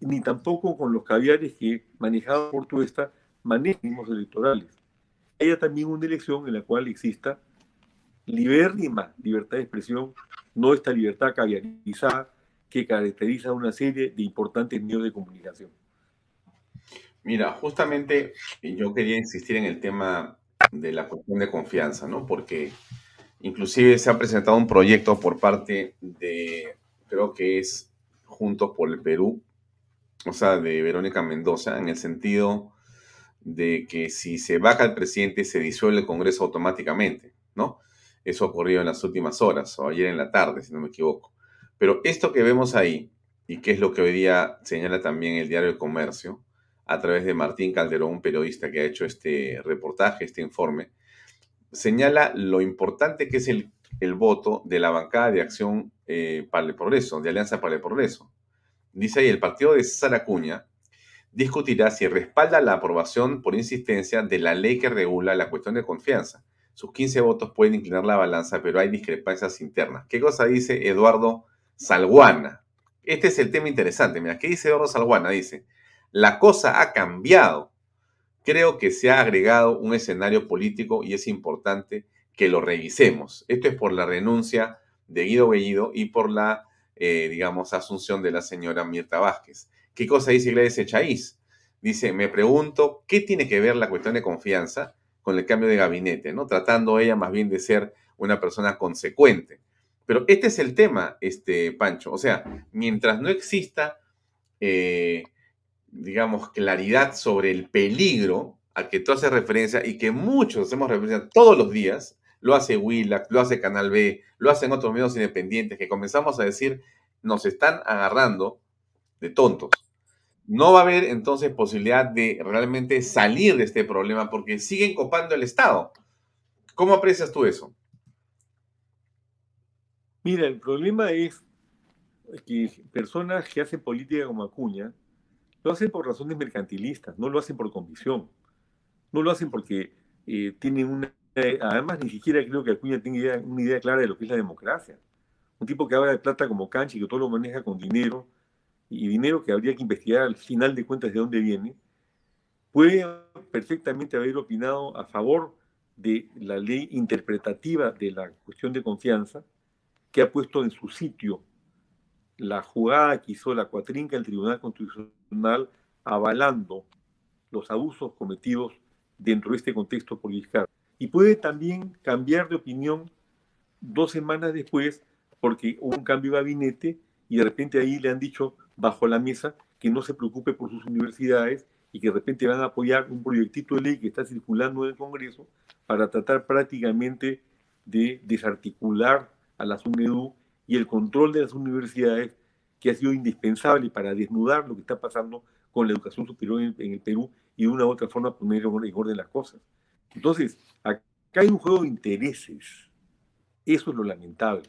ni 0.00 0.20
tampoco 0.20 0.76
con 0.76 0.92
los 0.92 1.04
caviares 1.04 1.54
que 1.54 1.86
manejaba 1.98 2.50
Portuesta 2.50 3.12
manejan 3.42 3.96
electorales. 4.08 4.82
Haya 5.38 5.58
también 5.58 5.88
una 5.88 6.06
elección 6.06 6.46
en 6.46 6.54
la 6.54 6.62
cual 6.62 6.88
exista 6.88 7.38
libérrima 8.26 9.14
libertad 9.22 9.56
de 9.56 9.64
expresión, 9.64 10.14
no 10.54 10.74
esta 10.74 10.92
libertad 10.92 11.34
caviarizada 11.34 12.32
que 12.68 12.86
caracteriza 12.86 13.52
una 13.52 13.72
serie 13.72 14.10
de 14.10 14.22
importantes 14.22 14.80
medios 14.80 15.02
de 15.02 15.12
comunicación. 15.12 15.70
Mira, 17.24 17.52
justamente 17.52 18.32
yo 18.62 18.94
quería 18.94 19.16
insistir 19.16 19.56
en 19.56 19.64
el 19.64 19.80
tema 19.80 20.38
de 20.70 20.92
la 20.92 21.08
cuestión 21.08 21.38
de 21.38 21.50
confianza, 21.50 22.06
¿no? 22.06 22.24
Porque 22.24 22.72
inclusive 23.40 23.98
se 23.98 24.10
ha 24.10 24.18
presentado 24.18 24.56
un 24.56 24.66
proyecto 24.66 25.18
por 25.18 25.38
parte 25.38 25.96
de, 26.00 26.76
creo 27.10 27.34
que 27.34 27.58
es 27.58 27.92
Juntos 28.24 28.72
por 28.76 28.88
el 28.88 29.02
Perú, 29.02 29.42
o 30.24 30.32
sea, 30.32 30.58
de 30.58 30.82
Verónica 30.82 31.20
Mendoza, 31.22 31.76
en 31.78 31.88
el 31.88 31.96
sentido 31.96 32.72
de 33.40 33.86
que 33.88 34.08
si 34.08 34.38
se 34.38 34.58
baja 34.58 34.84
el 34.84 34.94
presidente 34.94 35.44
se 35.44 35.58
disuelve 35.58 36.00
el 36.00 36.06
Congreso 36.06 36.44
automáticamente, 36.44 37.34
¿no? 37.54 37.80
Eso 38.24 38.44
ocurrió 38.46 38.80
en 38.80 38.86
las 38.86 39.02
últimas 39.02 39.42
horas, 39.42 39.78
o 39.78 39.88
ayer 39.88 40.06
en 40.06 40.16
la 40.16 40.30
tarde, 40.30 40.62
si 40.62 40.72
no 40.72 40.80
me 40.80 40.88
equivoco. 40.88 41.32
Pero 41.78 42.00
esto 42.04 42.32
que 42.32 42.42
vemos 42.42 42.74
ahí, 42.74 43.10
y 43.46 43.60
que 43.60 43.72
es 43.72 43.80
lo 43.80 43.92
que 43.92 44.02
hoy 44.02 44.12
día 44.12 44.58
señala 44.62 45.00
también 45.00 45.34
el 45.36 45.48
diario 45.48 45.70
El 45.70 45.78
Comercio, 45.78 46.40
a 46.86 47.00
través 47.00 47.24
de 47.24 47.34
Martín 47.34 47.72
Calderón, 47.72 48.12
un 48.12 48.22
periodista 48.22 48.70
que 48.70 48.80
ha 48.80 48.84
hecho 48.84 49.04
este 49.04 49.60
reportaje, 49.64 50.24
este 50.24 50.42
informe, 50.42 50.90
señala 51.72 52.32
lo 52.34 52.60
importante 52.60 53.28
que 53.28 53.38
es 53.38 53.48
el, 53.48 53.70
el 54.00 54.14
voto 54.14 54.62
de 54.66 54.80
la 54.80 54.90
bancada 54.90 55.30
de 55.30 55.40
Acción 55.40 55.92
eh, 56.12 56.48
para 56.50 56.66
el 56.66 56.74
Progreso, 56.74 57.20
de 57.20 57.30
Alianza 57.30 57.60
para 57.60 57.76
el 57.76 57.80
Progreso. 57.80 58.32
Dice 58.92 59.20
ahí, 59.20 59.28
el 59.28 59.38
partido 59.38 59.74
de 59.74 59.84
Saracuña 59.84 60.66
discutirá 61.30 61.92
si 61.92 62.08
respalda 62.08 62.60
la 62.60 62.72
aprobación 62.72 63.42
por 63.42 63.54
insistencia 63.54 64.24
de 64.24 64.40
la 64.40 64.56
ley 64.56 64.80
que 64.80 64.88
regula 64.88 65.36
la 65.36 65.48
cuestión 65.50 65.76
de 65.76 65.84
confianza. 65.84 66.44
Sus 66.74 66.92
15 66.92 67.20
votos 67.20 67.52
pueden 67.54 67.76
inclinar 67.76 68.04
la 68.04 68.16
balanza, 68.16 68.60
pero 68.60 68.80
hay 68.80 68.88
discrepancias 68.88 69.60
internas. 69.60 70.06
¿Qué 70.08 70.18
cosa 70.18 70.46
dice 70.46 70.88
Eduardo 70.88 71.46
Salguana? 71.76 72.64
Este 73.04 73.28
es 73.28 73.38
el 73.38 73.52
tema 73.52 73.68
interesante. 73.68 74.20
Mira, 74.20 74.36
¿qué 74.40 74.48
dice 74.48 74.66
Eduardo 74.66 74.88
Salguana? 74.88 75.30
Dice, 75.30 75.64
la 76.10 76.40
cosa 76.40 76.80
ha 76.80 76.92
cambiado. 76.92 77.70
Creo 78.44 78.78
que 78.78 78.90
se 78.90 79.12
ha 79.12 79.20
agregado 79.20 79.78
un 79.78 79.94
escenario 79.94 80.48
político 80.48 81.04
y 81.04 81.14
es 81.14 81.28
importante 81.28 82.04
que 82.34 82.48
lo 82.48 82.60
revisemos. 82.60 83.44
Esto 83.46 83.68
es 83.68 83.76
por 83.76 83.92
la 83.92 84.06
renuncia 84.06 84.79
de 85.10 85.24
Guido 85.24 85.48
Bellido 85.48 85.90
y 85.92 86.06
por 86.06 86.30
la, 86.30 86.64
eh, 86.96 87.28
digamos, 87.28 87.72
asunción 87.72 88.22
de 88.22 88.30
la 88.30 88.42
señora 88.42 88.84
Mirta 88.84 89.18
Vázquez. 89.18 89.68
¿Qué 89.94 90.06
cosa 90.06 90.30
dice 90.30 90.52
Gladys 90.52 90.78
Echaíz? 90.78 91.38
Dice, 91.82 92.12
me 92.12 92.28
pregunto, 92.28 93.04
¿qué 93.06 93.20
tiene 93.20 93.48
que 93.48 93.60
ver 93.60 93.76
la 93.76 93.88
cuestión 93.88 94.14
de 94.14 94.22
confianza 94.22 94.94
con 95.22 95.36
el 95.36 95.46
cambio 95.46 95.68
de 95.68 95.76
gabinete? 95.76 96.32
¿no? 96.32 96.46
Tratando 96.46 96.98
ella 96.98 97.16
más 97.16 97.32
bien 97.32 97.48
de 97.48 97.58
ser 97.58 97.92
una 98.16 98.40
persona 98.40 98.78
consecuente. 98.78 99.60
Pero 100.06 100.24
este 100.28 100.48
es 100.48 100.58
el 100.58 100.74
tema, 100.74 101.16
este 101.20 101.72
Pancho. 101.72 102.12
O 102.12 102.18
sea, 102.18 102.66
mientras 102.72 103.20
no 103.20 103.28
exista, 103.28 103.98
eh, 104.60 105.24
digamos, 105.88 106.50
claridad 106.50 107.14
sobre 107.14 107.50
el 107.50 107.68
peligro 107.68 108.58
al 108.74 108.88
que 108.88 109.00
tú 109.00 109.12
haces 109.12 109.30
referencia 109.30 109.84
y 109.84 109.98
que 109.98 110.10
muchos 110.10 110.66
hacemos 110.66 110.88
referencia 110.88 111.28
todos 111.32 111.56
los 111.56 111.70
días, 111.70 112.19
lo 112.40 112.54
hace 112.54 112.76
Willax, 112.76 113.28
lo 113.30 113.40
hace 113.40 113.60
Canal 113.60 113.90
B, 113.90 114.22
lo 114.38 114.50
hacen 114.50 114.72
otros 114.72 114.92
medios 114.92 115.14
independientes, 115.14 115.78
que 115.78 115.88
comenzamos 115.88 116.40
a 116.40 116.44
decir, 116.44 116.82
nos 117.22 117.44
están 117.46 117.80
agarrando 117.84 118.60
de 119.20 119.30
tontos 119.30 119.70
no 120.50 120.72
va 120.72 120.80
a 120.80 120.82
haber 120.82 121.04
entonces 121.04 121.54
posibilidad 121.54 122.04
de 122.04 122.40
realmente 122.42 123.02
salir 123.02 123.56
de 123.56 123.62
este 123.62 123.84
problema 123.84 124.28
porque 124.30 124.58
siguen 124.58 124.96
copando 124.96 125.36
el 125.36 125.44
Estado. 125.44 125.92
¿Cómo 126.74 126.92
aprecias 126.92 127.30
tú 127.30 127.44
eso? 127.44 127.72
Mira, 130.24 130.48
el 130.48 130.58
problema 130.58 131.12
es 131.12 131.40
que 132.44 132.68
personas 132.90 133.48
que 133.48 133.60
hacen 133.60 133.78
política 133.78 134.26
como 134.26 134.42
Acuña 134.42 134.92
lo 135.62 135.70
hacen 135.70 135.88
por 135.88 136.04
razones 136.04 136.36
mercantilistas, 136.36 137.16
no 137.16 137.28
lo 137.28 137.38
hacen 137.38 137.56
por 137.56 137.70
convicción, 137.70 138.28
no 139.12 139.22
lo 139.22 139.30
hacen 139.30 139.52
porque 139.52 139.92
eh, 140.26 140.52
tienen 140.58 140.88
una... 140.88 141.14
además, 141.60 141.98
ni 142.02 142.10
siquiera 142.10 142.44
creo 142.44 142.64
que 142.64 142.72
Acuña 142.72 143.00
tenga 143.00 143.38
una 143.38 143.62
idea 143.62 143.80
clara 143.80 144.00
de 144.00 144.08
lo 144.08 144.16
que 144.16 144.24
es 144.24 144.30
la 144.30 144.36
democracia. 144.36 144.98
Un 145.58 145.66
tipo 145.66 145.86
que 145.86 145.94
habla 145.94 146.12
de 146.12 146.18
plata 146.18 146.48
como 146.48 146.70
cancha 146.70 146.96
y 146.96 147.00
que 147.00 147.06
todo 147.06 147.20
lo 147.20 147.28
maneja 147.28 147.62
con 147.62 147.78
dinero, 147.78 148.26
y 148.88 149.06
dinero 149.06 149.44
que 149.44 149.52
habría 149.52 149.74
que 149.74 149.82
investigar 149.82 150.22
al 150.22 150.34
final 150.34 150.74
de 150.74 150.84
cuentas 150.84 151.12
de 151.12 151.20
dónde 151.20 151.38
viene, 151.40 151.74
puede 152.72 153.06
perfectamente 153.50 154.16
haber 154.16 154.36
opinado 154.36 154.96
a 154.96 155.04
favor 155.04 155.54
de 155.96 156.28
la 156.34 156.58
ley 156.58 156.88
interpretativa 156.92 157.92
de 157.92 158.10
la 158.10 158.30
cuestión 158.44 158.72
de 158.72 158.82
confianza, 158.82 159.44
que 160.10 160.22
ha 160.22 160.32
puesto 160.32 160.64
en 160.64 160.70
su 160.70 160.88
sitio 160.88 161.40
la 162.36 162.62
jugada 162.62 163.20
que 163.20 163.32
hizo 163.32 163.54
la 163.54 163.66
cuatrinca 163.66 164.16
del 164.16 164.24
Tribunal 164.24 164.60
Constitucional 164.60 165.68
avalando 166.04 166.84
los 167.50 167.70
abusos 167.70 168.14
cometidos 168.14 168.72
dentro 169.18 169.50
de 169.50 169.58
este 169.58 169.74
contexto 169.74 170.18
político. 170.18 170.64
Y 171.00 171.06
puede 171.06 171.34
también 171.34 171.96
cambiar 172.02 172.50
de 172.50 172.56
opinión 172.56 173.10
dos 173.80 174.12
semanas 174.12 174.52
después 174.52 175.02
porque 175.40 175.78
hubo 175.80 175.96
un 175.96 176.04
cambio 176.04 176.32
de 176.32 176.36
gabinete 176.36 176.98
y 177.26 177.38
de 177.38 177.44
repente 177.44 177.80
ahí 177.80 177.98
le 177.98 178.10
han 178.10 178.18
dicho 178.18 178.54
bajo 178.76 179.06
la 179.06 179.18
mesa 179.18 179.54
que 179.78 179.88
no 179.88 180.02
se 180.02 180.12
preocupe 180.12 180.52
por 180.52 180.68
sus 180.68 180.84
universidades 180.84 181.64
y 181.90 182.00
que 182.00 182.08
de 182.08 182.12
repente 182.12 182.46
van 182.46 182.60
a 182.60 182.66
apoyar 182.66 183.10
un 183.10 183.22
proyectito 183.22 183.76
de 183.76 183.80
ley 183.80 183.98
que 183.98 184.08
está 184.08 184.26
circulando 184.26 184.84
en 184.84 184.90
el 184.90 184.96
Congreso 184.98 185.48
para 185.86 186.10
tratar 186.10 186.44
prácticamente 186.44 187.42
de 187.86 188.20
desarticular 188.22 189.32
a 189.56 189.64
la 189.64 189.78
SUNEDU 189.78 190.34
y 190.66 190.76
el 190.76 190.86
control 190.86 191.32
de 191.32 191.40
las 191.40 191.54
universidades 191.54 192.36
que 192.78 192.90
ha 192.90 192.94
sido 192.94 193.14
indispensable 193.14 193.88
para 193.88 194.14
desnudar 194.14 194.68
lo 194.68 194.74
que 194.74 194.82
está 194.82 195.00
pasando 195.00 195.42
con 195.72 195.86
la 195.86 195.94
educación 195.94 196.26
superior 196.26 196.60
en, 196.60 196.92
el 196.92 197.00
Perú 197.00 197.30
y 197.56 197.62
de 197.62 197.68
una 197.68 197.86
u 197.86 197.88
otra 197.88 198.06
forma 198.06 198.36
poner 198.36 198.64
en 198.64 198.92
orden 198.94 199.16
las 199.16 199.28
cosas. 199.28 199.62
Entonces, 200.14 200.58
acá 200.82 201.02
hay 201.34 201.48
un 201.48 201.58
juego 201.58 201.82
de 201.82 201.88
intereses. 201.88 202.90
Eso 203.64 203.90
es 203.90 203.96
lo 203.96 204.04
lamentable. 204.04 204.68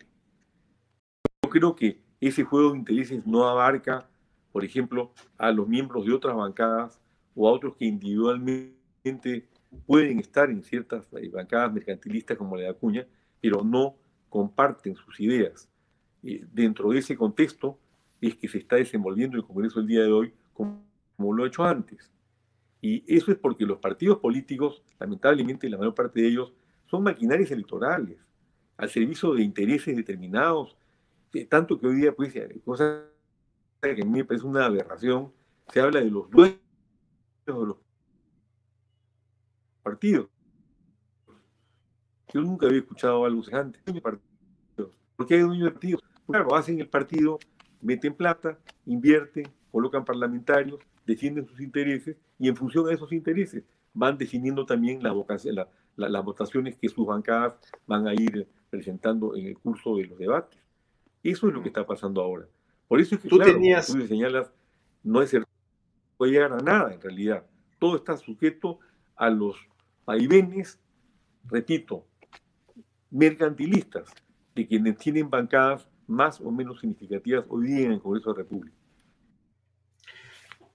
Yo 1.43 1.49
creo 1.49 1.75
que 1.75 2.01
ese 2.19 2.43
juego 2.43 2.71
de 2.71 2.79
intereses 2.79 3.25
no 3.25 3.47
abarca, 3.47 4.07
por 4.51 4.63
ejemplo, 4.63 5.13
a 5.37 5.51
los 5.51 5.67
miembros 5.67 6.05
de 6.05 6.13
otras 6.13 6.35
bancadas 6.35 6.99
o 7.35 7.47
a 7.47 7.51
otros 7.51 7.75
que 7.75 7.85
individualmente 7.85 9.47
pueden 9.85 10.19
estar 10.19 10.49
en 10.49 10.63
ciertas 10.63 11.07
eh, 11.13 11.29
bancadas 11.29 11.73
mercantilistas 11.73 12.37
como 12.37 12.55
la 12.55 12.63
de 12.63 12.69
Acuña, 12.69 13.07
pero 13.41 13.63
no 13.63 13.95
comparten 14.29 14.95
sus 14.95 15.19
ideas. 15.19 15.67
Dentro 16.21 16.91
de 16.91 16.99
ese 16.99 17.17
contexto 17.17 17.79
es 18.21 18.35
que 18.35 18.47
se 18.47 18.59
está 18.59 18.75
desenvolviendo 18.75 19.37
el 19.37 19.43
Congreso 19.43 19.79
el 19.79 19.87
día 19.87 20.03
de 20.03 20.11
hoy 20.11 20.33
como 20.53 21.33
lo 21.33 21.43
ha 21.43 21.47
hecho 21.47 21.63
antes. 21.63 22.11
Y 22.81 23.03
eso 23.15 23.31
es 23.31 23.37
porque 23.37 23.65
los 23.65 23.77
partidos 23.77 24.17
políticos, 24.19 24.81
lamentablemente 24.99 25.69
la 25.69 25.77
mayor 25.77 25.93
parte 25.93 26.21
de 26.21 26.27
ellos, 26.27 26.53
son 26.87 27.03
maquinarias 27.03 27.51
electorales, 27.51 28.17
al 28.77 28.89
servicio 28.89 29.33
de 29.33 29.43
intereses 29.43 29.95
determinados 29.95 30.75
tanto 31.49 31.79
que 31.79 31.87
hoy 31.87 31.95
día, 31.95 32.13
pues, 32.13 32.33
cosa 32.65 33.05
que 33.81 34.01
a 34.01 34.05
mí 34.05 34.11
me 34.11 34.25
parece 34.25 34.45
una 34.45 34.65
aberración, 34.65 35.31
se 35.71 35.79
habla 35.79 36.01
de 36.01 36.11
los 36.11 36.29
dueños 36.29 36.59
de 37.45 37.53
los 37.53 37.77
partidos. 39.81 40.27
Yo 42.33 42.41
nunca 42.41 42.67
había 42.67 42.79
escuchado 42.79 43.25
algo 43.25 43.43
semejante. 43.43 43.79
¿Por 45.15 45.27
qué 45.27 45.35
hay 45.35 45.41
dueños 45.41 45.65
de 45.65 45.71
partidos? 45.71 46.01
Claro, 46.27 46.55
hacen 46.55 46.79
el 46.79 46.87
partido, 46.87 47.39
meten 47.81 48.13
plata, 48.13 48.57
invierten, 48.85 49.51
colocan 49.71 50.05
parlamentarios, 50.05 50.79
defienden 51.11 51.45
sus 51.45 51.59
intereses 51.59 52.17
y 52.39 52.47
en 52.47 52.55
función 52.55 52.85
de 52.85 52.93
esos 52.93 53.11
intereses 53.11 53.63
van 53.93 54.17
definiendo 54.17 54.65
también 54.65 55.01
las 55.03 56.25
votaciones 56.25 56.77
que 56.77 56.89
sus 56.89 57.05
bancadas 57.05 57.55
van 57.85 58.07
a 58.07 58.13
ir 58.13 58.47
presentando 58.69 59.35
en 59.35 59.47
el 59.47 59.57
curso 59.57 59.97
de 59.97 60.05
los 60.05 60.17
debates. 60.17 60.59
Eso 61.23 61.47
es 61.47 61.53
lo 61.53 61.61
que 61.61 61.67
está 61.67 61.85
pasando 61.85 62.21
ahora. 62.21 62.47
Por 62.87 62.99
eso 62.99 63.15
es 63.15 63.21
que, 63.21 63.29
tú 63.29 63.37
tenías... 63.37 63.87
tú 63.87 64.01
señalas, 64.07 64.51
no 65.03 65.21
es 65.21 65.29
cierto, 65.29 65.49
no 65.49 66.17
puede 66.17 66.31
llegar 66.31 66.53
a 66.53 66.57
nada 66.57 66.93
en 66.93 67.01
realidad. 67.01 67.45
Todo 67.79 67.97
está 67.97 68.17
sujeto 68.17 68.79
a 69.15 69.29
los 69.29 69.55
vaivenes, 70.05 70.79
repito, 71.45 72.05
mercantilistas, 73.09 74.09
de 74.55 74.67
quienes 74.67 74.97
tienen 74.97 75.29
bancadas 75.29 75.87
más 76.07 76.41
o 76.41 76.51
menos 76.51 76.79
significativas 76.79 77.45
hoy 77.49 77.67
día 77.67 77.85
en 77.85 77.93
el 77.93 78.01
Congreso 78.01 78.31
de 78.31 78.37
la 78.37 78.43
República. 78.43 78.75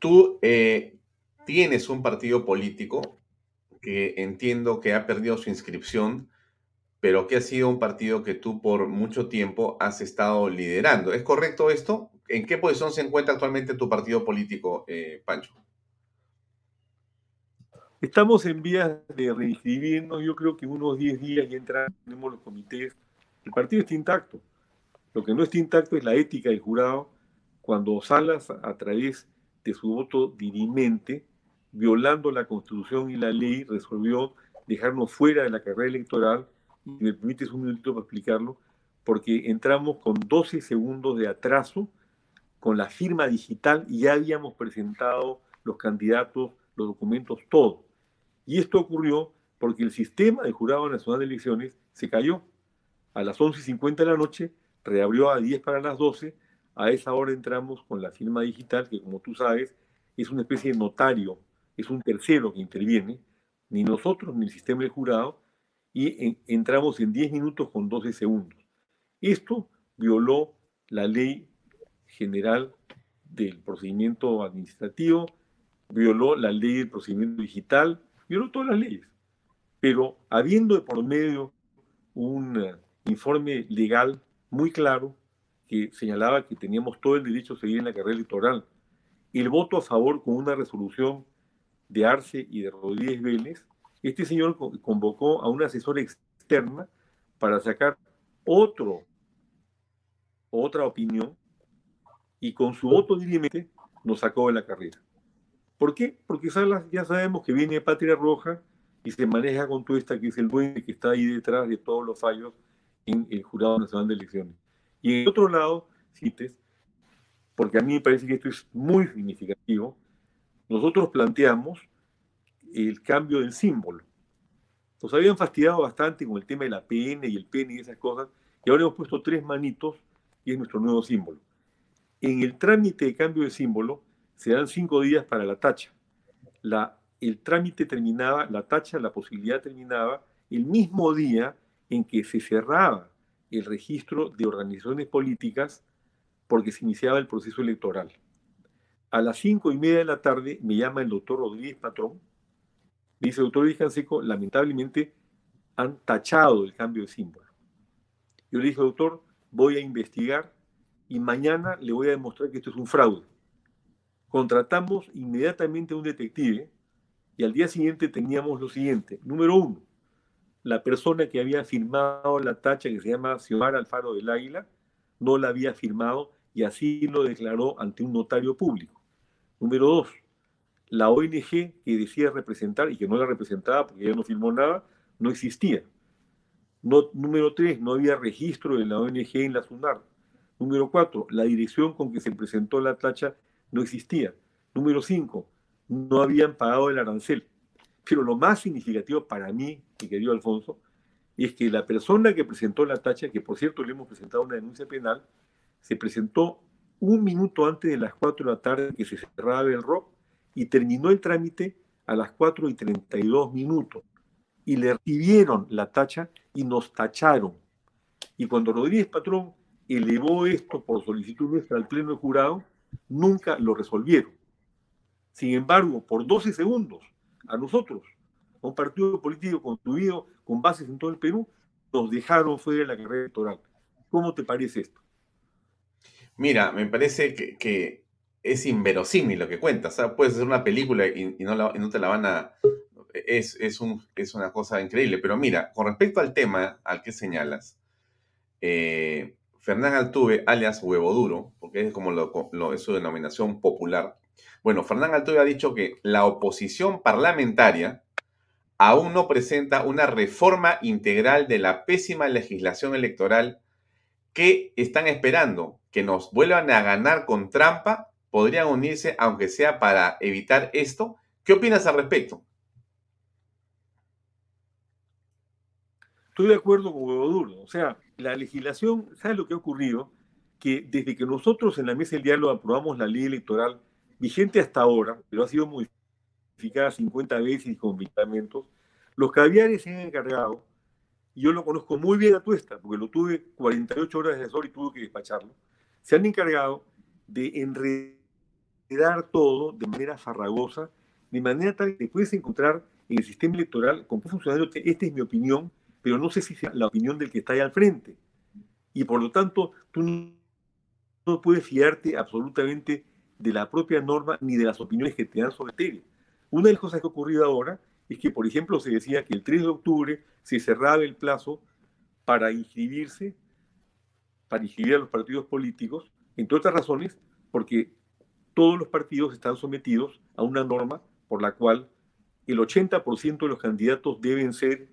Tú 0.07 0.39
eh, 0.41 1.01
tienes 1.47 1.89
un 1.89 2.01
partido 2.01 2.45
político 2.45 3.19
que 3.83 4.15
entiendo 4.19 4.79
que 4.79 4.95
ha 4.95 5.05
perdido 5.05 5.37
su 5.37 5.51
inscripción 5.51 6.29
pero 7.01 7.27
que 7.27 7.35
ha 7.35 7.41
sido 7.41 7.69
un 7.69 7.81
partido 7.81 8.23
que 8.23 8.35
tú 8.35 8.63
por 8.63 8.87
mucho 8.87 9.29
tiempo 9.29 9.77
has 9.81 10.01
estado 10.01 10.49
liderando. 10.49 11.13
¿Es 11.13 11.25
correcto 11.25 11.71
esto? 11.71 12.09
¿En 12.29 12.47
qué 12.47 12.57
posición 12.57 12.93
se 12.93 13.01
encuentra 13.01 13.35
actualmente 13.35 13.75
tu 13.75 13.89
partido 13.89 14.25
político, 14.25 14.85
eh, 14.87 15.25
Pancho? 15.25 15.53
Estamos 18.01 18.47
en 18.47 18.63
vías 18.63 18.93
de 19.09 19.35
reinscribirnos, 19.35 20.23
yo 20.23 20.37
creo 20.37 20.57
que 20.57 20.67
en 20.67 20.71
unos 20.71 20.99
10 20.99 21.21
días 21.21 21.49
ya 21.51 21.57
entraremos 21.57 22.33
los 22.33 22.41
comités. 22.43 22.95
El 23.45 23.51
partido 23.51 23.83
está 23.83 23.95
intacto. 23.95 24.41
Lo 25.15 25.25
que 25.25 25.35
no 25.35 25.43
está 25.43 25.59
intacto 25.59 25.97
es 25.97 26.05
la 26.05 26.15
ética 26.15 26.51
del 26.51 26.61
jurado 26.61 27.11
cuando 27.61 28.01
Salas, 28.01 28.51
a 28.51 28.79
través 28.79 29.27
de 29.67 29.75
su 29.75 29.89
voto 29.89 30.29
dirimente, 30.29 31.27
violando 31.73 32.31
la 32.31 32.47
constitución 32.47 33.11
y 33.11 33.17
la 33.17 33.31
ley, 33.31 33.65
resolvió 33.65 34.35
dejarnos 34.67 35.13
fuera 35.13 35.43
de 35.43 35.51
la 35.51 35.63
carrera 35.63 35.89
electoral 35.89 36.47
y 36.85 36.91
me 37.05 37.13
permites 37.13 37.51
un 37.51 37.63
minutito 37.63 37.93
para 37.93 38.05
explicarlo, 38.05 38.59
porque 39.05 39.51
entramos 39.51 39.99
con 39.99 40.15
12 40.15 40.61
segundos 40.61 41.19
de 41.19 41.29
atraso 41.29 41.89
con 42.61 42.77
la 42.77 42.87
firma 42.87 43.27
digital 43.27 43.85
y 43.89 44.01
ya 44.01 44.15
habíamos 44.15 44.55
presentado 44.55 45.41
los 45.65 45.77
candidatos, 45.77 46.53
los 46.77 46.89
documentos, 46.89 47.41
todo. 47.49 47.85
Y 48.45 48.59
esto 48.59 48.79
ocurrió 48.79 49.33
porque 49.59 49.83
el 49.83 49.91
sistema 49.91 50.45
del 50.45 50.53
Jurado 50.53 50.89
Nacional 50.89 51.21
de 51.21 51.27
Elecciones 51.27 51.79
se 51.93 52.09
cayó. 52.09 52.43
A 53.15 53.23
las 53.23 53.39
11.50 53.39 53.97
de 53.97 54.05
la 54.05 54.17
noche 54.17 54.53
reabrió 54.85 55.31
a 55.31 55.41
10 55.41 55.61
para 55.61 55.81
las 55.81 55.99
12. 55.99 56.35
A 56.77 56.91
esa 56.91 57.15
hora 57.15 57.33
entramos 57.33 57.83
con 57.89 58.03
la 58.03 58.13
firma 58.13 58.43
digital, 58.43 58.87
que 58.89 59.01
como 59.01 59.19
tú 59.21 59.35
sabes, 59.35 59.75
es 60.15 60.31
una 60.31 60.43
especie 60.43 60.73
de 60.73 60.79
notario, 60.79 61.41
es 61.75 61.89
un 61.89 62.03
tercero 62.03 62.53
que 62.53 62.61
interviene, 62.61 63.19
ni 63.71 63.83
nosotros 63.83 64.37
ni 64.37 64.45
el 64.45 64.53
sistema 64.53 64.83
del 64.83 64.91
jurado, 64.91 65.41
y 65.95 66.37
entramos 66.47 67.01
en 67.01 67.15
10 67.15 67.33
minutos 67.33 67.71
con 67.71 67.89
12 67.89 68.13
segundos. 68.13 68.59
Esto 69.23 69.71
violó 69.97 70.53
la 70.91 71.09
ley 71.09 71.49
general 72.07 72.75
del 73.25 73.59
procedimiento 73.59 74.43
administrativo, 74.43 75.27
violó 75.89 76.37
la 76.37 76.53
ley 76.53 76.75
del 76.75 76.91
procedimiento 76.91 77.41
digital, 77.41 78.03
violó 78.29 78.51
todas 78.51 78.69
las 78.69 78.79
leyes. 78.79 79.09
Pero 79.81 80.19
habiendo 80.29 80.75
de 80.75 80.83
por 80.83 81.03
medio 81.03 81.55
un 82.13 82.63
eh, 82.63 82.75
informe 83.07 83.65
legal 83.71 84.21
muy 84.51 84.71
claro 84.71 85.17
que 85.67 85.91
señalaba 85.93 86.47
que 86.47 86.57
teníamos 86.57 87.01
todo 87.01 87.17
el 87.17 87.25
derecho 87.25 87.55
a 87.55 87.57
seguir 87.57 87.79
en 87.79 87.85
la 87.85 87.95
carrera 87.95 88.17
electoral, 88.17 88.65
el 89.33 89.49
voto 89.49 89.77
a 89.77 89.83
favor 89.83 90.23
con 90.23 90.37
una 90.37 90.55
resolución 90.55 91.25
de 91.89 92.05
Arce 92.05 92.47
y 92.49 92.63
de 92.63 92.71
Rodríguez 92.71 93.23
Vélez, 93.23 93.67
este 94.03 94.25
señor 94.25 94.57
convocó 94.81 95.43
a 95.43 95.51
una 95.51 95.67
asesora 95.67 96.01
externa 96.01 96.89
para 97.39 97.61
sacar 97.61 97.99
otro, 98.45 99.03
otra 100.51 100.87
opinión 100.87 101.37
y 102.41 102.53
con 102.53 102.75
su 102.75 102.89
voto 102.89 103.17
dirimente 103.17 103.69
nos 104.05 104.21
sacó 104.21 104.47
de 104.47 104.55
la 104.55 104.65
carrera. 104.65 105.03
¿Por 105.79 105.95
qué? 105.95 106.19
Porque 106.27 106.49
ya 106.91 107.05
sabemos 107.05 107.45
que 107.45 107.53
viene 107.53 107.81
Patria 107.81 108.15
Roja 108.15 108.63
y 109.05 109.11
se 109.11 109.27
maneja 109.27 109.69
con 109.69 109.85
todo 109.85 109.97
esta 109.97 110.19
que 110.19 110.29
es 110.29 110.39
el 110.39 110.49
duende 110.49 110.85
que 110.85 110.93
está 110.93 111.11
ahí 111.11 111.27
detrás 111.27 111.69
de 111.69 111.77
todos 111.77 112.07
los 112.07 112.19
fallos 112.19 112.55
en 113.05 113.27
el 113.31 113.43
Jurado 113.43 113.79
Nacional 113.79 114.09
de 114.09 114.15
Elecciones. 114.15 114.55
Y 115.07 115.23
en 115.23 115.29
otro 115.29 115.49
lado, 115.49 115.89
CITES, 116.15 116.59
porque 117.55 117.79
a 117.79 117.81
mí 117.81 117.95
me 117.95 118.01
parece 118.01 118.27
que 118.27 118.35
esto 118.35 118.49
es 118.49 118.67
muy 118.73 119.07
significativo, 119.07 119.97
nosotros 120.69 121.11
planteamos 121.11 121.79
el 122.75 123.01
cambio 123.03 123.39
del 123.39 123.53
símbolo. 123.53 124.03
Nos 125.01 125.15
habían 125.15 125.37
fastidiado 125.37 125.83
bastante 125.83 126.27
con 126.27 126.39
el 126.39 126.45
tema 126.45 126.65
de 126.65 126.71
la 126.71 126.85
PN 126.85 127.25
y 127.29 127.37
el 127.37 127.47
PN 127.47 127.75
y 127.75 127.79
esas 127.79 127.97
cosas, 127.99 128.27
y 128.65 128.71
ahora 128.71 128.83
hemos 128.83 128.97
puesto 128.97 129.23
tres 129.23 129.45
manitos 129.45 129.95
y 130.45 130.51
es 130.51 130.59
nuestro 130.59 130.81
nuevo 130.81 131.01
símbolo. 131.05 131.39
En 132.21 132.43
el 132.43 132.59
trámite 132.59 133.05
de 133.05 133.15
cambio 133.15 133.45
de 133.45 133.51
símbolo 133.51 134.03
se 134.35 134.55
dan 134.55 134.67
cinco 134.67 135.03
días 135.03 135.25
para 135.25 135.45
la 135.45 135.55
tacha. 135.55 135.93
La, 136.63 136.99
el 137.21 137.39
trámite 137.39 137.87
terminaba, 137.87 138.47
la 138.47 138.67
tacha, 138.67 138.99
la 138.99 139.13
posibilidad 139.13 139.63
terminaba 139.63 140.27
el 140.51 140.65
mismo 140.65 141.15
día 141.15 141.55
en 141.91 142.03
que 142.03 142.25
se 142.25 142.41
cerraba 142.41 143.09
el 143.51 143.65
registro 143.65 144.31
de 144.31 144.47
organizaciones 144.47 145.07
políticas 145.07 145.85
porque 146.47 146.73
se 146.73 146.85
iniciaba 146.85 147.19
el 147.19 147.27
proceso 147.27 147.63
electoral. 147.63 148.13
A 149.11 149.21
las 149.21 149.39
cinco 149.39 149.73
y 149.73 149.79
media 149.79 149.99
de 149.99 150.05
la 150.05 150.21
tarde 150.21 150.59
me 150.63 150.77
llama 150.77 151.03
el 151.03 151.09
doctor 151.09 151.39
Rodríguez 151.39 151.77
Patrón. 151.77 152.21
Me 153.21 153.29
dice, 153.29 153.41
doctor 153.41 153.65
Luis 153.65 153.77
Canseco, 153.77 154.21
lamentablemente 154.21 155.15
han 155.77 155.99
tachado 156.05 156.65
el 156.65 156.75
cambio 156.75 157.03
de 157.03 157.09
símbolo. 157.09 157.47
Yo 158.51 158.59
le 158.59 158.67
dije, 158.67 158.81
doctor, 158.81 159.23
voy 159.51 159.77
a 159.77 159.81
investigar 159.81 160.55
y 161.09 161.19
mañana 161.19 161.77
le 161.81 161.93
voy 161.93 162.09
a 162.09 162.11
demostrar 162.11 162.51
que 162.51 162.59
esto 162.59 162.71
es 162.71 162.77
un 162.77 162.87
fraude. 162.87 163.27
Contratamos 164.29 165.11
inmediatamente 165.15 165.95
a 165.95 165.97
un 165.97 166.03
detective 166.03 166.71
y 167.37 167.45
al 167.45 167.53
día 167.53 167.69
siguiente 167.69 168.09
teníamos 168.09 168.61
lo 168.61 168.69
siguiente. 168.69 169.21
Número 169.23 169.55
uno, 169.57 169.83
la 170.67 170.83
persona 170.83 171.29
que 171.29 171.41
había 171.41 171.65
firmado 171.65 172.41
la 172.41 172.61
tacha, 172.61 172.89
que 172.89 173.01
se 173.01 173.11
llama 173.11 173.39
Xiomara 173.39 173.79
Alfaro 173.79 174.15
del 174.15 174.29
Águila, 174.29 174.67
no 175.21 175.39
la 175.39 175.51
había 175.51 175.73
firmado 175.75 176.33
y 176.55 176.65
así 176.65 177.07
lo 177.07 177.23
declaró 177.23 177.81
ante 177.81 178.03
un 178.03 178.13
notario 178.13 178.57
público. 178.57 179.01
Número 179.61 179.87
dos, 179.87 180.09
la 180.89 181.09
ONG 181.09 181.49
que 181.51 181.73
decía 181.85 182.31
representar 182.31 182.91
y 182.91 182.97
que 182.97 183.07
no 183.07 183.17
la 183.17 183.27
representaba 183.27 183.87
porque 183.87 184.07
ella 184.07 184.17
no 184.17 184.25
firmó 184.25 184.51
nada, 184.51 184.85
no 185.21 185.31
existía. 185.31 185.85
Número 186.83 187.55
tres, 187.55 187.81
no 187.81 187.93
había 187.93 188.17
registro 188.17 188.77
de 188.77 188.87
la 188.87 188.99
ONG 188.99 189.37
en 189.37 189.53
la 189.53 189.63
SUNAR. 189.63 190.03
Número 190.59 190.91
cuatro, 190.91 191.29
la 191.31 191.45
dirección 191.45 191.93
con 191.93 192.13
que 192.13 192.19
se 192.19 192.33
presentó 192.33 192.81
la 192.81 192.97
tacha 192.97 193.37
no 193.71 193.83
existía. 193.83 194.35
Número 194.75 195.01
cinco, 195.01 195.49
no 195.87 196.23
habían 196.23 196.57
pagado 196.57 196.91
el 196.91 196.99
arancel. 196.99 197.47
Pero 198.09 198.23
lo 198.23 198.37
más 198.37 198.61
significativo 198.61 199.27
para 199.27 199.53
mí, 199.53 199.83
mi 200.01 200.09
querido 200.09 200.33
Alfonso, 200.33 200.79
es 201.37 201.55
que 201.55 201.71
la 201.71 201.87
persona 201.87 202.35
que 202.35 202.45
presentó 202.45 202.85
la 202.85 202.97
tacha, 202.97 203.29
que 203.31 203.41
por 203.41 203.59
cierto 203.59 203.83
le 203.83 203.93
hemos 203.93 204.07
presentado 204.07 204.45
una 204.45 204.55
denuncia 204.55 204.87
penal, 204.87 205.25
se 205.81 205.97
presentó 205.97 206.61
un 207.01 207.23
minuto 207.23 207.67
antes 207.67 207.91
de 207.91 207.99
las 207.99 208.15
cuatro 208.15 208.47
de 208.47 208.53
la 208.53 208.63
tarde 208.63 208.95
que 208.97 209.05
se 209.05 209.19
cerraba 209.19 209.63
el 209.63 209.83
rock 209.83 210.09
y 210.55 210.67
terminó 210.67 211.11
el 211.11 211.21
trámite 211.21 211.77
a 212.07 212.15
las 212.17 212.31
cuatro 212.33 212.69
y 212.69 212.75
treinta 212.75 213.19
y 213.19 213.27
dos 213.27 213.53
minutos. 213.53 214.03
Y 214.65 214.77
le 214.77 214.95
recibieron 214.95 215.67
la 215.69 215.91
tacha 215.91 216.31
y 216.55 216.65
nos 216.65 216.93
tacharon. 216.93 217.55
Y 218.37 218.47
cuando 218.47 218.73
Rodríguez 218.73 219.07
Patrón 219.07 219.53
elevó 219.89 220.47
esto 220.47 220.83
por 220.83 221.05
solicitud 221.05 221.51
nuestra 221.51 221.77
al 221.77 221.87
Pleno 221.87 222.11
de 222.11 222.17
Jurado, 222.17 222.65
nunca 223.09 223.59
lo 223.59 223.75
resolvieron. 223.75 224.33
Sin 225.33 225.53
embargo, 225.53 226.05
por 226.05 226.27
12 226.27 226.53
segundos, 226.53 227.01
a 227.49 227.57
nosotros, 227.57 228.03
a 228.63 228.67
un 228.67 228.75
partido 228.75 229.21
político 229.21 229.63
construido 229.63 230.27
con 230.45 230.63
bases 230.63 230.89
en 230.89 230.99
todo 230.99 231.11
el 231.11 231.19
Perú, 231.19 231.49
nos 231.93 232.11
dejaron 232.11 232.59
fuera 232.59 232.81
de 232.81 232.87
la 232.87 232.97
carrera 232.97 233.23
electoral. 233.23 233.61
¿Cómo 234.11 234.35
te 234.35 234.45
parece 234.45 234.81
esto? 234.81 235.01
Mira, 236.37 236.73
me 236.73 236.87
parece 236.87 237.35
que, 237.35 238.05
es 238.43 238.67
inverosímil 238.67 239.39
lo 239.39 239.49
que 239.49 239.59
cuentas. 239.59 240.01
Puedes 240.17 240.35
hacer 240.35 240.47
una 240.47 240.63
película 240.63 241.07
y, 241.07 241.37
no, 241.39 241.91
te 241.91 241.99
la 241.99 242.09
van 242.09 242.27
a... 242.27 242.53
Es, 243.13 243.81
una 244.35 244.53
cosa 244.53 244.81
increíble. 244.81 245.19
Pero 245.19 245.37
mira, 245.37 245.73
con 245.73 245.87
respecto 245.87 246.21
al 246.21 246.33
tema 246.33 246.79
al 246.85 247.03
que 247.03 247.13
señalas, 247.13 247.79
eh, 248.61 249.37
Fernán 249.61 249.95
Altuve, 249.95 250.45
alias 250.47 250.81
Huevo 250.83 251.13
Duro, 251.13 251.53
porque 251.59 251.81
es 251.81 251.93
como 251.93 252.13
lo, 252.13 252.73
es 252.73 252.83
su 252.83 252.93
denominación 252.93 253.61
popular. 253.61 254.17
Bueno, 254.63 254.83
Fernán 254.83 255.15
Altuve 255.15 255.39
ha 255.39 255.45
dicho 255.45 255.75
que 255.75 256.01
la 256.03 256.25
oposición 256.25 257.03
parlamentaria 257.03 258.03
aún 258.79 259.13
no 259.13 259.29
presenta 259.29 259.85
una 259.85 260.07
reforma 260.07 260.79
integral 260.83 261.49
de 261.49 261.59
la 261.59 261.85
pésima 261.85 262.29
legislación 262.29 262.95
electoral 262.95 263.61
que 264.33 264.73
están 264.77 265.07
esperando 265.07 265.81
que 265.91 266.03
nos 266.03 266.31
vuelvan 266.31 266.71
a 266.71 266.83
ganar 266.83 267.25
con 267.25 267.49
trampa, 267.49 268.11
podrían 268.31 268.69
unirse 268.69 269.17
aunque 269.19 269.49
sea 269.49 269.79
para 269.79 270.19
evitar 270.21 270.71
esto. 270.75 271.17
¿Qué 271.43 271.55
opinas 271.55 271.87
al 271.87 271.95
respecto? 271.95 272.43
Estoy 276.29 276.49
de 276.49 276.57
acuerdo 276.57 276.93
con 276.93 277.07
Duro. 277.07 277.63
O 277.63 277.67
sea, 277.67 277.97
la 278.19 278.37
legislación, 278.37 279.09
¿sabes 279.17 279.39
lo 279.39 279.47
que 279.47 279.55
ha 279.55 279.57
ocurrido? 279.57 280.13
Que 280.59 280.83
desde 280.87 281.17
que 281.17 281.25
nosotros 281.25 281.79
en 281.79 281.87
la 281.87 281.95
mesa 281.95 282.17
del 282.17 282.25
diálogo 282.25 282.53
aprobamos 282.53 282.99
la 282.99 283.07
ley 283.07 283.25
electoral 283.25 283.81
vigente 284.19 284.61
hasta 284.61 284.81
ahora, 284.81 285.21
pero 285.29 285.45
ha 285.45 285.49
sido 285.49 285.67
modificada 285.67 286.91
50 286.91 287.39
veces 287.41 287.77
con 287.77 287.97
vitamentos, 287.97 288.65
los 289.15 289.33
caviares 289.33 289.83
se 289.83 289.95
han 289.95 290.01
encargado, 290.01 290.65
y 291.35 291.43
yo 291.43 291.53
lo 291.53 291.65
conozco 291.65 291.99
muy 291.99 292.19
bien 292.19 292.35
a 292.35 292.43
tuesta, 292.43 292.79
porque 292.79 292.99
lo 292.99 293.09
tuve 293.09 293.43
48 293.57 294.19
horas 294.19 294.39
de 294.39 294.49
sol 294.49 294.67
y 294.67 294.71
tuve 294.71 294.95
que 294.95 295.01
despacharlo, 295.01 295.55
se 296.03 296.17
han 296.17 296.25
encargado 296.25 296.85
de 297.27 297.61
enredar 297.61 299.29
todo 299.31 299.73
de 299.73 299.87
manera 299.87 300.17
farragosa, 300.17 300.91
de 301.31 301.41
manera 301.41 301.75
tal 301.75 301.97
que 301.97 302.09
puedes 302.09 302.33
encontrar 302.33 302.85
en 303.09 303.19
el 303.19 303.25
sistema 303.25 303.55
electoral 303.55 304.07
con 304.07 304.21
qué 304.21 304.29
funcionario, 304.29 304.71
esta 304.73 305.07
es 305.07 305.13
mi 305.13 305.21
opinión, 305.21 305.71
pero 306.03 306.19
no 306.19 306.31
sé 306.31 306.41
si 306.41 306.55
sea 306.55 306.71
la 306.73 306.87
opinión 306.87 307.19
del 307.19 307.31
que 307.31 307.39
está 307.41 307.53
ahí 307.53 307.61
al 307.61 307.73
frente. 307.73 308.17
Y 308.93 309.05
por 309.05 309.21
lo 309.21 309.31
tanto, 309.31 309.73
tú 309.91 310.03
no 310.03 311.43
puedes 311.43 311.65
fiarte 311.65 312.17
absolutamente 312.17 313.05
de 313.39 313.53
la 313.53 313.71
propia 313.71 314.01
norma 314.01 314.39
ni 314.41 314.57
de 314.57 314.65
las 314.65 314.81
opiniones 314.81 315.15
que 315.15 315.25
te 315.25 315.41
dan 315.41 315.53
sobre 315.53 315.73
tele. 315.73 316.05
Una 316.51 316.67
de 316.67 316.73
las 316.73 316.81
cosas 316.81 317.01
que 317.01 317.07
ha 317.07 317.11
ocurrido 317.11 317.45
ahora 317.45 317.81
es 318.09 318.19
que, 318.19 318.31
por 318.31 318.47
ejemplo, 318.47 318.81
se 318.81 318.91
decía 318.91 319.25
que 319.25 319.35
el 319.35 319.43
3 319.43 319.63
de 319.63 319.69
octubre 319.69 320.25
se 320.43 320.61
cerraba 320.61 321.03
el 321.03 321.17
plazo 321.17 321.61
para 322.25 322.53
inscribirse, 322.53 323.37
para 324.49 324.63
inscribir 324.63 324.95
a 324.95 324.99
los 324.99 325.09
partidos 325.09 325.47
políticos, 325.47 326.11
entre 326.37 326.57
otras 326.57 326.75
razones, 326.75 327.19
porque 327.51 327.93
todos 328.55 328.79
los 328.79 328.89
partidos 328.89 329.35
están 329.35 329.57
sometidos 329.57 330.21
a 330.37 330.43
una 330.43 330.65
norma 330.65 331.03
por 331.29 331.43
la 331.43 331.53
cual 331.53 331.89
el 332.47 332.59
80% 332.59 333.39
de 333.39 333.49
los 333.49 333.59
candidatos 333.59 334.21
deben 334.21 334.53
ser 334.53 334.89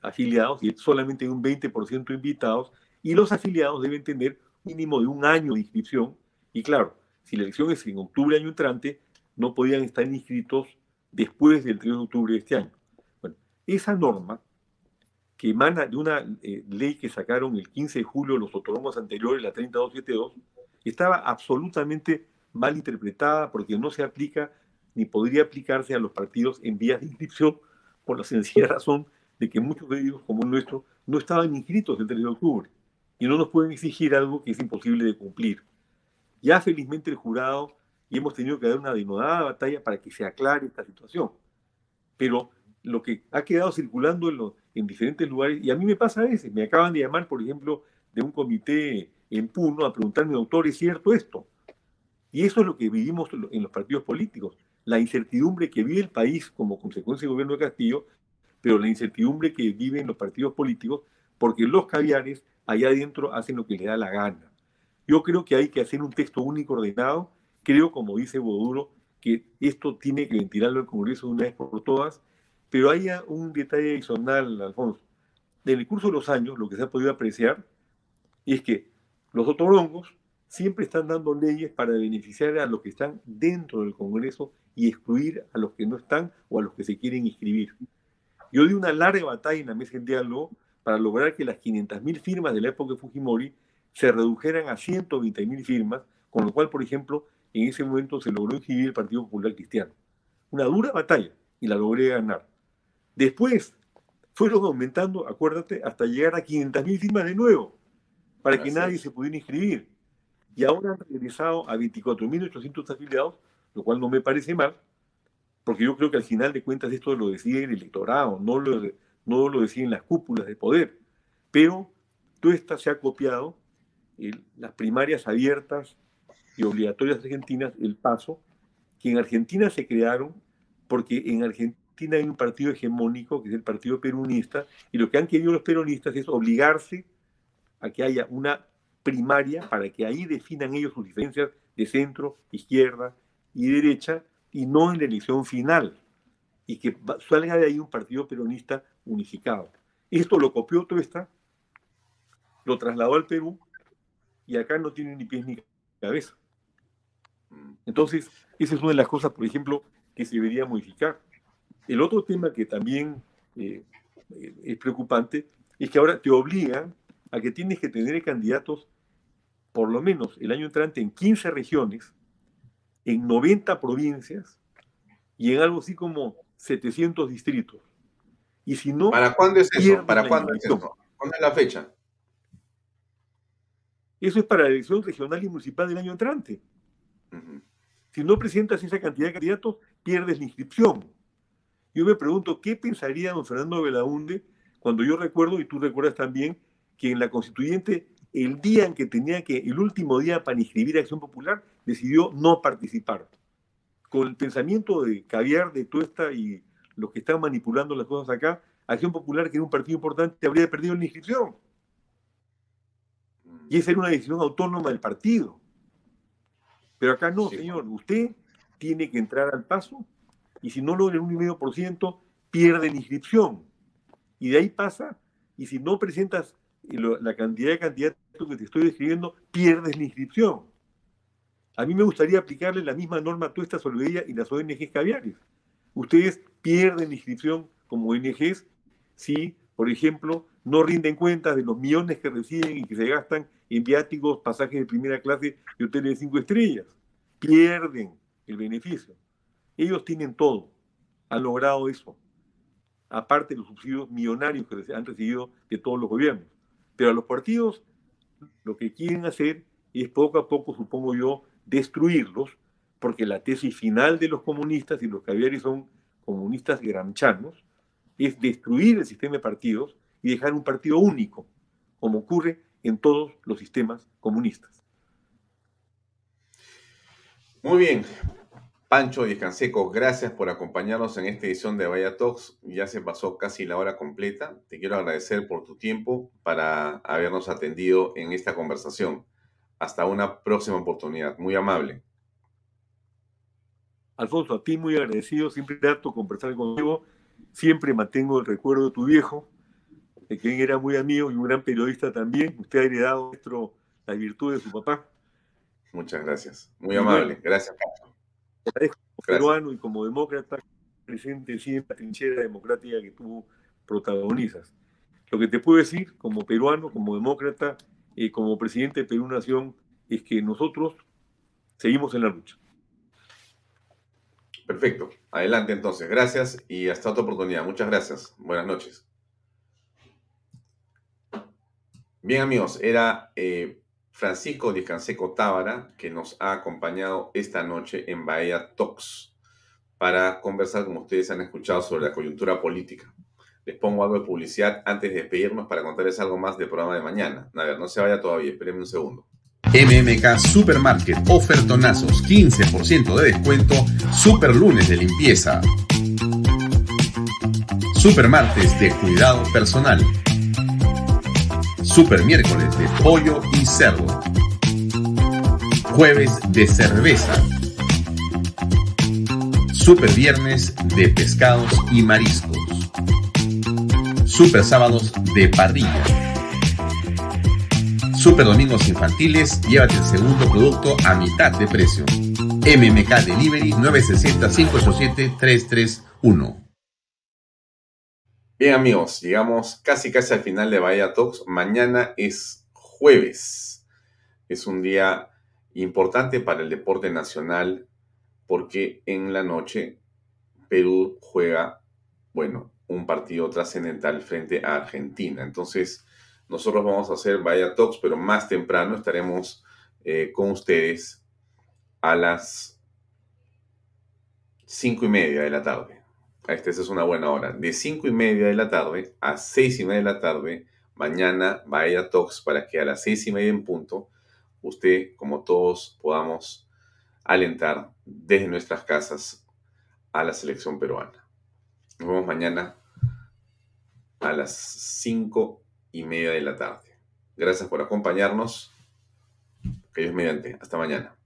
afiliados 0.00 0.62
y 0.62 0.72
solamente 0.72 1.28
un 1.28 1.42
20% 1.42 2.12
invitados, 2.12 2.72
y 3.02 3.14
los 3.14 3.30
afiliados 3.30 3.80
deben 3.82 4.02
tener 4.02 4.38
mínimo 4.64 5.00
de 5.00 5.06
un 5.06 5.24
año 5.24 5.54
de 5.54 5.60
inscripción. 5.60 6.16
Y 6.52 6.62
claro, 6.62 6.97
si 7.28 7.36
la 7.36 7.42
elección 7.42 7.70
es 7.70 7.86
en 7.86 7.98
octubre 7.98 8.38
año 8.38 8.48
entrante, 8.48 9.02
no 9.36 9.54
podían 9.54 9.82
estar 9.82 10.06
inscritos 10.06 10.66
después 11.12 11.62
del 11.62 11.78
3 11.78 11.92
de 11.92 11.98
octubre 11.98 12.32
de 12.32 12.38
este 12.38 12.56
año. 12.56 12.70
Esa 13.66 13.94
norma 13.94 14.40
que 15.36 15.50
emana 15.50 15.84
de 15.84 15.96
una 15.96 16.26
eh, 16.42 16.64
ley 16.70 16.94
que 16.94 17.10
sacaron 17.10 17.54
el 17.56 17.68
15 17.68 17.98
de 17.98 18.02
julio 18.02 18.38
los 18.38 18.54
otorgos 18.54 18.96
anteriores, 18.96 19.42
la 19.42 19.52
3272, 19.52 20.32
estaba 20.84 21.16
absolutamente 21.16 22.26
mal 22.54 22.74
interpretada 22.74 23.52
porque 23.52 23.78
no 23.78 23.90
se 23.90 24.02
aplica 24.02 24.50
ni 24.94 25.04
podría 25.04 25.42
aplicarse 25.42 25.94
a 25.94 25.98
los 25.98 26.12
partidos 26.12 26.60
en 26.62 26.78
vías 26.78 27.00
de 27.00 27.08
inscripción 27.08 27.58
por 28.06 28.16
la 28.16 28.24
sencilla 28.24 28.66
razón 28.68 29.06
de 29.38 29.50
que 29.50 29.60
muchos 29.60 29.86
de 29.90 30.14
como 30.26 30.44
el 30.44 30.50
nuestro, 30.50 30.86
no 31.04 31.18
estaban 31.18 31.54
inscritos 31.54 32.00
el 32.00 32.06
3 32.06 32.20
de 32.20 32.26
octubre 32.26 32.70
y 33.18 33.26
no 33.26 33.36
nos 33.36 33.48
pueden 33.48 33.72
exigir 33.72 34.14
algo 34.14 34.42
que 34.42 34.52
es 34.52 34.58
imposible 34.60 35.04
de 35.04 35.14
cumplir. 35.14 35.62
Ya 36.40 36.60
felizmente 36.60 37.10
el 37.10 37.16
jurado 37.16 37.76
y 38.08 38.18
hemos 38.18 38.34
tenido 38.34 38.58
que 38.58 38.68
dar 38.68 38.78
una 38.78 38.94
denodada 38.94 39.42
batalla 39.42 39.82
para 39.82 40.00
que 40.00 40.10
se 40.10 40.24
aclare 40.24 40.66
esta 40.66 40.84
situación. 40.84 41.30
Pero 42.16 42.50
lo 42.82 43.02
que 43.02 43.22
ha 43.30 43.42
quedado 43.44 43.72
circulando 43.72 44.30
en, 44.30 44.38
en 44.74 44.86
diferentes 44.86 45.28
lugares, 45.28 45.62
y 45.62 45.70
a 45.70 45.76
mí 45.76 45.84
me 45.84 45.96
pasa 45.96 46.22
a 46.22 46.24
veces, 46.24 46.52
me 46.52 46.62
acaban 46.62 46.92
de 46.92 47.00
llamar, 47.00 47.28
por 47.28 47.42
ejemplo, 47.42 47.82
de 48.12 48.22
un 48.22 48.32
comité 48.32 49.10
en 49.30 49.48
Puno 49.48 49.84
a 49.84 49.92
preguntarme, 49.92 50.32
doctor, 50.32 50.66
¿es 50.66 50.78
cierto 50.78 51.12
esto? 51.12 51.46
Y 52.32 52.44
eso 52.44 52.60
es 52.60 52.66
lo 52.66 52.76
que 52.76 52.90
vivimos 52.90 53.30
en 53.50 53.62
los 53.62 53.72
partidos 53.72 54.04
políticos, 54.04 54.56
la 54.84 54.98
incertidumbre 54.98 55.70
que 55.70 55.82
vive 55.82 56.00
el 56.00 56.10
país 56.10 56.50
como 56.50 56.78
consecuencia 56.78 57.26
del 57.26 57.32
gobierno 57.32 57.54
de 57.54 57.64
Castillo, 57.64 58.06
pero 58.60 58.78
la 58.78 58.88
incertidumbre 58.88 59.52
que 59.52 59.70
viven 59.70 60.06
los 60.06 60.16
partidos 60.16 60.54
políticos, 60.54 61.02
porque 61.38 61.64
los 61.64 61.86
caviares 61.86 62.44
allá 62.66 62.88
adentro 62.88 63.32
hacen 63.32 63.56
lo 63.56 63.66
que 63.66 63.76
les 63.76 63.86
da 63.86 63.96
la 63.96 64.10
gana. 64.10 64.50
Yo 65.08 65.22
creo 65.22 65.42
que 65.46 65.56
hay 65.56 65.70
que 65.70 65.80
hacer 65.80 66.02
un 66.02 66.12
texto 66.12 66.42
único 66.42 66.74
ordenado, 66.74 67.30
creo, 67.62 67.90
como 67.90 68.18
dice 68.18 68.38
Boduro, 68.38 68.90
que 69.22 69.46
esto 69.58 69.96
tiene 69.96 70.28
que 70.28 70.36
ventilarlo 70.36 70.80
el 70.80 70.86
Congreso 70.86 71.26
de 71.26 71.32
una 71.32 71.44
vez 71.44 71.54
por 71.54 71.82
todas, 71.82 72.20
pero 72.68 72.90
hay 72.90 73.06
un 73.26 73.54
detalle 73.54 73.92
adicional, 73.92 74.60
Alfonso. 74.60 75.00
En 75.64 75.78
el 75.78 75.86
curso 75.86 76.08
de 76.08 76.12
los 76.12 76.28
años, 76.28 76.58
lo 76.58 76.68
que 76.68 76.76
se 76.76 76.82
ha 76.82 76.90
podido 76.90 77.10
apreciar 77.10 77.64
es 78.44 78.60
que 78.60 78.90
los 79.32 79.48
otorongos 79.48 80.14
siempre 80.46 80.84
están 80.84 81.08
dando 81.08 81.34
leyes 81.34 81.70
para 81.70 81.92
beneficiar 81.92 82.58
a 82.58 82.66
los 82.66 82.82
que 82.82 82.90
están 82.90 83.22
dentro 83.24 83.80
del 83.80 83.94
Congreso 83.94 84.52
y 84.74 84.88
excluir 84.88 85.44
a 85.54 85.58
los 85.58 85.72
que 85.72 85.86
no 85.86 85.96
están 85.96 86.32
o 86.50 86.60
a 86.60 86.62
los 86.62 86.74
que 86.74 86.84
se 86.84 86.98
quieren 86.98 87.26
inscribir. 87.26 87.74
Yo 88.52 88.66
di 88.66 88.74
una 88.74 88.92
larga 88.92 89.24
batalla 89.24 89.60
en 89.60 89.68
la 89.68 89.74
mesa 89.74 89.92
de 89.94 90.04
diálogo 90.04 90.50
para 90.82 90.98
lograr 90.98 91.34
que 91.34 91.46
las 91.46 91.56
500.000 91.60 92.20
firmas 92.20 92.54
de 92.54 92.60
la 92.60 92.68
época 92.68 92.92
de 92.92 93.00
Fujimori 93.00 93.54
se 93.98 94.12
redujeran 94.12 94.68
a 94.68 94.76
120.000 94.76 95.64
firmas, 95.64 96.02
con 96.30 96.46
lo 96.46 96.52
cual, 96.52 96.70
por 96.70 96.84
ejemplo, 96.84 97.26
en 97.52 97.66
ese 97.66 97.82
momento 97.82 98.20
se 98.20 98.30
logró 98.30 98.54
inscribir 98.54 98.86
el 98.86 98.92
Partido 98.92 99.24
Popular 99.24 99.56
Cristiano. 99.56 99.90
Una 100.50 100.62
dura 100.66 100.92
batalla 100.92 101.32
y 101.58 101.66
la 101.66 101.74
logré 101.74 102.10
ganar. 102.10 102.48
Después 103.16 103.74
fueron 104.34 104.64
aumentando, 104.64 105.26
acuérdate, 105.26 105.82
hasta 105.82 106.04
llegar 106.04 106.36
a 106.36 106.44
500.000 106.44 106.98
firmas 107.00 107.24
de 107.24 107.34
nuevo, 107.34 107.76
para 108.40 108.62
que 108.62 108.70
nadie 108.70 108.98
se 108.98 109.10
pudiera 109.10 109.36
inscribir. 109.36 109.88
Y 110.54 110.62
ahora 110.62 110.92
han 110.92 111.00
regresado 111.00 111.68
a 111.68 111.76
24.800 111.76 112.88
afiliados, 112.90 113.34
lo 113.74 113.82
cual 113.82 113.98
no 113.98 114.08
me 114.08 114.20
parece 114.20 114.54
mal, 114.54 114.76
porque 115.64 115.82
yo 115.82 115.96
creo 115.96 116.08
que 116.08 116.18
al 116.18 116.22
final 116.22 116.52
de 116.52 116.62
cuentas 116.62 116.92
esto 116.92 117.16
lo 117.16 117.30
decide 117.30 117.64
el 117.64 117.72
electorado, 117.72 118.38
no 118.40 118.60
lo, 118.60 118.80
no 119.24 119.48
lo 119.48 119.60
deciden 119.60 119.90
las 119.90 120.02
cúpulas 120.02 120.46
de 120.46 120.54
poder. 120.54 121.00
Pero 121.50 121.90
todo 122.38 122.52
esto 122.52 122.78
se 122.78 122.90
ha 122.90 123.00
copiado, 123.00 123.56
las 124.56 124.72
primarias 124.72 125.26
abiertas 125.28 125.96
y 126.56 126.64
obligatorias 126.64 127.18
argentinas, 127.18 127.72
el 127.80 127.96
paso, 127.96 128.40
que 128.98 129.10
en 129.10 129.18
Argentina 129.18 129.70
se 129.70 129.86
crearon 129.86 130.34
porque 130.88 131.22
en 131.26 131.44
Argentina 131.44 132.16
hay 132.16 132.24
un 132.24 132.36
partido 132.36 132.72
hegemónico, 132.72 133.42
que 133.42 133.50
es 133.50 133.54
el 133.54 133.62
Partido 133.62 134.00
Peronista, 134.00 134.66
y 134.92 134.98
lo 134.98 135.10
que 135.10 135.18
han 135.18 135.26
querido 135.26 135.52
los 135.52 135.62
peronistas 135.62 136.14
es 136.16 136.28
obligarse 136.28 137.04
a 137.80 137.90
que 137.90 138.02
haya 138.02 138.26
una 138.30 138.66
primaria 139.02 139.68
para 139.68 139.88
que 139.90 140.06
ahí 140.06 140.24
definan 140.24 140.74
ellos 140.74 140.92
sus 140.92 141.04
diferencias 141.04 141.50
de 141.76 141.86
centro, 141.86 142.36
izquierda 142.50 143.14
y 143.54 143.70
derecha, 143.70 144.24
y 144.50 144.66
no 144.66 144.92
en 144.92 144.98
la 144.98 145.04
elección 145.04 145.44
final, 145.44 145.98
y 146.66 146.78
que 146.78 146.96
salga 147.28 147.56
de 147.56 147.66
ahí 147.66 147.78
un 147.78 147.90
partido 147.90 148.26
peronista 148.26 148.82
unificado. 149.04 149.70
Esto 150.10 150.38
lo 150.38 150.52
copió 150.52 150.84
Tuesta, 150.86 151.28
lo 152.64 152.78
trasladó 152.78 153.14
al 153.14 153.26
Perú, 153.26 153.58
y 154.48 154.56
acá 154.56 154.78
no 154.78 154.92
tiene 154.92 155.14
ni 155.14 155.26
pies 155.26 155.46
ni 155.46 155.62
cabeza. 156.00 156.34
Entonces, 157.84 158.30
esa 158.58 158.74
es 158.74 158.80
una 158.80 158.90
de 158.90 158.96
las 158.96 159.06
cosas, 159.06 159.30
por 159.30 159.44
ejemplo, 159.44 159.84
que 160.14 160.24
se 160.24 160.34
debería 160.34 160.64
modificar. 160.64 161.20
El 161.86 162.00
otro 162.00 162.24
tema 162.24 162.52
que 162.52 162.64
también 162.64 163.22
eh, 163.56 163.84
es 164.64 164.78
preocupante 164.78 165.46
es 165.78 165.90
que 165.90 165.98
ahora 165.98 166.20
te 166.20 166.30
obligan 166.30 166.94
a 167.30 167.40
que 167.40 167.50
tienes 167.50 167.78
que 167.78 167.90
tener 167.90 168.22
candidatos 168.24 168.88
por 169.72 169.90
lo 169.90 170.00
menos 170.00 170.36
el 170.40 170.50
año 170.50 170.64
entrante 170.64 171.02
en 171.02 171.10
15 171.10 171.50
regiones, 171.50 172.14
en 173.04 173.26
90 173.26 173.78
provincias 173.82 174.58
y 175.36 175.52
en 175.52 175.60
algo 175.60 175.80
así 175.80 175.94
como 175.94 176.36
700 176.56 177.28
distritos. 177.28 177.82
Y 178.64 178.76
si 178.76 178.94
no... 178.94 179.10
¿Para 179.10 179.34
cuándo 179.34 179.60
es 179.60 179.68
eso? 179.72 180.06
¿Para 180.06 180.26
cuándo 180.26 180.54
es 180.54 180.64
eso? 180.64 180.96
¿Cuándo 181.16 181.36
es 181.36 181.40
la 181.40 181.52
fecha? 181.52 181.92
Eso 184.20 184.38
es 184.40 184.44
para 184.44 184.64
la 184.64 184.70
elección 184.70 185.02
regional 185.02 185.42
y 185.42 185.48
municipal 185.48 185.88
del 185.88 185.98
año 185.98 186.12
entrante. 186.12 186.60
Si 188.10 188.24
no 188.24 188.38
presentas 188.38 188.82
esa 188.82 189.00
cantidad 189.00 189.28
de 189.28 189.32
candidatos, 189.34 189.76
pierdes 190.02 190.38
la 190.38 190.44
inscripción. 190.44 191.04
Yo 191.94 192.04
me 192.04 192.14
pregunto, 192.14 192.60
¿qué 192.60 192.76
pensaría 192.76 193.32
don 193.32 193.44
Fernando 193.44 193.82
Belaunde 193.82 194.44
cuando 194.78 195.04
yo 195.04 195.16
recuerdo, 195.16 195.60
y 195.60 195.64
tú 195.64 195.78
recuerdas 195.78 196.14
también, 196.14 196.58
que 196.96 197.10
en 197.10 197.18
la 197.18 197.30
constituyente, 197.30 198.08
el 198.32 198.60
día 198.60 198.86
en 198.86 198.94
que 198.94 199.06
tenía 199.06 199.42
que, 199.42 199.58
el 199.58 199.78
último 199.78 200.18
día 200.18 200.42
para 200.42 200.60
inscribir 200.60 200.96
a 200.96 201.00
Acción 201.00 201.20
Popular, 201.20 201.64
decidió 201.86 202.32
no 202.34 202.60
participar? 202.62 203.28
Con 204.08 204.28
el 204.28 204.36
pensamiento 204.36 205.02
de 205.02 205.24
caviar, 205.24 205.72
de 205.72 205.84
tuesta 205.84 206.32
y 206.32 206.62
los 206.96 207.12
que 207.12 207.20
están 207.20 207.40
manipulando 207.40 207.94
las 207.94 208.06
cosas 208.06 208.34
acá, 208.36 208.62
Acción 208.86 209.12
Popular, 209.12 209.50
que 209.50 209.58
era 209.58 209.64
un 209.64 209.70
partido 209.70 209.96
importante, 209.96 210.46
habría 210.46 210.68
perdido 210.68 210.94
la 210.94 211.04
inscripción. 211.04 211.56
Y 213.68 213.78
esa 213.78 213.90
era 213.90 214.00
una 214.00 214.08
decisión 214.08 214.40
autónoma 214.40 214.88
del 214.88 215.00
partido. 215.00 215.60
Pero 216.98 217.12
acá 217.12 217.30
no, 217.30 217.48
señor. 217.48 217.86
Usted 217.86 218.34
tiene 218.78 219.10
que 219.10 219.18
entrar 219.18 219.54
al 219.54 219.64
paso 219.64 220.04
y 220.60 220.70
si 220.70 220.82
no 220.82 220.96
logra 220.96 221.16
el 221.16 221.22
1,5%, 221.22 222.20
pierde 222.50 222.90
la 222.90 222.96
inscripción. 222.96 223.62
Y 224.38 224.50
de 224.50 224.58
ahí 224.58 224.68
pasa, 224.68 225.18
y 225.56 225.66
si 225.66 225.78
no 225.78 225.98
presentas 225.98 226.54
la 226.82 227.36
cantidad 227.36 227.70
de 227.70 227.78
candidatos 227.78 228.48
que 228.48 228.56
te 228.56 228.64
estoy 228.64 228.84
describiendo, 228.84 229.34
pierdes 229.50 229.96
la 229.96 230.04
inscripción. 230.04 230.62
A 231.76 231.86
mí 231.86 231.94
me 231.94 232.02
gustaría 232.02 232.38
aplicarle 232.38 232.82
la 232.82 232.94
misma 232.94 233.20
norma 233.20 233.46
a 233.46 233.54
toda 233.54 233.64
esta 233.64 233.78
ella 234.04 234.24
y 234.26 234.32
las 234.32 234.50
ONGs 234.50 234.90
caviares. 234.92 235.36
Ustedes 235.94 236.40
pierden 236.62 237.08
la 237.08 237.14
inscripción 237.14 237.68
como 237.86 238.10
ONGs 238.10 238.66
si, 239.14 239.56
por 239.76 239.90
ejemplo, 239.90 240.46
no 240.68 240.82
rinden 240.82 241.16
cuenta 241.16 241.54
de 241.54 241.62
los 241.62 241.78
millones 241.78 242.18
que 242.18 242.30
reciben 242.30 242.78
y 242.78 242.84
que 242.84 242.96
se 242.96 243.06
gastan 243.06 243.48
en 243.70 243.84
viáticos, 243.84 244.38
pasajes 244.38 244.80
de 244.80 244.86
primera 244.86 245.20
clase 245.20 245.58
y 245.78 245.84
hoteles 245.84 246.12
de 246.12 246.16
cinco 246.16 246.38
estrellas. 246.38 246.86
Pierden 247.38 248.14
el 248.46 248.56
beneficio. 248.56 249.14
Ellos 249.76 250.04
tienen 250.04 250.34
todo, 250.34 250.70
han 251.28 251.42
logrado 251.42 251.88
eso, 251.88 252.16
aparte 253.08 253.54
de 253.54 253.58
los 253.58 253.68
subsidios 253.68 254.10
millonarios 254.10 254.66
que 254.66 254.92
han 254.92 255.06
recibido 255.06 255.50
de 255.70 255.78
todos 255.78 256.00
los 256.00 256.08
gobiernos. 256.08 256.46
Pero 256.96 257.10
a 257.10 257.14
los 257.14 257.24
partidos 257.24 257.82
lo 258.64 258.76
que 258.76 258.92
quieren 258.92 259.26
hacer 259.26 259.64
es 259.92 260.08
poco 260.08 260.38
a 260.38 260.48
poco, 260.48 260.74
supongo 260.74 261.14
yo, 261.14 261.44
destruirlos, 261.64 262.50
porque 262.98 263.26
la 263.26 263.44
tesis 263.44 263.76
final 263.76 264.18
de 264.18 264.28
los 264.28 264.42
comunistas, 264.42 265.02
y 265.02 265.06
los 265.06 265.22
caviares 265.22 265.62
son 265.62 265.88
comunistas 266.24 266.80
granchanos, 266.80 267.64
es 268.18 268.40
destruir 268.40 268.98
el 268.98 269.06
sistema 269.06 269.34
de 269.34 269.40
partidos 269.40 269.96
y 270.22 270.30
dejar 270.30 270.52
un 270.52 270.64
partido 270.64 270.98
único, 270.98 271.46
como 272.00 272.18
ocurre 272.18 272.62
en 272.82 272.98
todos 272.98 273.32
los 273.44 273.58
sistemas 273.58 274.08
comunistas. 274.20 274.84
Muy 277.62 277.78
bien, 277.78 278.04
Pancho 278.88 279.24
Canseco, 279.38 279.90
gracias 279.90 280.32
por 280.32 280.48
acompañarnos 280.48 281.18
en 281.18 281.26
esta 281.26 281.46
edición 281.46 281.76
de 281.76 281.86
Vaya 281.86 282.16
Talks. 282.16 282.58
Ya 282.62 282.86
se 282.86 283.02
pasó 283.02 283.36
casi 283.36 283.66
la 283.66 283.76
hora 283.76 283.98
completa. 283.98 284.58
Te 284.68 284.78
quiero 284.78 284.96
agradecer 284.96 285.46
por 285.46 285.64
tu 285.64 285.76
tiempo 285.76 286.30
para 286.42 286.96
habernos 287.04 287.50
atendido 287.50 288.14
en 288.16 288.32
esta 288.32 288.54
conversación. 288.54 289.26
Hasta 289.78 290.06
una 290.06 290.40
próxima 290.40 290.78
oportunidad. 290.78 291.36
Muy 291.36 291.54
amable. 291.54 292.02
Alfonso, 294.16 294.54
a 294.54 294.64
ti 294.64 294.78
muy 294.78 294.96
agradecido. 294.96 295.50
Siempre 295.50 295.76
trato 295.76 296.14
conversar 296.14 296.54
contigo. 296.54 297.04
Siempre 297.52 297.92
mantengo 297.92 298.40
el 298.40 298.46
recuerdo 298.46 298.86
de 298.86 298.90
tu 298.92 299.04
viejo, 299.04 299.50
de 300.28 300.38
quien 300.38 300.60
era 300.60 300.78
muy 300.78 300.96
amigo 300.96 301.30
y 301.30 301.34
un 301.34 301.44
gran 301.44 301.62
periodista 301.62 302.12
también. 302.12 302.54
Usted 302.58 302.80
ha 302.80 302.84
heredado 302.84 303.28
nuestro, 303.28 303.74
la 304.06 304.14
virtud 304.14 304.54
de 304.54 304.60
su 304.60 304.70
papá. 304.70 305.06
Muchas 305.92 306.24
gracias. 306.24 306.72
Muy 306.78 306.96
amable. 306.96 307.38
Gracias, 307.42 307.76
Pancho 307.76 308.08
como 308.72 309.22
peruano 309.26 309.72
y 309.72 309.76
como 309.78 310.04
demócrata 310.04 310.62
presente 311.04 311.58
siempre 311.58 311.94
la 311.94 311.96
trinchera 311.96 312.42
democrática 312.42 313.00
que 313.00 313.10
tú 313.10 313.46
protagonizas. 313.86 314.74
Lo 315.30 315.38
que 315.38 315.48
te 315.48 315.58
puedo 315.58 315.78
decir 315.78 316.16
como 316.18 316.44
peruano, 316.44 316.90
como 316.90 317.14
demócrata, 317.14 317.76
y 318.14 318.30
como 318.30 318.58
presidente 318.58 319.00
de 319.00 319.06
Perú 319.06 319.28
Nación, 319.28 319.76
es 320.08 320.22
que 320.22 320.42
nosotros 320.42 320.96
seguimos 321.76 322.14
en 322.14 322.22
la 322.22 322.28
lucha. 322.30 322.58
Perfecto. 324.66 325.08
Adelante 325.30 325.72
entonces. 325.72 326.08
Gracias 326.08 326.58
y 326.66 326.88
hasta 326.88 327.10
otra 327.10 327.22
oportunidad. 327.22 327.64
Muchas 327.64 327.86
gracias. 327.86 328.34
Buenas 328.38 328.66
noches. 328.66 329.07
Bien 332.22 332.42
amigos, 332.42 332.80
era 332.82 333.30
eh, 333.36 333.80
Francisco 334.10 334.72
Discanseco 334.72 335.32
Tábara 335.32 335.92
que 335.96 336.10
nos 336.10 336.36
ha 336.40 336.52
acompañado 336.52 337.30
esta 337.32 337.62
noche 337.62 338.10
en 338.10 338.26
Bahía 338.26 338.74
Talks 338.74 339.32
para 339.98 340.40
conversar, 340.40 340.84
como 340.84 341.02
ustedes 341.02 341.30
han 341.30 341.40
escuchado, 341.40 341.80
sobre 341.80 342.06
la 342.06 342.12
coyuntura 342.12 342.60
política. 342.60 343.12
Les 343.64 343.76
pongo 343.76 344.02
algo 344.02 344.18
de 344.18 344.26
publicidad 344.26 344.82
antes 344.84 345.10
de 345.12 345.20
despedirnos 345.20 345.68
para 345.68 345.82
contarles 345.82 346.18
algo 346.18 346.38
más 346.38 346.58
del 346.58 346.68
programa 346.68 346.96
de 346.96 347.02
mañana. 347.02 347.50
A 347.54 347.64
ver, 347.64 347.78
no 347.78 347.86
se 347.86 348.00
vaya 348.00 348.20
todavía, 348.20 348.50
espérenme 348.50 348.80
un 348.80 348.86
segundo. 348.86 349.26
MMK 349.66 350.38
Supermarket, 350.38 351.18
ofertonazos, 351.28 352.24
15% 352.24 353.14
de 353.14 353.32
descuento, 353.32 353.74
super 354.12 354.54
lunes 354.56 354.88
de 354.88 354.96
limpieza. 354.96 355.60
Super 357.94 358.28
martes 358.28 358.78
de 358.80 358.90
cuidado 358.90 359.42
personal. 359.52 360.00
Super 361.88 362.24
miércoles 362.24 362.76
de 362.78 362.86
pollo 363.02 363.40
y 363.54 363.64
cerdo. 363.64 364.20
Jueves 365.94 366.38
de 366.50 366.66
cerveza. 366.66 367.32
Super 369.72 370.12
viernes 370.12 370.74
de 370.94 371.08
pescados 371.08 371.72
y 371.90 372.02
mariscos. 372.02 372.58
Super 374.26 374.62
sábados 374.62 375.14
de 375.34 375.48
parrilla. 375.48 376.04
Super 378.16 378.44
domingos 378.44 378.86
infantiles, 378.88 379.62
llévate 379.62 379.96
el 379.96 380.04
segundo 380.04 380.50
producto 380.50 380.94
a 381.04 381.14
mitad 381.14 381.52
de 381.58 381.66
precio. 381.66 382.04
MMK 382.04 383.24
Delivery 383.24 383.72
960-587-331. 383.72 386.67
Bien 388.58 388.74
amigos, 388.74 389.20
llegamos 389.20 389.80
casi 389.84 390.10
casi 390.10 390.34
al 390.34 390.40
final 390.40 390.68
de 390.68 390.80
Bahía 390.80 391.12
Talks. 391.12 391.44
Mañana 391.46 392.12
es 392.16 392.66
jueves. 392.72 393.86
Es 394.48 394.66
un 394.66 394.82
día 394.82 395.30
importante 395.74 396.40
para 396.40 396.62
el 396.62 396.68
deporte 396.68 397.08
nacional 397.08 397.86
porque 398.48 399.00
en 399.06 399.32
la 399.32 399.44
noche 399.44 400.00
Perú 400.68 401.18
juega, 401.20 401.84
bueno, 402.32 402.72
un 402.88 403.06
partido 403.06 403.48
trascendental 403.48 404.22
frente 404.22 404.60
a 404.64 404.74
Argentina. 404.74 405.44
Entonces, 405.44 406.04
nosotros 406.48 406.84
vamos 406.84 407.08
a 407.10 407.14
hacer 407.14 407.38
Vaya 407.38 407.76
Talks, 407.76 407.98
pero 408.02 408.16
más 408.16 408.48
temprano 408.48 408.96
estaremos 408.96 409.62
eh, 410.02 410.32
con 410.34 410.50
ustedes 410.50 411.24
a 412.00 412.16
las 412.16 412.82
cinco 414.64 415.04
y 415.04 415.08
media 415.08 415.42
de 415.42 415.50
la 415.50 415.62
tarde. 415.62 415.97
Esta 416.48 416.70
es 416.70 416.88
una 416.88 417.04
buena 417.04 417.30
hora. 417.30 417.52
De 417.52 417.74
cinco 417.74 418.08
y 418.08 418.10
media 418.10 418.46
de 418.46 418.54
la 418.54 418.70
tarde 418.70 419.14
a 419.20 419.36
seis 419.36 419.78
y 419.80 419.84
media 419.84 419.98
de 419.98 420.14
la 420.14 420.18
tarde, 420.18 420.66
mañana 420.94 421.62
Vaya 421.66 422.08
Talks 422.08 422.40
para 422.40 422.66
que 422.66 422.80
a 422.80 422.86
las 422.86 423.02
seis 423.02 423.26
y 423.26 423.32
media 423.32 423.50
en 423.50 423.66
punto, 423.66 424.08
usted, 424.62 425.14
como 425.16 425.44
todos, 425.44 425.98
podamos 426.00 426.66
alentar 427.22 427.90
desde 428.06 428.48
nuestras 428.48 428.82
casas 428.84 429.46
a 430.10 430.24
la 430.24 430.32
selección 430.32 430.78
peruana. 430.78 431.22
Nos 431.98 432.08
vemos 432.08 432.26
mañana 432.26 432.76
a 434.20 434.32
las 434.32 434.56
cinco 434.56 435.62
y 435.92 436.04
media 436.04 436.30
de 436.30 436.40
la 436.40 436.56
tarde. 436.56 436.98
Gracias 437.36 437.68
por 437.68 437.82
acompañarnos. 437.82 438.74
Que 439.92 440.00
Dios 440.00 440.14
mediante. 440.14 440.56
Hasta 440.62 440.78
mañana. 440.78 441.17